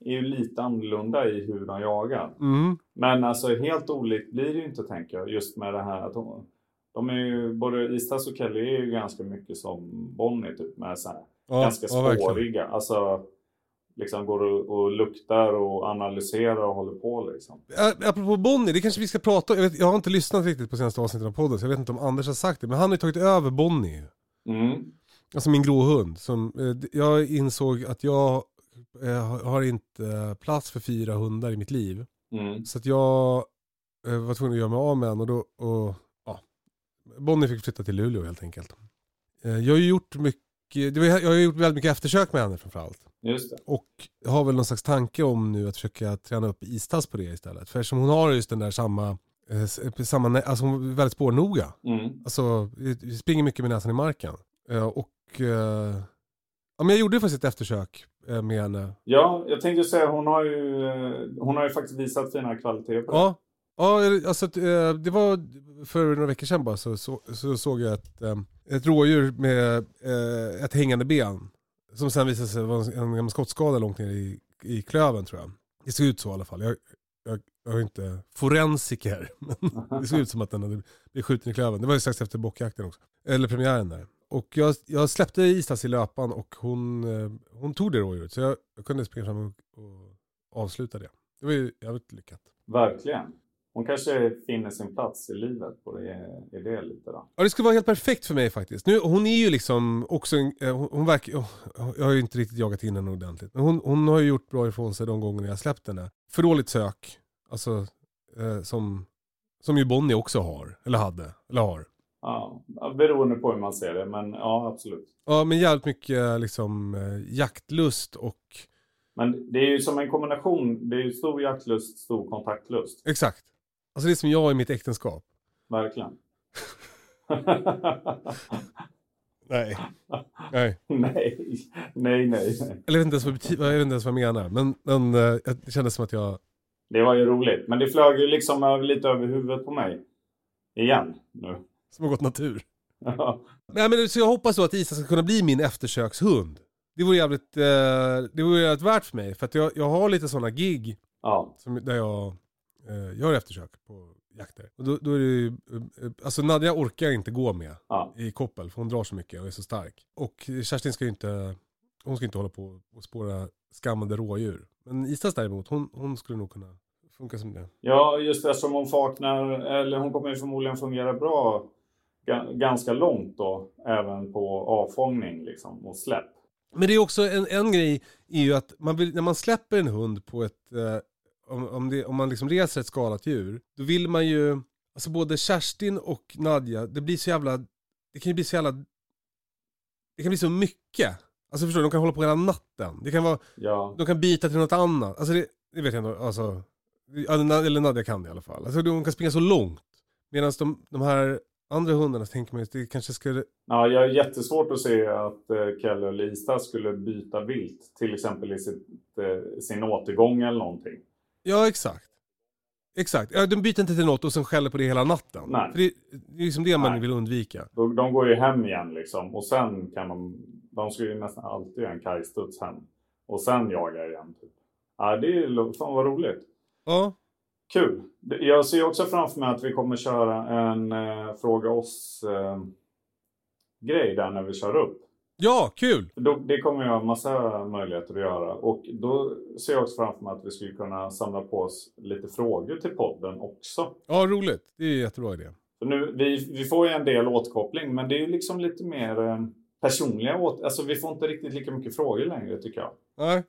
är 0.05 0.11
ju 0.11 0.21
lite 0.21 0.61
annorlunda 0.61 1.29
i 1.29 1.45
hur 1.45 1.65
de 1.65 1.81
jagar. 1.81 2.33
Mm. 2.39 2.77
Men 2.93 3.23
alltså 3.23 3.47
helt 3.47 3.89
olikt 3.89 4.31
blir 4.31 4.45
det 4.45 4.59
ju 4.59 4.65
inte 4.65 4.83
tänker 4.83 5.17
jag. 5.17 5.29
Just 5.29 5.57
med 5.57 5.73
det 5.73 5.83
här 5.83 6.01
att 6.01 6.13
de, 6.13 6.45
de 6.93 7.09
är 7.09 7.25
ju, 7.25 7.53
både 7.53 7.95
Istas 7.95 8.27
och 8.27 8.37
Kelly 8.37 8.59
är 8.59 8.79
ju 8.79 8.91
ganska 8.91 9.23
mycket 9.23 9.57
som 9.57 9.89
Bonnie 10.15 10.57
typ 10.57 10.77
med 10.77 10.99
så 10.99 11.09
här, 11.09 11.17
Ja, 11.47 11.61
ganska 11.61 11.87
ja, 11.89 12.15
spåriga. 12.15 12.65
Alltså 12.65 13.25
liksom 13.95 14.25
går 14.25 14.43
och, 14.43 14.69
och 14.69 14.91
luktar 14.91 15.53
och 15.53 15.83
analyserar 15.83 16.57
och 16.57 16.75
håller 16.75 16.99
på 16.99 17.29
liksom. 17.33 17.61
Apropå 18.05 18.37
Bonnie, 18.37 18.71
det 18.71 18.81
kanske 18.81 19.01
vi 19.01 19.07
ska 19.07 19.19
prata 19.19 19.53
om. 19.53 19.59
Jag, 19.59 19.69
vet, 19.69 19.79
jag 19.79 19.85
har 19.85 19.95
inte 19.95 20.09
lyssnat 20.09 20.45
riktigt 20.45 20.69
på 20.69 20.77
senaste 20.77 21.01
avsnittet 21.01 21.27
av 21.27 21.31
podden 21.31 21.59
så 21.59 21.65
jag 21.65 21.69
vet 21.69 21.79
inte 21.79 21.91
om 21.91 21.99
Anders 21.99 22.27
har 22.27 22.33
sagt 22.33 22.61
det. 22.61 22.67
Men 22.67 22.79
han 22.79 22.89
har 22.89 22.95
ju 22.95 22.99
tagit 22.99 23.17
över 23.17 23.49
Bonnie. 23.49 24.03
Mm. 24.49 24.83
Alltså 25.33 25.49
min 25.49 25.63
grå 25.63 25.81
hund. 25.81 26.17
Som, 26.17 26.53
eh, 26.59 26.99
jag 26.99 27.31
insåg 27.31 27.85
att 27.85 28.03
jag 28.03 28.43
eh, 29.01 29.27
har- 29.43 29.61
inte 29.61 30.07
eh, 30.07 30.33
plats 30.33 30.71
för 30.71 30.79
fyra 30.79 31.13
hundar 31.15 31.51
i 31.51 31.57
mitt 31.57 31.71
liv. 31.71 32.05
Mm. 32.31 32.65
Så 32.65 32.77
att 32.77 32.85
jag 32.85 33.45
eh, 34.07 34.17
var 34.17 34.33
tvungen 34.33 34.53
att 34.53 34.59
göra 34.59 34.69
mig 34.69 34.77
av 34.77 34.97
med 34.97 35.09
en 35.09 35.19
och 35.21 35.27
då, 35.27 35.45
och, 35.57 35.95
ja. 36.25 36.39
Bonnie 37.17 37.47
fick 37.47 37.63
flytta 37.63 37.83
till 37.83 37.95
Luleå 37.95 38.23
helt 38.23 38.43
enkelt. 38.43 38.73
Jag 39.41 39.51
har 39.51 39.77
ju 39.77 39.87
gjort 39.87 40.15
mycket, 40.15 40.95
jag 40.95 41.21
har 41.29 41.33
gjort 41.33 41.55
väldigt 41.55 41.75
mycket 41.75 41.91
eftersök 41.91 42.33
med 42.33 42.41
henne 42.41 42.57
framförallt. 42.57 42.99
Just 43.21 43.49
det. 43.49 43.57
Och 43.65 43.85
jag 44.23 44.31
har 44.31 44.43
väl 44.43 44.55
någon 44.55 44.65
slags 44.65 44.83
tanke 44.83 45.23
om 45.23 45.51
nu 45.51 45.67
att 45.67 45.75
försöka 45.75 46.17
träna 46.17 46.47
upp 46.47 46.63
istass 46.63 47.07
på 47.07 47.17
det 47.17 47.23
istället. 47.23 47.69
För 47.69 47.79
eftersom 47.79 47.99
hon 47.99 48.09
har 48.09 48.31
just 48.31 48.49
den 48.49 48.59
där 48.59 48.71
samma, 48.71 49.17
samma 50.03 50.41
alltså 50.41 50.65
hon 50.65 50.91
är 50.91 50.95
väldigt 50.95 51.13
spårnoga. 51.13 51.73
Mm. 51.83 52.23
Alltså 52.23 52.69
springer 53.19 53.43
mycket 53.43 53.63
med 53.63 53.69
näsan 53.69 53.91
i 53.91 53.93
marken. 53.93 54.33
Och 54.93 55.41
ja, 56.77 56.83
men 56.83 56.89
jag 56.89 56.99
gjorde 56.99 57.19
faktiskt 57.19 57.43
ett 57.43 57.47
eftersök 57.47 58.05
eh, 58.27 58.41
med 58.41 58.61
henne. 58.61 58.93
Ja, 59.03 59.45
jag 59.47 59.61
tänkte 59.61 59.83
säga 59.83 60.07
hon 60.07 60.27
har 60.27 60.43
ju, 60.45 60.85
eh, 60.87 61.43
hon 61.43 61.57
har 61.57 61.63
ju 61.63 61.69
faktiskt 61.69 61.99
visat 61.99 62.31
fina 62.31 62.55
kvaliteter 62.55 63.01
på 63.01 63.11
det. 63.11 63.17
Ja, 63.17 63.35
ja 63.77 64.27
alltså 64.27 64.45
eh, 64.45 64.93
det 64.93 65.09
var 65.09 65.39
för 65.85 66.05
några 66.05 66.25
veckor 66.25 66.47
sedan 66.47 66.63
bara 66.63 66.77
så, 66.77 66.97
så, 66.97 67.21
så 67.33 67.57
såg 67.57 67.81
jag 67.81 67.93
ett, 67.93 68.21
ett 68.69 68.85
rådjur 68.85 69.31
med 69.31 69.85
ett 70.65 70.73
hängande 70.73 71.05
ben. 71.05 71.49
Som 71.93 72.11
sen 72.11 72.27
visade 72.27 72.47
sig 72.47 72.63
vara 72.63 72.85
en, 72.85 72.93
en 72.93 73.15
gammal 73.15 73.31
skottskada 73.31 73.79
långt 73.79 73.97
ner 73.97 74.09
i, 74.09 74.39
i 74.63 74.81
klöven 74.81 75.25
tror 75.25 75.41
jag. 75.41 75.51
Det 75.85 75.91
såg 75.91 76.05
ut 76.05 76.19
så 76.19 76.29
i 76.29 76.33
alla 76.33 76.45
fall. 76.45 76.61
Jag, 76.61 76.75
jag, 77.25 77.39
jag 77.65 77.75
är 77.75 77.81
inte 77.81 78.19
forensiker, 78.35 79.29
men 79.39 80.01
det 80.01 80.07
såg 80.07 80.19
ut 80.19 80.29
som 80.29 80.41
att 80.41 80.51
den 80.51 80.63
hade 80.63 80.81
blivit 81.11 81.25
skjuten 81.25 81.51
i 81.51 81.53
klöven. 81.53 81.81
Det 81.81 81.87
var 81.87 81.93
ju 81.93 81.99
strax 81.99 82.21
efter 82.21 82.37
bockjakten 82.37 82.85
också. 82.85 83.01
Eller 83.27 83.47
premiären 83.47 83.89
där. 83.89 84.07
Och 84.33 84.57
jag, 84.57 84.75
jag 84.85 85.09
släppte 85.09 85.41
Isas 85.41 85.85
i 85.85 85.87
löpan 85.87 86.31
och 86.31 86.55
hon, 86.57 87.03
eh, 87.03 87.31
hon 87.51 87.73
tog 87.73 87.91
det 87.91 87.99
rådjuret. 87.99 88.31
Så 88.31 88.41
jag, 88.41 88.57
jag 88.75 88.85
kunde 88.85 89.05
springa 89.05 89.25
fram 89.25 89.45
och, 89.45 89.53
och 90.51 90.63
avsluta 90.63 90.99
det. 90.99 91.09
Det 91.39 91.45
var 91.45 91.53
ju 91.53 91.71
jävligt 91.81 92.11
lyckat. 92.11 92.41
Verkligen. 92.65 93.33
Hon 93.73 93.85
kanske 93.85 94.31
finner 94.45 94.69
sin 94.69 94.95
plats 94.95 95.29
i 95.29 95.33
livet 95.33 95.83
på 95.83 95.97
det, 95.97 96.41
i 96.51 96.59
det 96.59 96.81
lite 96.81 97.11
då. 97.11 97.29
Ja 97.35 97.43
det 97.43 97.49
skulle 97.49 97.63
vara 97.63 97.73
helt 97.73 97.85
perfekt 97.85 98.25
för 98.25 98.33
mig 98.33 98.49
faktiskt. 98.49 98.87
Nu, 98.87 98.99
hon 98.99 99.27
är 99.27 99.35
ju 99.35 99.49
liksom 99.49 100.05
också, 100.09 100.35
en, 100.35 100.53
eh, 100.61 100.77
hon, 100.77 100.89
hon 100.91 101.05
verkar, 101.05 101.33
oh, 101.33 101.49
jag 101.97 102.05
har 102.05 102.11
ju 102.11 102.19
inte 102.19 102.37
riktigt 102.37 102.57
jagat 102.57 102.83
in 102.83 102.95
henne 102.95 103.11
ordentligt. 103.11 103.53
Men 103.53 103.63
hon, 103.63 103.81
hon 103.83 104.07
har 104.07 104.19
ju 104.19 104.27
gjort 104.27 104.49
bra 104.49 104.67
ifrån 104.67 104.93
sig 104.93 105.07
de 105.07 105.19
gångerna 105.19 105.47
jag 105.47 105.59
släppt 105.59 105.87
henne. 105.87 106.11
För 106.31 106.43
dåligt 106.43 106.69
sök, 106.69 107.19
alltså 107.49 107.87
eh, 108.37 108.61
som, 108.61 109.05
som 109.61 109.77
ju 109.77 109.85
Bonnie 109.85 110.13
också 110.13 110.39
har, 110.39 110.79
eller 110.85 110.97
hade, 110.97 111.33
eller 111.49 111.61
har. 111.61 111.85
Ja, 112.21 112.63
ja, 112.83 112.93
beroende 112.93 113.35
på 113.35 113.51
hur 113.51 113.59
man 113.59 113.73
ser 113.73 113.93
det, 113.93 114.05
men 114.05 114.33
ja 114.33 114.67
absolut. 114.73 115.09
Ja 115.25 115.43
men 115.43 115.59
jävligt 115.59 115.85
mycket 115.85 116.41
liksom 116.41 116.95
eh, 116.95 117.35
jaktlust 117.37 118.15
och, 118.15 118.37
Men 119.15 119.51
det 119.51 119.59
är 119.59 119.69
ju 119.69 119.79
som 119.79 119.99
en 119.99 120.09
kombination. 120.09 120.89
Det 120.89 120.95
är 120.95 120.99
ju 120.99 121.11
stor 121.11 121.41
jaktlust, 121.41 121.97
stor 121.97 122.29
kontaktlust. 122.29 123.07
exakt. 123.07 123.43
Alltså 123.95 124.07
det 124.07 124.13
är 124.13 124.15
som 124.15 124.29
jag 124.29 124.51
i 124.51 124.53
mitt 124.53 124.69
äktenskap. 124.69 125.23
Verkligen. 125.69 126.17
Nej. 129.49 129.77
Nej. 130.51 130.79
nej, 130.87 131.37
nej, 131.95 132.27
nej. 132.27 132.47
Eller 132.87 132.99
jag 132.99 133.05
vet 133.05 133.05
inte 133.05 133.15
ens 133.15 133.25
vad, 133.25 133.33
jag 133.59 133.73
vet 133.73 133.81
inte 133.81 133.93
ens 133.93 134.05
vad 134.05 134.19
jag 134.19 134.33
menar. 134.33 134.49
Men, 134.49 134.75
men 134.83 135.13
eh, 135.15 135.39
det 135.65 135.71
kändes 135.71 135.93
som 135.93 136.05
att 136.05 136.13
jag, 136.13 136.39
Det 136.89 137.03
var 137.03 137.13
ju 137.13 137.25
roligt. 137.25 137.67
Men 137.67 137.79
det 137.79 137.87
flög 137.87 138.19
ju 138.19 138.27
liksom 138.27 138.81
lite 138.81 139.07
över 139.09 139.27
huvudet 139.27 139.65
på 139.65 139.71
mig. 139.71 140.01
Igen 140.75 141.13
nu. 141.31 141.55
som 141.91 142.05
har 142.05 142.09
gått 142.09 142.21
natur. 142.21 142.61
Nej, 143.73 143.89
men, 143.89 144.09
så 144.09 144.19
jag 144.19 144.25
hoppas 144.27 144.55
då 144.55 144.63
att 144.63 144.73
Isa 144.73 144.95
ska 144.95 145.07
kunna 145.07 145.23
bli 145.23 145.43
min 145.43 145.59
eftersökshund. 145.59 146.59
Det 146.95 147.03
vore 147.03 147.17
jävligt, 147.17 147.57
eh, 147.57 147.63
det 148.33 148.43
vore 148.43 148.61
jävligt 148.61 148.81
värt 148.85 149.05
för 149.05 149.17
mig. 149.17 149.35
För 149.35 149.45
att 149.45 149.55
jag, 149.55 149.71
jag 149.75 149.89
har 149.89 150.09
lite 150.09 150.27
sådana 150.27 150.49
gig 150.49 150.97
ja, 151.21 151.53
som, 151.57 151.75
där 151.85 151.95
jag 151.95 152.27
eh, 152.89 153.19
gör 153.19 153.33
eftersök 153.33 153.71
på 153.87 154.13
jakter. 154.37 154.69
Och 154.77 154.83
då, 154.83 154.97
då 155.01 155.13
är 155.13 155.19
det 155.19 155.25
ju, 155.25 155.47
eh, 155.47 156.11
alltså 156.23 156.41
Nadja 156.41 156.73
orkar 156.73 157.05
jag 157.05 157.15
inte 157.15 157.31
gå 157.31 157.53
med 157.53 157.75
ja, 157.89 158.13
i 158.17 158.31
koppel 158.31 158.69
för 158.69 158.81
hon 158.81 158.89
drar 158.89 159.03
så 159.03 159.15
mycket 159.15 159.41
och 159.41 159.47
är 159.47 159.51
så 159.51 159.63
stark. 159.63 159.93
Och 160.15 160.49
Kerstin 160.63 160.93
ska 160.93 161.05
ju 161.05 161.09
inte, 161.09 161.55
hon 162.03 162.17
ska 162.17 162.25
inte 162.25 162.37
hålla 162.37 162.49
på 162.49 162.79
och 162.95 163.03
spåra 163.03 163.47
skammande 163.83 164.15
rådjur. 164.15 164.65
Men 164.85 165.05
Isas 165.05 165.33
däremot, 165.33 165.67
hon, 165.67 165.89
hon 165.93 166.17
skulle 166.17 166.37
nog 166.37 166.49
kunna 166.49 166.75
funka 167.17 167.37
som 167.37 167.53
det. 167.53 167.67
ja, 167.81 168.17
just 168.17 168.45
eftersom 168.45 168.73
hon 168.73 168.89
vaknar, 168.89 169.49
eller 169.49 169.97
hon 169.97 170.13
kommer 170.13 170.29
ju 170.29 170.35
förmodligen 170.35 170.77
fungera 170.77 171.13
bra 171.13 171.65
ganska 172.53 172.93
långt 172.93 173.37
då, 173.37 173.69
även 173.87 174.33
på 174.33 174.59
avfångning 174.67 175.45
liksom 175.45 175.85
och 175.85 175.97
släpp. 175.97 176.25
Men 176.75 176.87
det 176.87 176.93
är 176.93 176.99
också 176.99 177.21
en, 177.21 177.47
en 177.49 177.71
grej 177.71 178.01
är 178.29 178.41
ju 178.41 178.53
att 178.53 178.73
man 178.79 178.95
vill, 178.95 179.15
när 179.15 179.21
man 179.21 179.35
släpper 179.35 179.79
en 179.79 179.87
hund 179.87 180.25
på 180.25 180.43
ett, 180.43 180.71
eh, 180.71 180.99
om, 181.47 181.67
om, 181.67 181.89
det, 181.89 182.05
om 182.05 182.15
man 182.15 182.29
liksom 182.29 182.49
reser 182.49 182.81
ett 182.81 182.87
skalat 182.87 183.25
djur, 183.25 183.61
då 183.77 183.83
vill 183.83 184.07
man 184.07 184.27
ju, 184.27 184.61
alltså 184.95 185.09
både 185.09 185.37
Kerstin 185.37 185.97
och 185.97 186.35
Nadja, 186.39 186.87
det 186.87 187.01
blir 187.01 187.17
så 187.17 187.29
jävla, 187.29 187.57
det 188.13 188.19
kan 188.19 188.29
ju 188.29 188.33
bli 188.33 188.43
så 188.43 188.55
jävla, 188.55 188.71
det 190.17 190.23
kan 190.23 190.29
bli 190.29 190.37
så 190.37 190.49
mycket. 190.49 191.17
Alltså 191.51 191.67
förstår 191.67 191.79
du, 191.79 191.83
de 191.83 191.91
kan 191.91 191.99
hålla 191.99 192.13
på 192.13 192.21
hela 192.21 192.35
natten. 192.35 192.99
Det 193.03 193.11
kan 193.11 193.23
vara, 193.23 193.39
Ja, 193.55 193.95
de 193.97 194.05
kan 194.05 194.19
byta 194.21 194.49
till 194.49 194.57
något 194.57 194.71
annat. 194.71 195.19
Alltså 195.19 195.33
det, 195.33 195.45
det 195.73 195.81
vet 195.81 195.93
jag 195.93 196.09
inte, 196.09 196.23
alltså, 196.25 196.61
eller 197.29 197.79
Nadja 197.79 198.03
kan 198.03 198.23
det 198.23 198.27
i 198.27 198.31
alla 198.31 198.41
fall. 198.41 198.65
Alltså 198.65 198.81
de 198.81 199.03
kan 199.03 199.13
springa 199.13 199.31
så 199.31 199.39
långt. 199.39 199.81
Medan 200.31 200.51
de, 200.59 200.85
de 200.89 201.01
här 201.01 201.39
andra 201.73 201.93
hundarna 201.93 202.25
tänker 202.25 202.53
man 202.53 202.63
att 202.63 202.71
det 202.71 202.85
kanske 202.85 203.13
skulle, 203.13 203.43
ja 203.65 203.87
jag 203.87 203.99
har 203.99 204.07
jättesvårt 204.07 204.71
att 204.71 204.79
se 204.79 205.07
att 205.07 205.49
eh, 205.49 205.67
Kalle 205.81 206.07
och 206.07 206.13
Lisa 206.13 206.59
skulle 206.59 206.93
byta 206.93 207.41
vilt, 207.41 207.95
till 207.99 208.13
exempel 208.13 208.53
i 208.53 208.59
sitt, 208.59 208.87
eh, 209.21 209.59
sin 209.59 209.83
återgång 209.83 210.41
eller 210.41 210.59
någonting. 210.59 210.99
Ja, 211.43 211.67
exakt. 211.67 212.09
Exakt. 212.97 213.31
Ja, 213.35 213.45
de 213.45 213.61
byter 213.61 213.79
inte 213.79 213.95
till 213.95 214.05
något 214.05 214.23
och 214.23 214.33
sen 214.33 214.43
skäller 214.43 214.69
på 214.69 214.77
det 214.77 214.83
hela 214.83 215.03
natten. 215.03 215.43
Nej. 215.47 215.71
För 215.71 215.77
det, 215.77 215.91
det 216.11 216.41
är 216.41 216.45
liksom 216.45 216.63
det 216.63 216.77
man 216.77 216.91
Nej. 216.91 217.01
vill 217.01 217.11
undvika. 217.11 217.67
De, 217.71 217.95
de 217.95 218.13
går 218.13 218.29
ju 218.29 218.35
hem 218.35 218.65
igen 218.65 218.93
liksom 218.93 219.35
och 219.35 219.45
sen 219.45 219.91
kan 219.91 220.09
de, 220.09 220.35
de 220.71 220.91
ska 220.91 221.03
ju 221.03 221.19
nästan 221.19 221.45
alltid 221.45 221.83
göra 221.83 221.93
en 221.93 221.99
kajstuds 221.99 222.61
hem. 222.61 222.75
Och 223.27 223.41
sen 223.41 223.69
jaga 223.69 224.07
igen. 224.07 224.33
Typ. 224.41 224.51
Ja, 224.97 225.17
det 225.17 225.27
är 225.27 225.31
ju, 225.31 225.73
fan 225.73 225.93
vad 225.93 226.05
roligt. 226.05 226.43
Ja. 226.85 227.13
Kul! 227.67 228.01
Jag 228.39 228.65
ser 228.65 228.85
också 228.85 229.05
framför 229.05 229.39
mig 229.39 229.49
att 229.49 229.63
vi 229.63 229.71
kommer 229.71 229.95
köra 229.95 230.47
en 230.47 230.91
eh, 230.91 231.35
Fråga 231.41 231.69
oss 231.69 232.23
eh, 232.23 232.63
grej 233.79 234.15
där 234.15 234.29
när 234.31 234.43
vi 234.43 234.53
kör 234.53 234.75
upp. 234.75 234.99
Ja, 235.37 235.73
kul! 235.75 236.09
Då, 236.15 236.35
det 236.35 236.61
kommer 236.61 236.83
jag 236.85 236.99
ha 236.99 237.03
massa 237.03 237.65
möjligheter 237.65 238.13
att 238.13 238.19
göra. 238.19 238.53
Och 238.53 238.85
då 238.93 239.37
ser 239.59 239.73
jag 239.73 239.83
också 239.83 239.95
framför 239.95 240.23
mig 240.23 240.33
att 240.33 240.45
vi 240.45 240.51
skulle 240.51 240.71
kunna 240.71 241.11
samla 241.11 241.41
på 241.41 241.59
oss 241.59 241.89
lite 241.97 242.27
frågor 242.27 242.75
till 242.75 242.89
podden 242.89 243.39
också. 243.39 243.93
Ja, 244.07 244.25
roligt. 244.29 244.73
Det 244.77 244.85
är 244.85 244.93
en 244.93 244.99
jättebra 244.99 245.33
idé. 245.33 245.49
Nu, 245.85 246.11
vi, 246.15 246.47
vi 246.51 246.65
får 246.65 246.87
ju 246.87 246.93
en 246.93 247.05
del 247.05 247.27
återkoppling, 247.27 247.95
men 247.95 248.09
det 248.09 248.15
är 248.15 248.19
ju 248.19 248.27
liksom 248.27 248.59
lite 248.59 248.83
mer 248.83 249.21
eh, 249.21 249.45
personliga 249.81 250.37
åt... 250.37 250.63
Alltså 250.63 250.83
vi 250.83 250.95
får 250.95 251.11
inte 251.11 251.27
riktigt 251.27 251.53
lika 251.53 251.71
mycket 251.71 251.95
frågor 251.95 252.25
längre 252.25 252.57
tycker 252.61 252.81
jag. 252.81 252.91
Nej. 253.17 253.43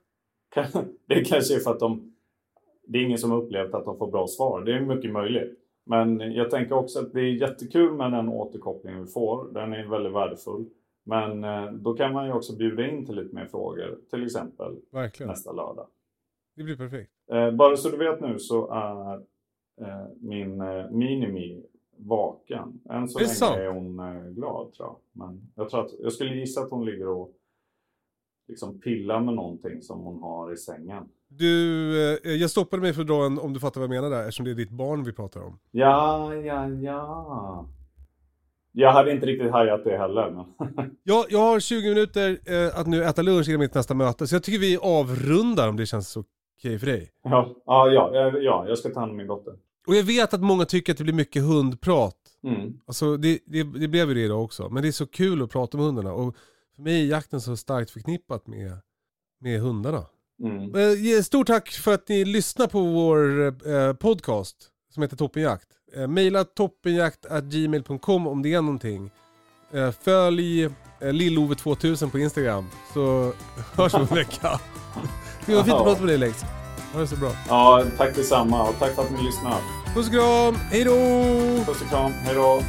Det 1.09 1.25
kanske 1.25 1.55
är 1.55 1.59
för 1.59 1.71
att 1.71 1.81
de... 1.81 2.14
Det 2.87 2.99
är 2.99 3.03
ingen 3.03 3.19
som 3.19 3.31
har 3.31 3.43
upplevt 3.43 3.75
att 3.75 3.85
de 3.85 3.99
får 3.99 4.11
bra 4.11 4.27
svar. 4.27 4.61
Det 4.61 4.73
är 4.73 4.81
mycket 4.81 5.13
möjligt. 5.13 5.59
Men 5.85 6.33
jag 6.33 6.51
tänker 6.51 6.75
också 6.75 7.01
att 7.01 7.13
det 7.13 7.21
är 7.21 7.33
jättekul 7.33 7.93
med 7.93 8.13
den 8.13 8.29
återkoppling 8.29 9.01
vi 9.01 9.07
får. 9.07 9.53
Den 9.53 9.73
är 9.73 9.87
väldigt 9.87 10.13
värdefull. 10.13 10.67
Men 11.05 11.45
eh, 11.45 11.73
då 11.73 11.95
kan 11.95 12.13
man 12.13 12.27
ju 12.27 12.33
också 12.33 12.57
bjuda 12.57 12.87
in 12.89 13.07
till 13.07 13.15
lite 13.15 13.35
mer 13.35 13.47
frågor. 13.47 13.99
Till 14.11 14.25
exempel 14.25 14.77
Verkligen. 14.91 15.31
nästa 15.31 15.53
lördag. 15.53 15.87
Det 16.57 16.63
blir 16.63 16.77
perfekt. 16.77 17.11
Eh, 17.31 17.51
bara 17.51 17.77
så 17.77 17.89
du 17.89 17.97
vet 17.97 18.21
nu 18.21 18.39
så 18.39 18.71
är 18.71 19.15
eh, 19.81 20.07
min 20.21 20.59
Minimi 20.91 21.63
vaken. 21.97 22.81
Än 22.91 23.09
så 23.09 23.19
länge 23.19 23.29
sant? 23.29 23.57
är 23.57 23.69
hon 23.69 23.97
glad 24.35 24.73
tror 24.73 24.89
jag. 24.89 24.97
Men 25.13 25.53
jag, 25.55 25.71
tror 25.71 25.85
att, 25.85 25.93
jag 25.99 26.13
skulle 26.13 26.35
gissa 26.35 26.61
att 26.61 26.71
hon 26.71 26.85
ligger 26.85 27.09
och 27.09 27.33
liksom 28.49 28.81
pillar 28.81 29.21
med 29.21 29.35
någonting 29.35 29.83
som 29.83 30.01
hon 30.01 30.23
har 30.23 30.53
i 30.53 30.57
sängen. 30.57 31.09
Du, 31.39 32.19
eh, 32.25 32.33
jag 32.33 32.51
stoppade 32.51 32.83
mig 32.83 32.93
för 32.93 33.01
att 33.01 33.07
dra 33.07 33.27
en, 33.27 33.39
om 33.39 33.53
du 33.53 33.61
fattar 33.61 33.81
vad 33.81 33.95
jag 33.95 34.03
menar 34.03 34.17
där, 34.17 34.21
eftersom 34.21 34.45
det 34.45 34.51
är 34.51 34.55
ditt 34.55 34.71
barn 34.71 35.05
vi 35.05 35.13
pratar 35.13 35.41
om. 35.41 35.59
Ja, 35.71 36.35
ja, 36.35 36.69
ja. 36.69 37.69
Jag 38.73 38.93
hade 38.93 39.13
inte 39.13 39.27
riktigt 39.27 39.51
hajat 39.53 39.85
det 39.85 39.99
heller. 39.99 40.31
Men 40.31 40.91
Ja, 41.03 41.27
jag 41.29 41.39
har 41.39 41.61
20 41.61 41.89
minuter 41.89 42.39
eh, 42.47 42.81
att 42.81 42.87
nu 42.87 43.05
äta 43.05 43.23
lunch 43.23 43.49
innan 43.49 43.61
mitt 43.61 43.75
nästa 43.75 43.95
möte, 43.95 44.27
så 44.27 44.35
jag 44.35 44.43
tycker 44.43 44.59
vi 44.59 44.79
avrundar 44.83 45.69
om 45.69 45.77
det 45.77 45.87
känns 45.87 46.17
okej 46.17 46.79
för 46.79 46.87
dig. 46.87 47.11
ja, 47.25 47.55
ja, 47.67 47.89
ja, 47.91 48.11
ja, 48.15 48.39
ja, 48.39 48.65
jag 48.69 48.79
ska 48.79 48.89
ta 48.89 49.01
hand 49.01 49.11
om 49.11 49.17
min 49.17 49.27
dotter. 49.27 49.55
Och 49.87 49.95
jag 49.95 50.03
vet 50.03 50.35
att 50.35 50.41
många 50.41 50.65
tycker 50.65 50.93
att 50.93 50.99
det 50.99 51.05
blir 51.05 51.15
mycket 51.15 51.43
hundprat. 51.43 52.17
Mm. 52.45 52.73
Alltså 52.87 53.17
det, 53.17 53.39
det, 53.47 53.63
det 53.63 53.89
blev 53.89 54.09
ju 54.09 54.15
det 54.15 54.21
idag 54.21 54.45
också. 54.45 54.69
Men 54.69 54.83
det 54.83 54.89
är 54.89 54.93
så 54.93 55.07
kul 55.07 55.43
att 55.43 55.51
prata 55.51 55.77
med 55.77 55.87
hundarna. 55.87 56.13
Och 56.13 56.37
för 56.77 56.83
mig 56.83 57.03
är 57.03 57.07
jakten 57.07 57.41
så 57.41 57.57
starkt 57.57 57.91
förknippat 57.91 58.47
med, 58.47 58.73
med 59.41 59.61
hundarna. 59.61 60.05
Mm. 60.45 60.75
Eh, 61.17 61.23
Stort 61.23 61.47
tack 61.47 61.71
för 61.71 61.95
att 61.95 62.09
ni 62.09 62.25
lyssnar 62.25 62.67
på 62.67 62.81
vår 62.81 63.47
eh, 63.47 63.93
podcast 63.93 64.57
som 64.95 65.03
heter 65.03 65.17
Toppenjakt. 65.17 65.69
Eh, 65.97 66.07
maila 66.07 66.45
toppenjakt.gmail.com 66.45 68.27
om 68.27 68.43
det 68.43 68.55
är 68.55 68.63
någonting. 68.63 69.11
Följ 70.05 70.65
eh, 70.65 70.71
Lillove2000 71.01 72.11
på 72.11 72.19
Instagram 72.19 72.67
så 72.95 73.33
hörs 73.75 73.95
vi 73.95 73.99
om 73.99 74.07
en 74.11 74.17
vecka. 74.17 74.61
Det 75.47 75.55
var 75.55 75.63
fint 75.63 75.77
att 75.77 75.85
prata 75.85 76.01
med 76.01 76.09
dig 76.09 76.19
Lex. 76.19 76.43
Ha 76.93 77.01
det 77.01 77.07
så 77.07 77.17
bra. 77.17 77.31
Ja, 77.49 77.85
tack 77.97 78.15
detsamma 78.17 78.69
och 78.69 78.75
tack 78.79 78.95
för 78.95 79.03
att 79.03 79.11
ni 79.11 79.23
lyssnar. 79.23 79.59
Puss 79.95 80.07
och 80.07 80.13
kram, 80.13 80.55
hejdå! 80.55 80.95
Puss 81.67 81.83
och 81.83 81.89
kram, 81.89 82.13
hejdå! 82.13 82.63